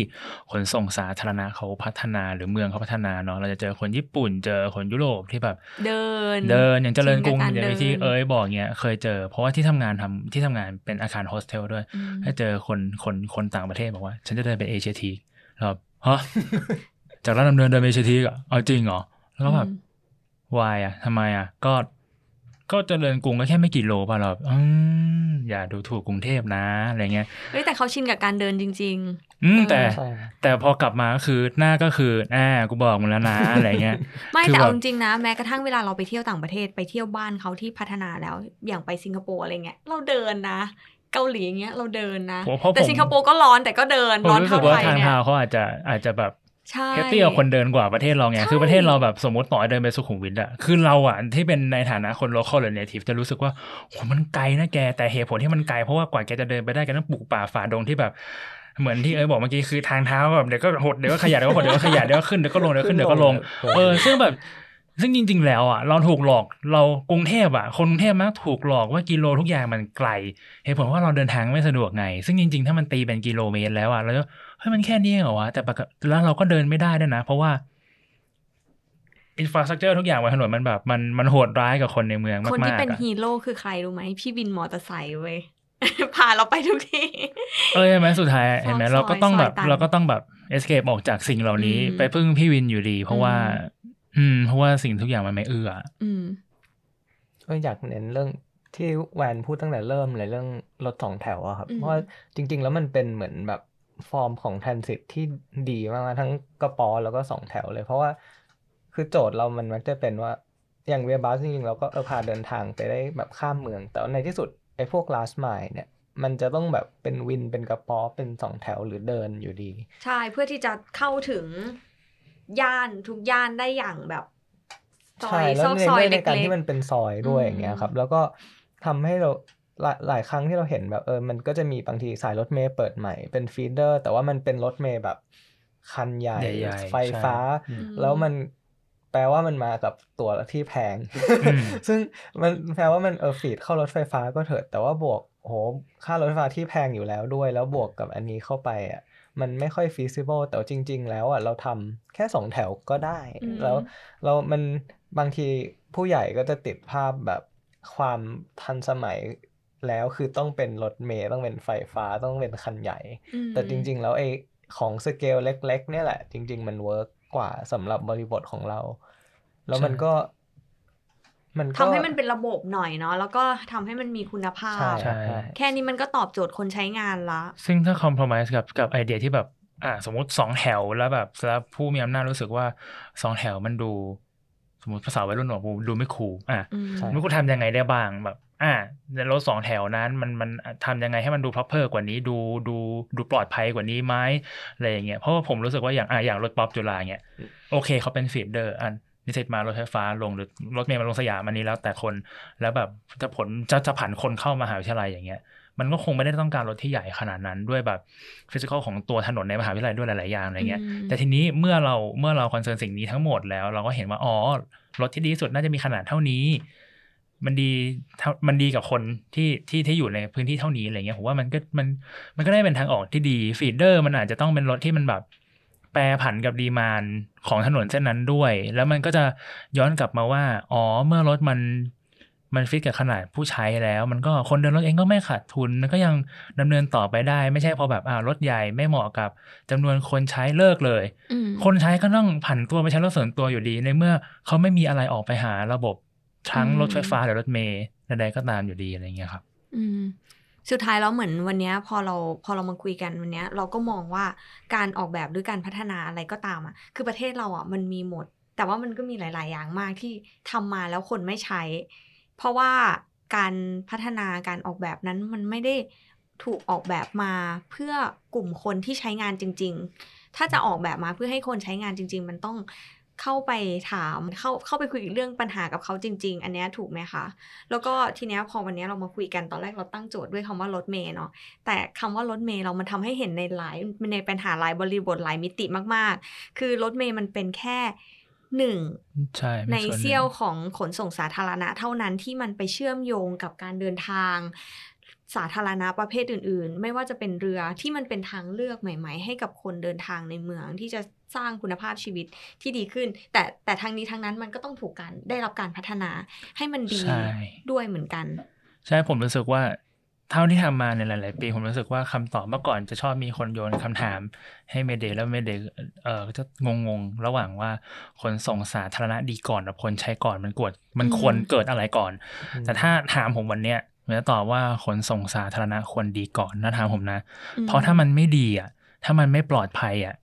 [0.51, 6.03] ขนส่งสาธารณะเขาพัฒนาหรือเมืองเขาพัฒนาเนาะเราจะเจอคนญี่ปุ่น เจอคนยุโรปที่แบบ เดิ
[6.37, 15.11] น เดินอย่างเจริญกรุงชินกับอย่างที่ดินเอ๋ยบอกเนี้ยเคยเจอ เพราะว่าที่ทำงานทำที่ทำงานเป็นอาคารโฮสเทลด้วยอืมถ้าเจอคนคนคนต่างประเทศบอกว่า ฉันจะเดินไปเอเชียที
[15.55, 16.19] แล้วแบบฮะ
[17.25, 18.99] จากร้านดำเนินเดินไปเอเชียทีอะเอาจริงเหรอ
[19.33, 19.77] แล้วก็แบบอืม
[20.59, 21.73] วายอะทำไมอะ ก็
[22.73, 24.57] ก็เจริญกรุงก็แค่ไม่กี่โลป่ะเราอื
[25.29, 28.97] มอย่าดูถูกกรุงเทพนะอะไรเงี้ยเฮ้ยแต่เขาชินกับการเดินจริง
[29.45, 33.97] อืมแต่ใช่ครับแต่พอกลับมาก็คือหน้าก็คืออ่ากูบอกมึงแล้วนะอะไรเงี้ย
[34.33, 38.35] ไม่คือแต่แบบเอาจริงๆนะแม้กระทั่งเวลาเราไปเที่ยวต่างประเทศไปเที่ยวบ้านเขาที่พัฒนาแล้ว
[38.67, 40.59] อย่างไปสิงคโปร์อะไรเงี้ยเราเดินนะ
[41.13, 46.42] เกาหลีอย่างเงี้ยเราเดินนะผมเพราะแต่ผมสิงคโปร์ก็ร้อนแต่ก็เดินผมร้อนรู้สึเท่ากว่าไทยทางเนี่ยเท้าเขาอาจจะอาจจะแบบใช่
[46.95, 53.51] เฮปปี้กับคนเดินกว่าประเทศเราไงใช่คือประเทศเราแบบสมมติต่อเดินไปสุขุมวิทอะคือเราอะที่เป็นในฐานะคนโลคอลหรือเนทีฟจะรู้สึกว่า
[53.89, 58.11] โหมันไกลนะแก แต่เหตุผลที่มันไกลเพราะว่ากว่าแกจะเดินไปได้แกต้องปลูกป่าฝ่าดงที่แบบ
[58.79, 63.33] เหมือนที่เอ้ยบอกเมื่อกี้คือทางเท้าแบบเดี๋ยวก็หดเดี๋ยวก็ขยับเดี๋ยวก็หดเดี๋ยวก็ขยับเดี๋ยวก็ขึ้นเดี๋ยวก็ลงเดี๋ยวก็ขึ้นเดี๋ยวก็ลง
[63.75, 64.33] เออซึ่งแบบ
[65.01, 70.09] ซึ่งจริง ๆ แล้วอะเราถูกหลอกเรากรุงเทพอะคนกรุงเทพมักถูกหลอกว่ากิโลทุกอย่างมันไกล
[70.65, 74.23] เหตุผลว่าเราเดินทางไม่สะดวกไง ซึ่งจริง ๆ ถ้ามันตีเป็นกิโลเมตรแล้วอะเราจะ
[74.63, 77.51] เฮ้ยมันแค่นี้เองเหรอวะแต่ปกติแล้วเราก็เดินไม่ได้ด้วยนะ เพราะว่า
[79.39, 85.37] infrastructure ทุกอย่างบนถนนมันแบบมันมันโหดร้ายกับคนในเมืองมากๆคนที่เป็นอะฮีโร่คือใครรู้ไหมพี่วินมอเตอร์ไซค์เว้ย
[86.15, 87.07] พาเราไปทุกที่
[87.73, 93.35] เออใช่ไหมสุดท้ายเห็นไหมซอยเราก็ต้องแบบซอยตันเราก็ต้องแบบ escape ออกจากสิ่งเหล่านี้อืมไปพึ่งพี่วินอยู่ดี เพราะว่า
[93.85, 95.69] อืมอืม เพราะว่าสิ่งทุกอย่างมันไม่เอื้อ
[96.03, 96.23] อืม
[97.47, 98.29] ก็อยากเน้นเรื่อง
[98.75, 100.47] ที่แวนพูดตั้งแต่เริ่มเลยเรื่อง
[100.85, 101.99] รถสองแถวอะครับอืมเพราะว่า
[102.35, 103.59] จริง ๆ แล้วมันเป็นเหมือนแบบ
[104.09, 105.21] ฟอร์มของท r นสิ t ที่
[105.67, 108.11] ดีมากๆทั้งกระป๋อแล้วก็สองแถวเลย เพราะว่า
[108.93, 110.31] คือโจทย์เรามันมักจะเป็นว่า
[110.87, 115.85] อย่างเวียบัสจริงๆเราก็เออพาเดินทางไปได้แบบข้ามเมือง แต่ว่าในที่สุดไอ้พวก last mile เนี่ย
[116.23, 119.65] มันจะต้องแบบเป็นวินเป็นกระป๋อเป็นสองแถวหรือเดินอยู่ดี
[120.03, 121.47] ใช่เพื่อที่จะเข้าถึง
[122.59, 124.23] ย่านทุกย่านได้อย่างแบบ
[125.21, 128.17] ซอใช่ยแล้ซวอกในซอยเรื่องเล็ในการกที่มันเป็นซอยด้วยอย่างเงี้ยครับ แล้วก็
[128.81, 129.27] ทำให้เรา
[129.81, 135.17] หลายหลายครั้งที่เราเห็นแบบเออมันก็จะมีบางทีสายรถเมย์เปิดใหม่เป็นฟีเดอร์ แต่ว่ามันเป็นรถเมย์แบบ
[135.93, 138.33] คันใหญ่ใหญ่ๆไฟฟ้าใช่ๆแล้วมัน
[139.11, 140.95] แปลว่ามันมากับตั๋วที่แพง
[141.43, 141.99] อืมซึ่ง
[142.41, 145.53] มันแปลว่ามันเออฟีดเข้ารถไฟฟ้าก็เถิด แต่ว่าบวกโห
[146.05, 149.01] ค่ารถไฟฟ้าที่แพงอยู่แล้วด้วย แล้วบวกกับอันนี้เข้าไปอะ
[149.41, 153.77] มันไม่ค่อย feasible แต่ว่าจริง ๆ แล้วอะเราทำแค่สองแถวก็ได้อืมแล้ว
[154.23, 154.61] เรามัน
[155.17, 155.47] บางที
[155.95, 157.41] ผู้ใหญ่ก็จะติดภาพแบบ
[157.95, 158.19] ความ
[158.61, 159.19] ทันสมัย
[159.87, 162.99] แล้วคือต้องเป็นรถเมล์ต้องเป็นไฟฟ้าต้องเป็นคันใหญ่
[163.33, 164.27] อืมแต่จริง ๆ แล้วไอ้
[164.77, 168.79] ของสเกลเล็ก ๆ เนี่ยแหละ จริง ๆ มัน work กว่าสำหรับบริบทของเรา
[169.67, 170.13] แล้วมันใช่ก็
[171.59, 179.47] มันก็ทำให้มันเป็นระบบหน่อยเนาะแล้วก็ทำให้มันมีคุณภาพใช่ใช่ใช่แค่นี้มันก็ตอบโจทย์คนใช้งานละ ซึ่งถ้าคอม p r o m i s e กับกับไอเดียที่แบบ
[179.85, 182.65] อ่าสมมติสองแถวแล้วแบบแล้วผู้มีอำนาจรู้สึกว่า
[183.21, 183.91] สองแถวมันดู
[184.83, 188.73] สมมติภาษาวัยรุ่นบอกว่าดูไม่ cool อะอืมใช่ไม่ cool ทำยังไงได้บ้างแบบ อ่า
[189.13, 190.49] ในรถสองแถวนั้นมันมัน
[190.85, 192.77] ทำยังไงให้มันดู proper กว่านี้ดูดู
[193.17, 194.15] ดูปลอดภัยกว่านี้ไหม
[194.75, 197.21] อะไรอย่างเงี้ยเพราะว่าผมรู้สึกว่าอย่างอ่าอย่างรถป๊อปจุฬาฯเงี้ย
[197.71, 198.93] โอเคเขาเป็น feeder อัน
[199.25, 200.47] นิสิตมารถไฟฟ้าลงหรือ
[200.77, 202.13] รถเมล์มาลงสยามอันนี้แล้วแต่คน
[202.61, 202.89] แล้วแบบ
[203.21, 205.41] จะผลจะจะผันคนเข้ามหาวิทยาลัยอย่างเงี้ย
[205.79, 207.99] มันก็คงไม่ได้ต้องการรถที่ใหญ่ขนาดนั้นด้วยแบบ
[208.51, 214.35] physical ของตัวถนนในมหาวิทยาลัยด้วยหลาย ๆ อย่างอะไรเงี้ยอืมแต่ทีนี้เมื่อเราเมื่อเรา concern สิ่งนี้ทั้งหมดแล้ว เราก็เห็นว่าอ๋อ
[215.01, 216.45] รถที่ดีที่สุดน่าจะมีขนาดเท่านี้
[217.45, 217.69] มันดี
[218.19, 219.01] เท่ามันดีกับคน
[219.35, 221.87] ที่ที่ที่อยู่ในพื้นที่เท่านี้อะไรเงี้ยผมว่ามันก็มัน
[222.37, 225.21] มันก็ได้เป็นทางออกที่ดี feeder มันอาจจะต้องเป็นรถที่มันแบบ
[225.93, 227.03] แปรผันกับ demand
[227.47, 229.23] ของถนนเส้นนั้นด้วย แล้วมันก็จะ
[229.77, 231.59] ย้อนกลับมาว่า อ๋อ เมื่อรถมัน
[232.55, 236.13] มันฟิตกับขนาดผู้ใช้แล้ว มันก็คนเดินรถเองก็ไม่ขาดทุน มันก็ยัง
[236.59, 239.29] ดำเนินต่อไปได้ ไม่ใช่พอแบบอ่ารถใหญ่ไม่เหมาะกับ
[239.69, 244.13] จำนวนคนใช้เลิกเลยอืมคนใช้ก็ต้องผันตัวไปใช้รถส่วนตัวอยู่ดี ในเมื่อ
[244.45, 245.95] เขาไม่มีอะไรออกไปหาระบบ
[246.47, 249.43] ทั้งอืมรถไฟฟ้าหรือรถเมล์ใดๆก็ตามอยู่ดีอะไรเงี้ยครับ
[249.73, 249.97] อืม
[250.71, 254.25] สุดท้ายแล้วเหมือนวันเนี้ยพอเราพอเรามาคุยกันวันเนี้ยเราก็มองว่า
[254.75, 258.25] การออกแบบหรือการพัฒนาอะไรก็ตามอะ คือประเทศเราอะมันมีหมด
[258.55, 260.13] แต่ว่ามันก็มีหลาย ๆ อย่างมากที่
[260.51, 261.61] ทำมาแล้วคนไม่ใช้
[262.35, 262.71] เพราะว่า
[263.35, 263.53] การ
[263.89, 265.75] พัฒนาการออกแบบนั้นมันไม่ได้
[266.43, 267.33] ถูกออกแบบมา
[267.71, 267.93] เพื่อ
[268.35, 269.73] กลุ่มคนที่ใช้งานจริง
[270.05, 272.57] ๆ ถ้าจะออกแบบมาเพื่อให้คนใช้งานจริง ๆ มันต้อง
[273.21, 273.51] เข้าไป
[273.91, 277.25] ถามเข้าเข้าไปคุยเรื่องปัญหากับเขาจริง ๆ อันเนี้ยถูกไหมคะ
[277.69, 281.29] แล้วก็ทีเนี้ยพอวันเนี้ยเรามาคุยกันตอนแรกเราตั้งโจทย์ด้วยคำว่ารถเมย์เนาะ
[281.65, 283.77] แต่คำว่ารถเมย์เรามันทำให้เห็นในหลาย
[284.13, 285.65] ในปัญหาหลายบริบทหลายมิติ
[285.95, 287.79] มากๆ คือรถเมย์มันเป็นแค่
[288.57, 288.77] หนึ่ง
[289.37, 294.37] ใช่ป็ในส่วหงเซี่ยวของขนส่งสาธารณะเท่านั้นที่มันไปเชื่อมโยงกับการเดินทาง
[295.35, 301.01] สาธารณะประเภทอื่น ๆ ไม่ว่าจะเป็นเรือที่มันเป็นทางเลือกใหม่ ๆ ให้กับคนเดินทางในเมืองที่จะ
[301.35, 302.25] สร้างคุณภาพชีวิต
[302.61, 306.11] ที่ดีขึ้น แต่แต่ทางนี้ทางนั้นมันก็ต้องถูกการได้รับการพัฒนา
[306.57, 307.21] ให้มันดีใช่
[307.71, 308.25] ด้วยเหมือนกัน
[308.87, 309.61] ใช่ผมรู้สึกว่า
[310.31, 314.19] เท่าที่ทำมาในหลาย ๆ ปีผมรู้สึกว่าคำตอบเมื่อก่อนจะชอบมีคนโยนคำถาม
[314.71, 315.61] ให้เมเดย์แล้วเมเดย์
[316.03, 317.69] เออก็จะงงๆระหว่างว่า
[318.21, 322.11] ขนส่งสาธารณะดีก่อนกับคนใช้ก่อนมันกวดมันอืมควรเกิดอะไรก่อน
[322.53, 327.19] อืมแต่ถ้าถามผมวันเนี้ยผม จะตอบว่าขนส่งสาธารณะควรดีก่อนนะถามผมนะ
[327.57, 328.69] อืมเพราะถ้ามันไม่ดีอะ
[329.03, 330.15] ถ้ามันไม่ปลอดภัยอะ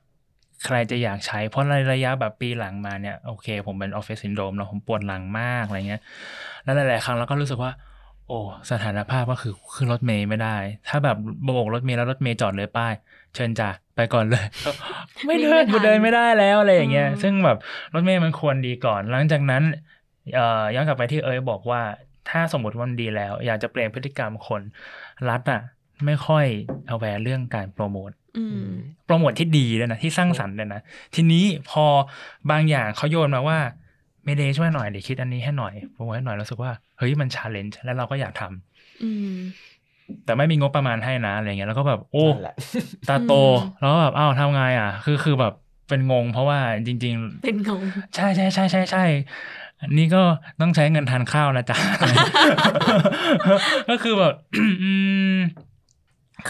[0.65, 6.03] ใครจะอยากใช้ เพราะในระยะแบบปีหลังมาเนี่ย โอเค ผมเป็นออฟฟิศซินโดรมเนาะผมปวดหลังมากอะไรเงี้ย
[6.65, 7.73] แล้วหลายๆครั้งเราก็รู้สึกว่า
[8.29, 8.41] โอ้
[8.71, 10.57] สถานภาพก็คือขึ้นรถเมย์ไม่ได้
[10.89, 12.93] ถ้าแบบโบกรถเมย์แล้วรถเมย์จอดเลยป้าย
[13.35, 14.45] เชิญจ้ะไปก่อนเลย
[15.27, 17.59] ไม่เดินวิ่งไม่ทันกูเดินไม่ได้แล้วอะไรอย่างเงี้ยอืมซึ่งแบบ
[17.95, 19.63] รถเมย์มันควรดีก่อน หลังจากนั้น
[20.35, 21.83] เอ่อย้อนกลับไปที่เอ๋ยบอกว่า
[22.29, 24.63] ถ้าสมมติว่ามันดีแล้ว อยากจะเปลี่ยนพฤติกรรมคน
[25.29, 25.61] รัฐอะ
[26.07, 26.45] ไม่ค่อย
[26.87, 28.69] เอาแวร์เรื่องการโปรโมทอืม
[29.07, 30.81] โปรโมทที่ดีเลยนะที่สร้างสรรค์เลยนะ
[31.15, 31.85] ทีนี้พอ
[32.51, 33.59] บางอย่างเขาโยนมาว่า
[34.25, 39.35] เมเดย์ช่วยหน่อยเดี๋ยวคิดอันนี้ให้หน่อยโปรโมทให้หน่อยรู้สึกว่าเฮ้ยมัน challenge แล้วเราก็อยากทำอืม
[40.25, 42.57] แต่ไม่มีงบประมาณให้นะอะไรเงี้ยแล้วก็แบบโอ้นั่นแหละ
[43.09, 45.53] ตาโตอืมแล้วก็แบบอ้าวทำไงอะ คือคือแบบ
[45.89, 47.15] เป็นงง เพราะว่าจริง
[47.45, 49.05] เป็นงงๆใช่ใช่ใช่ใช่ใช่
[49.83, 50.23] อันนี้ก็
[50.61, 51.77] ต้องใช้เงินทานข้าวนะจ๊ะ
[53.91, 54.35] ก็คือแบบ
[54.83, 54.93] อื
[55.37, 55.39] ม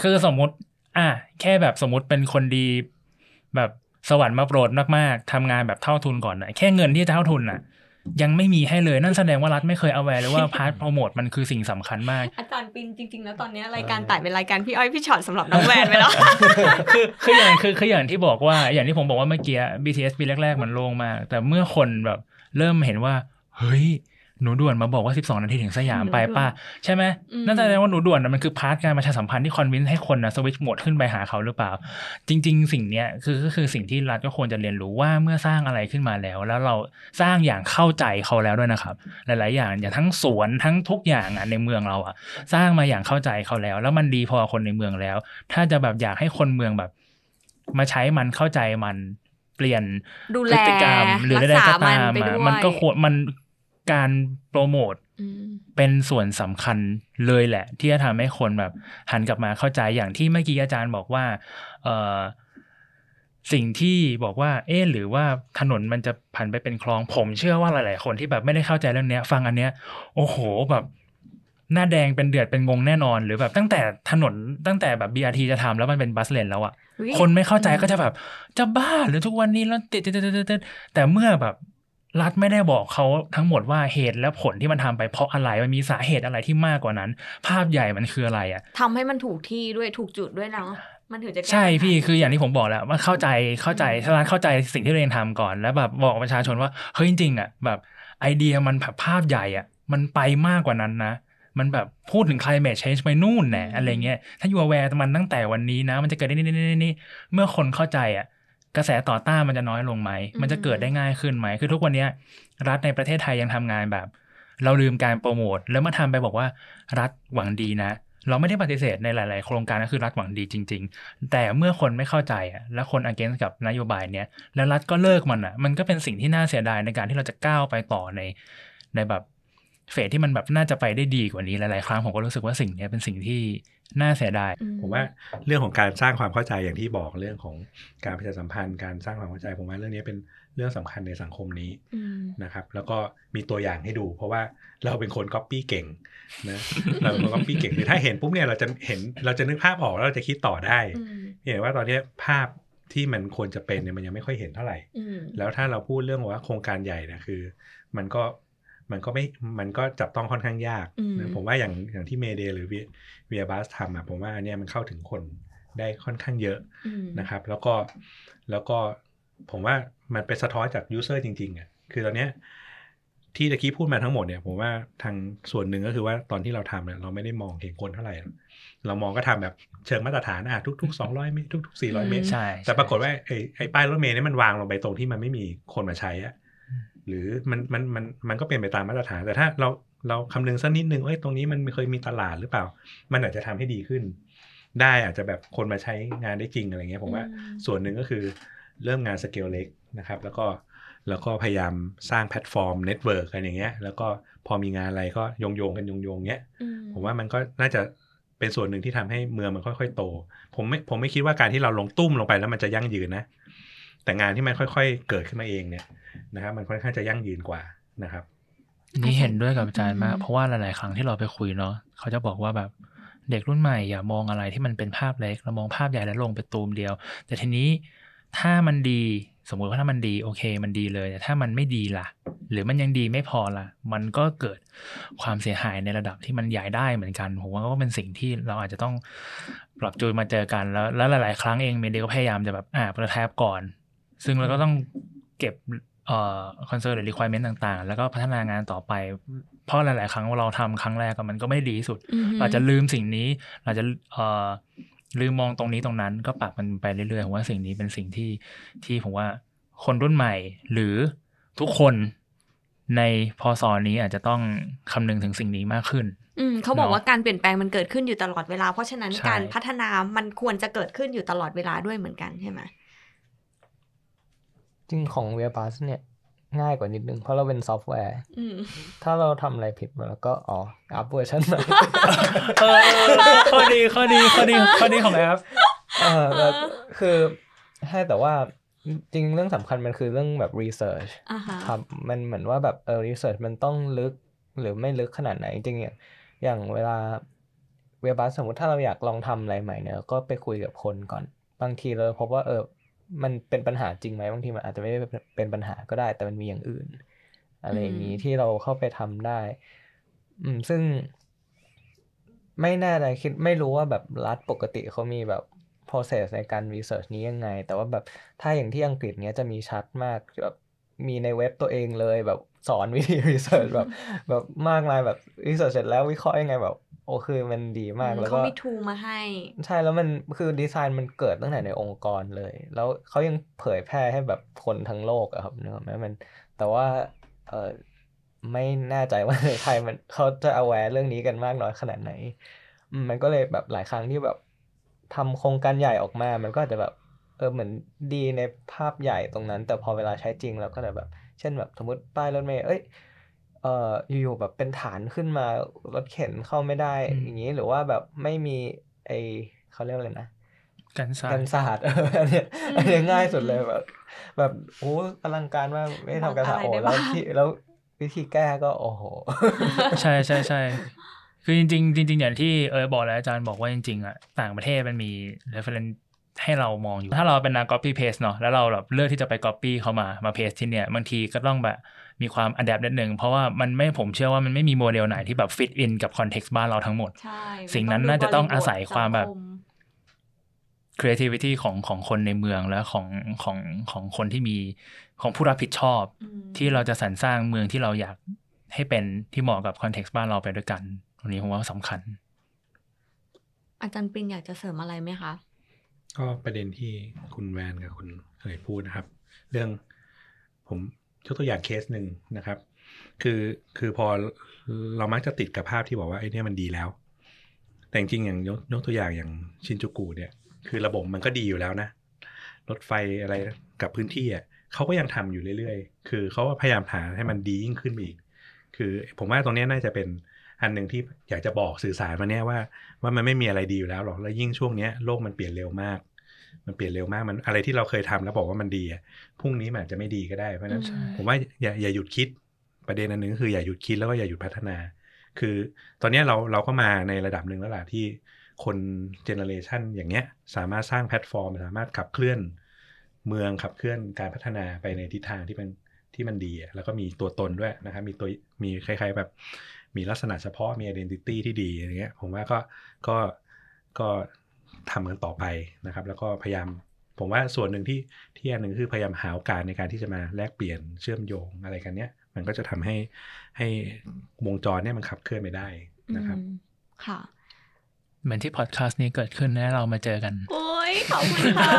[0.01, 0.53] คือสมมุติ
[0.97, 1.07] อะ
[1.41, 2.67] แค่แบบสมมติเป็นคนดี
[3.55, 3.69] แบบ
[4.09, 7.59] สวรรค์มาโปรดมากๆทำงานแบบเท่าทุนก่อนนะแค่เงินที่จะเท่าทุนน่ะ
[8.21, 16.11] ยังไม่มีให้เลยนั่นแสดงว่ารัฐไม่เคย aware เลยว่า part promote มันคือสิ่งสำคัญมาก อาจารย์ปินจริงๆ แล้วตอนนี้รายการกลายเป็นรายการพี่อ้อยพี่ฉอดสำหรับน้องแวนไปแล้ว
[16.93, 22.19] คือคืออย่างคือคืออย่างที่บอกว่า อย่างที่ผมบอกว่าเมื่อกี้ BTS ปีแรกๆมันโล่งมากแต่เมื่อคนแบบ
[22.57, 23.13] เริ่มเห็นว่า
[23.57, 23.87] เฮ้ย
[24.43, 26.45] หนูด่วนมาบอกว่า 12 นาทีถึงสยามไปป้า
[26.83, 27.03] ใช่ไหม
[27.33, 31.71] อืมนั่นแสดงว่าหนูด่วนน่ะมันคือ part การประชาสัมพันธ์ที่ convince ให้คนนะ switch mode ขึ้นไปหาเขาหรือเปล่า
[32.27, 36.75] จริง ๆ สิ่งเนี้ยคือก็คือสิ่งที่รัฐก็ควรจะเรียนรู้ว่าเมื่อสร้างอะไรขึ้นมาแล้ว แล้วเรา
[37.21, 38.95] สร้างอย่างเข้าใจเขาแล้วด้วยนะครับ
[39.25, 42.15] หลาย ๆ อย่างอย่างทั้งสวนทั้งทุกอย่างอะในเมืองเราอะ
[42.53, 45.17] สร้างมาอย่างเข้าใจเขาแล้ว แล้วมันดีพอกับคนในเมืองแล้ว
[45.53, 46.91] ถ้าจะแบบอยากให้คนเมืองแบบ
[47.77, 48.97] มาใช้มันเข้าใจมัน
[49.30, 53.15] เปลี่ยนพฤติกรรม หรือใดๆก็ตามดูแลรักษามันไปอะด้วยมันก็ควรมัน
[53.91, 54.09] การ
[54.49, 55.43] โปรโมทอืม
[55.75, 56.77] เป็นส่วนสำคัญ
[57.27, 58.71] เลยแหละ ที่จะทำให้คนแบบ
[59.11, 61.25] หันกลับมาเข้าใจอย่างที่เมื่อกี้อาจารย์บอกว่า
[61.83, 62.19] เออ
[63.53, 65.23] สิ่งที่บอกว่า เอ๊ะหรือว่า
[65.59, 69.71] ถนนมันจะผันไปเป็นคลองผม เชื่อว่าหลาย ๆ คนที่แบบไม่ได้เข้าใจเรื่องเนี้ย ฟังอันเนี้ย
[70.15, 70.37] โอ้โห
[70.69, 70.83] แบบ
[71.73, 73.81] หน้าแดงเป็นเดือดเป็นงงแน่นอน หรือแบบตั้งแต่
[74.11, 74.33] ถนน
[74.67, 76.80] ตั้งแต่แบบ BRT จะทำแล้วมันเป็นบัสเลนแล้วอะอุ๊ย
[77.19, 78.13] คนไม่เข้าใจก็จะแบบ
[78.57, 80.59] จะบ้าหรือทุกวันนี้แล้วติดติดติดติดติด
[80.93, 81.55] แต่เมื่อแบบ
[82.21, 83.05] รัฐไม่ได้บอกเขา
[83.35, 87.09] ทั้งหมดว่าเหตุและผลที่มันทำไปเพราะอะไรมันมีสาเหตุอะไรที่มากกว่านั้น
[87.47, 90.69] ภาพใหญ่มันคืออะไรอะทำให้มันถูกที่ด้วยถูกจุดด้วยเนาะ
[91.11, 93.27] มันถึงจะแก้ใช่ปัญหาพี่คืออย่างที่ผมบอกแหละว่าเข้าใจ
[93.61, 97.77] เข้าใจถ้ารัฐเข้าใจสิ่งที่ตัวเองทำก่อน แล้วแบบบอกประชาชนว่าเฮ้ยจริงๆอะแบบ
[98.21, 101.13] ไอเดียมันแบบภาพใหญ่อะ มันไปมากกว่านั้นนะ
[101.59, 106.93] มันแบบพูดถึง climate change ไปนู่นแหนะอะไรเงี้ย ถ้าอยู่ aware มันตั้งแต่วันนี้นะ มันจะเกิดได้นี่นี่นี่นี่
[107.33, 108.25] เมื่อคนเข้าใจอะ
[108.77, 110.11] กระแสต่อต้านมันจะน้อยลงไหม
[110.41, 112.09] มันจะเกิดได้ง่ายขึ้นไหม คือทุกวันเนี้ย
[112.67, 114.07] รัฐในประเทศไทยยังทำงานแบบ
[114.63, 116.47] เราลืมการโปรโมท แล้วมาทำไปบอกว่า
[116.99, 117.91] รัฐหวังดีนะ
[118.29, 128.21] เราไม่ได้ปฏิเสธในหลาย ๆ โครงการก็คือรัฐหวังดีจริง ๆ แต่เมื่อคนไม่เข้าใจอะและคน against กับนโยบายเนี้ยแล้วรัฐก็เลิกมันอะ มันก็เป็นสิ่งที่น่าเสียดายในการที่เราจะก้าวไปต่อใน
[128.95, 129.23] ในแบบ
[129.91, 133.41] เฟสที่มันแบบน่าจะไปได้ดีกว่านี้หลายๆครั้งผมก็รู้สึกว่าสิ่งเนี้ยเป็นสิ่งที่
[134.01, 135.03] น่าเสียดายอืผมว่า
[135.47, 137.55] เรื่องของการสร้างความเข้าใจอย่างที่บอกเรื่องของ
[138.05, 140.17] การประชาสัมพันธ์การสร้างความเข้าใจ ผมว่าเรื่องนี้เป็น
[140.55, 142.97] เรื่องสำคัญในสังคมนี้อืมนะครับ แล้วก็
[143.35, 144.41] มีตัวอย่างให้ดู เพราะว่า
[144.85, 145.85] เราเป็นคนก๊อปปี้เก่ง
[146.49, 146.59] นะ
[147.01, 152.47] เราเป็นคนก๊อปปี้เก่งคือถ้าเห็นปุ๊บเนี่ยเราจะเห็นเราจะนึกภาพออกแล้วเราจะคิดต่อได้อืมเห็นว่าตอนนี้ภาพ
[152.93, 157.41] ที่มันควรจะเป็นเนี่ยมันยังไม่ค่อยเห็นเท่าไหร่อืมแล้วถ้าเราพูดเรื่องว่าโครงการใหญ่เนอะคือ
[157.97, 158.23] มันก็
[158.91, 159.23] มันก็ไม่
[159.59, 165.21] มันก็จับต้องค่อนข้างยากอืมนะผมว่าอย่างอย่างที่เมเดหรือเวียบัสทำอะผมว่าอันเนี้ยมันเข้าถึงคน
[165.79, 166.57] ได้ค่อนข้างเยอะ
[166.87, 167.73] อืมนะครับ แล้วก็
[168.51, 168.77] แล้วก็
[169.51, 169.75] ผมว่า
[170.15, 172.29] มันเป็นสะท้อนจากยูเซอร์จริงๆอะคือตอนเนี้ย
[173.37, 174.71] ที่ตะกี้พูดมาทั้งหมดเนี่ยผมว่า
[175.03, 175.15] ทาง
[175.51, 178.15] ส่วนหนึ่งก็คือว่าตอนที่เราทำเนี่ยเราไม่ได้มองเห็นคนเท่าไหร่
[178.87, 179.55] เรามองก็ทำแบบ
[179.87, 185.43] เชิงมาตรฐานอะทุกๆ200เมตรทุกๆ400เมตรใช่แต่ปรากฏว่าไอ้ไอ้ป้ายรถเมล์เนี่ยมันวางลงไปตรงที่มันไม่มี
[185.73, 186.33] คนมาใช้อะ
[187.07, 189.69] หรือมันมันมันมันก็เป็นไปตามมาตรฐาน แต่ถ้าเรา
[190.07, 192.65] เราคำนึงสักนิดนึงเอ้ยตรงนี้มันเคยมีตลาดหรือเปล่า
[193.13, 194.03] มันอาจจะทำให้ดีขึ้น
[194.81, 198.23] ได้อาจจะแบบคนมาใช้งานได้จริงอะไรเงี้ยผมว่าอืมส่วนหนึ่งก็คือ
[198.85, 199.67] เริ่มงานสเกลเล็ก
[199.99, 200.45] นะครับ แล้วก็
[201.09, 201.73] แล้วก็พยายาม
[202.11, 204.07] สร้างแพลตฟอร์ม network กันอย่างเงี้ย แล้วก็
[204.47, 207.81] พอมีงานอะไรก็โยงโยงๆกันโยงโยงๆเงี้ยอืผมว่ามันก็น่าจะ
[208.39, 210.03] เป็นส่วนหนึ่งที่ทำให้เมืองมันค่อยๆโต
[210.55, 213.23] ผมไม่ผมไม่คิดว่าการที่เราลงตู้มลงไปแล้วมันจะยั่งยืนนะ
[214.03, 215.85] แต่งานที่มันค่อย ๆ เกิดขึ้นมาเองเนี่ย
[216.35, 217.61] นะครับมันค่อนข้างจะยั่งยืนกว่า
[218.03, 218.23] นะครับ
[219.03, 222.69] นี่เห็นด้วยกับอาจารย์มากอืมเพราะว่าหลาย ๆ ครั้งที่เราไปคุยเนาะเขาจะบอกว่าแบบ
[223.31, 226.93] เด็กรุ่นใหม่อย่ามองอะไรที่มันเป็นภาพเล็กเรามองภาพใหญ่แล้วลงไปตูมเดียว
[227.25, 227.69] แต่ทีนี้
[228.37, 229.03] ถ้ามันดี
[229.49, 232.07] สมมุติว่าถ้ามันดีโอเคมันดีเลยแต่ถ้ามันไม่ดีล่ะ
[232.51, 234.59] หรือมันยังดีไม่พอล่ะ มันก็เกิด
[235.21, 238.93] ความเสียหายในระดับที่มันใหญ่ได้เหมือนกันผมว่าก็เป็นสิ่งที่เราอาจจะต้อง
[239.79, 243.61] ปรับจูนมาเจอกันแล้วแล้วหลาย ๆ ครั้งเองเมเดก็พยายามจะแบบอ่าโปรโตไทป์ก่อน
[244.25, 244.73] ซึ่งเราก็ต้อง
[245.39, 245.53] เก็บ
[246.07, 248.93] เอ่อคอนเซิร์ตหรือ requirement ต่างๆ แล้วก็พัฒนางานต่อไป
[249.65, 253.27] เพราะหลาย ๆ ครั้งว่าเราทำครั้งแรกอะมันก็ไม่ดีที่สุดอือฮึเราจะลืมสิ่งนี้
[253.63, 253.83] เราจะ
[254.13, 254.47] เอ่อ
[255.19, 258.29] ลืมมองตรงนี้ตรงนั้นก็ปรับมันไปเรื่อยๆผมว่าสิ่งนี้เป็นสิ่งที่
[258.85, 259.27] ที่ผมว่า
[259.85, 260.33] คนรุ่นใหม่
[260.73, 260.95] หรือ
[261.59, 261.93] ทุกคน
[262.97, 263.01] ใน
[263.39, 264.41] พศนี้อาจจะต้อง
[264.91, 266.05] คำนึงถึงสิ่งนี้มากขึ้น
[266.39, 272.61] อืมเขาบอกเนอะว่าการเปลี่ยนแปลงมันเกิดขึ้นอยู่ตลอดเวลา เพราะฉะนั้นใช่การพัฒนามันควรจะเกิดขึ้นอยู่ตลอดเวลาด้วยเหมือนกันใช่ไหม
[274.91, 276.01] จริงของ w e b u s เนี่ย
[276.61, 278.55] ง่ายกว่านิดนึง เพราะเราเป็นซอฟต์แวร์อืม
[279.03, 280.59] ถ้าเราทำอะไรผิดมาแล้วก็อ๋อ
[280.95, 281.59] up version ใหม่
[282.61, 282.77] เออ
[283.51, 285.39] ข้อดีข้อดีข้อดีข้อดีของแอป
[286.01, 286.53] เออแบบ
[286.99, 287.17] คือ
[287.89, 288.33] ให้แต่ว่า
[289.13, 294.13] จริงๆเรื่องสำคัญมันคือเรื่องแบบ research อ่าฮะครับมันเหมือนว่าแบบเออ research มันต้องลึก
[294.59, 295.95] หรือไม่ลึกขนาดไหนจริงๆอย่าง
[296.43, 296.97] อย่างเวลา
[298.01, 301.23] เวบัสสมมติถ้าเราอยากลองทำอะไรใหม่เนี่ย ก็ไปคุยกับคนก่อน
[301.61, 302.61] บางทีเราพบว่าเออ
[303.23, 304.97] มันเป็นปัญหาจริงไหมบางทีมันอาจจะไม่ได้
[305.37, 306.87] เป็นปัญหาก็ได้ แต่มันมีอย่างอื่น
[307.61, 309.31] อะไรอย่างนี้อืมที่เราเข้าไปทำได้
[310.41, 310.83] อืม ซึ่ง
[312.61, 315.41] ไม่แน่ใจคิดไม่รู้ว่าแบบรัฐปกติเขามีแบบ
[315.87, 318.03] process ในการ research นี้ยังไง แต่ว่าแบบ
[318.39, 320.53] ถ้าอย่างที่อังกฤษเนี้ยจะมีชัดมากแบบ
[321.07, 323.87] มีในเว็บตัวเองเลยแบบ สอนวิธี research แบบ
[324.29, 325.17] แบบมากมายแบบ
[325.47, 326.75] research เสร็จแล้ววิเคราะห์ยังไงแบบ
[327.05, 329.19] โอ้คือมันดีมากอืมแล้วเขาก็มีทูมาให้
[329.65, 330.07] ใช่แล้วมัน
[330.37, 336.13] คือดีไซน์มันเกิดตั้งแต่ในองค์กรเลย แล้วเขายังเผยแพร่ให้แบบคนทั้งโลกอะครับเนกอะไหมมัน
[336.57, 336.85] แต่ว่า
[337.45, 337.55] เออ
[338.53, 342.11] ไม่แน่ใจว่าในไทยมันเขาจะ aware เรื่องนี้กันมากน้อยขนาดไหน
[342.91, 344.37] อืมมันก็เลยแบบหลายครั้งที่แบบ
[345.11, 346.93] ทำโครงการใหญ่ออกมา มันก็อาจจะแบบ
[347.37, 347.69] เออเหมือน
[348.13, 351.07] ดีในภาพใหญ่ตรงนั้น แต่พอเวลาใช้จริงแล้วก็จะแบบ
[351.41, 352.79] เช่นแบบสมมติป้ายรถเมล์เอ้ย
[353.59, 353.69] เอ่อ
[354.09, 355.43] อยู่ๆแบบเป็นฐานขึ้นมา
[355.95, 358.51] รถเข็นเข้าไม่ได้อืมอย่างนี้หรือว่าแบบไม่มี
[359.05, 359.11] ไอ
[359.71, 360.27] เขาเรียกอะไรนะ
[360.97, 363.81] กันซากันศาสตร์เอออันเนี้ยอืมอันเนี้ยง่ายสุดอืมเลยแบบ
[364.37, 364.85] แบบโอ้
[365.23, 367.47] อลังการมากไม่ทำกันศาสตร์อะไรโอ้ได้แล้วบ้างที่แล้ว
[368.01, 369.03] วิธีแก้ก็โอ้โห
[370.01, 370.57] ใช่ใช่ใช่
[371.43, 375.07] คือจริงๆจริงๆอย่างที่เออบอกแล้วอาจารย์บอกว่าจริงๆอะต่างประเทศมันมี
[375.55, 375.89] reference
[376.43, 381.77] ให้เรามองอยู่ ถ้าเราเป็นนัก copy paste เนาะแล้วเราแบบเลือกที่จะไป copy เข้ามามา paste ที่เนี่ยบางทีก็ต้องแบบ
[382.21, 387.43] มีความ adapt นิดนึงเพราะว่ามันไม่ผมเชื่อว่ามันไม่มีโมเดลไหนที่แบบ fit in กับ context บ้านเราทั้งหมดใช่
[387.73, 389.51] สิ่งนั้นมัน่าจะต้องบริบทอาศัยความแบบสังม
[391.01, 393.05] creativity ของของคนในเมืองและของ
[393.43, 393.57] ของ
[393.91, 394.57] ของคนที่มี
[395.21, 398.15] ของผู้รับผิดชอบอืมที่เราจะสรรสร้างเมืองที่เราอยาก
[398.73, 399.03] ให้เป็น
[399.33, 400.81] ที่เหมาะกับ context บ้านเราไปด้วยกัน
[401.19, 401.99] ตรงนี้ผมว่าสำคัญ
[403.81, 405.31] อาจารย์ปรินอยากจะเสริมอะไรไหมคะ
[406.17, 406.91] ก็ประเด็นที่
[407.35, 408.07] คุณแวนกับคุณ
[408.41, 409.05] เคยพูดนะครับ
[409.51, 409.69] เรื่อง
[410.67, 410.79] ผม
[411.25, 412.05] ยกตัวอย่างเคสหนึ่ง
[412.37, 412.57] นะครับ
[413.21, 413.39] คือ
[413.77, 414.07] คือพอ
[414.97, 416.87] เรามักจะติดกับภาพที่บอกว่าไอ้นี่มันดีแล้ว
[417.89, 419.31] แต่จริงอย่างยกยกตัวอย่างอย่าง
[419.65, 420.31] ชินจูกุเนี่ย
[420.67, 421.89] คือระบบมันก็ดีอยู่แล้วนะ
[422.69, 422.91] รถไฟ
[423.23, 423.35] อะไร
[423.81, 424.43] กับพื้นที่อะ
[424.73, 428.17] เขาก็ยังทำอยู่เรื่อยๆ คือเขาพยายามหาให้มันดียิ่งขึ้นไปอีก
[428.75, 430.07] คือผมว่าตรงนี้น่าจะเป็น
[430.61, 432.59] อันหนึ่งที่อยากจะบอกสื่อสารมาเนี่ยว่า
[433.01, 435.99] ว่ามันไม่มีอะไรดีอยู่แล้วหรอกแล้วยิ่งช่วงเนี้ยโลกมันเปลี่ยนเร็วมาก
[436.67, 438.99] มันเปลี่ยนเร็วมากมันอะไรที่เราเคยทำแล้วบอกว่ามันดีอะ
[439.39, 442.27] พรุ่งนี้มันอาจจะไม่ดีก็ได้เพราะฉะนั้นอืมผมว่าอย่าอย่าหยุดคิด
[442.87, 444.71] ประเด็นอันหนึงก็คืออย่าหยุดคิดแล้วก็อย่าหยุดพัฒนา
[445.37, 445.55] คือ
[446.01, 447.99] ตอนเนี้ยเราเราก็มาในระดับหนึ่งแล้วล่ะที่
[448.59, 448.77] คน
[449.25, 450.23] เจเนอเรชันอย่างเงี้ย
[450.55, 452.39] สามารถสร้างแพลตฟอร์ม สามารถขับเคลื่อน
[453.27, 455.69] เมืองขับเคลื่อนการพัฒนาไปในทิศทางที่มัน
[456.15, 458.27] ที่มันดีอะแล้วก็มีตัวตนด้วยนะครับมีตัว
[458.63, 459.29] มีคล้ายๆแบบ
[459.97, 462.59] มีลักษณะเฉพาะมี identity ที่ดีอย่างเงี้ยผมว่าก็
[463.07, 463.17] ก็
[463.99, 464.07] ก็
[464.91, 465.45] ทำกันต่อไป
[465.87, 466.67] นะครับ แล้วก็พยายาม
[467.19, 467.99] ผมว่าส่วนหนึ่งที่
[468.37, 472.95] ที่อันหนึ่งคือพยายามหาโอกาสในการที่จะมาแลกเปลี่ยนเชื่อมโยงอะไรกันเนี้ยมันก็จะทำให้
[473.57, 473.67] ให้
[474.45, 475.67] วงจรเนี่ยมันขับเคลื่อนไปได้
[476.17, 476.53] นะครับอืม
[477.05, 477.19] ค่ะ
[478.23, 481.73] เหมือนที่พอดแคสต์นี้เกิดขึ้นนะเรามาเจอกัน โอ้ยขอบคุณค่ะ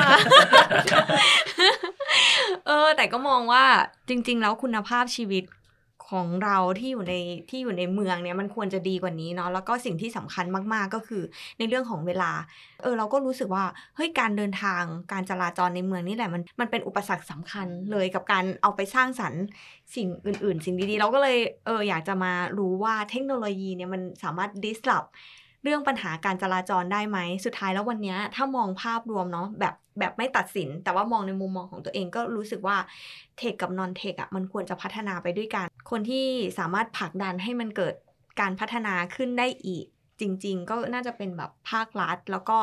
[2.66, 3.64] เออ แต่ก็มองว่า
[4.08, 5.44] จริง ๆ แล้วคุณภาพชีวิต
[6.12, 7.14] ของเราที่อยู่ใน
[7.50, 10.44] ที่อยู่ในเมืองเนี่ยมันควรจะดีกว่านี้เนาะแล้วก็สิ่งที่สำคัญ
[10.74, 11.22] มากๆก็คือ
[11.58, 12.30] ในเรื่องของเวลา
[12.82, 13.64] เออเราก็รู้สึกว่า
[13.96, 14.82] เฮ้ยการเดินทาง
[15.12, 19.42] การจราจรในเมืองนี่แหละมันมันเป็นอุปสรรคสำคัญเลยกับการเอาไปสร้างสรรค์
[19.94, 25.10] สิ่งอื่น ๆ สิ่งดีๆ เราก็เลยเอออยากจะมารู้ว่าเทคโนโลยีเนี่ยมันสามารถ disrupt
[25.64, 32.76] เรื่องปัญหาการจราจรได้ไหม สุดท้ายแล้ววันนี้ถ้ามองภาพรวมเนาะแบบแบบไม่ตัดสิน แต่ว่ามองในมุมมองของตัวเองก็รู้สึกว่า
[33.36, 36.26] เทคกับนอนเทคอะมันควรจะพัฒนาไปด้วยกัน คนที่
[36.58, 37.94] สามารถผลักดันให้มันเกิด
[38.40, 39.86] การพัฒนาขึ้นได้อีก
[40.20, 42.58] จริง ๆ ก็น่าจะเป็นแบบภาครัฐ แล้วก็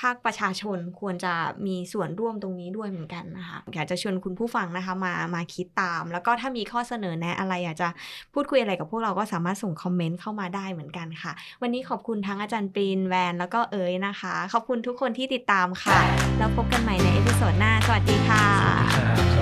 [0.00, 1.34] ภาคประชาชนควรจะ
[1.66, 7.88] มีส่วนร่วมตรงนี้ด้วยเหมือนกันนะคะอยากจะชวนคุณผู้ฟังนะคะมามาคิดตาม แล้วก็ถ้ามีข้อเสนอแนะอะไรอยากจะ
[8.34, 11.32] พูดคุยอะไรกับพวกเราก็สามารถส่งคอมเมนต์เข้ามาได้เหมือนกันค่ะ
[11.62, 15.98] วันนี้ขอบคุณทั้งอาจารย์ปรีนแวน แล้วก็เอ๋ยนะคะ ขอบคุณทุกคนที่ติดตามค่ะ
[16.38, 19.39] แล้วพบกันใหม่ใน episode หน้า สวัสดีค่ะครับ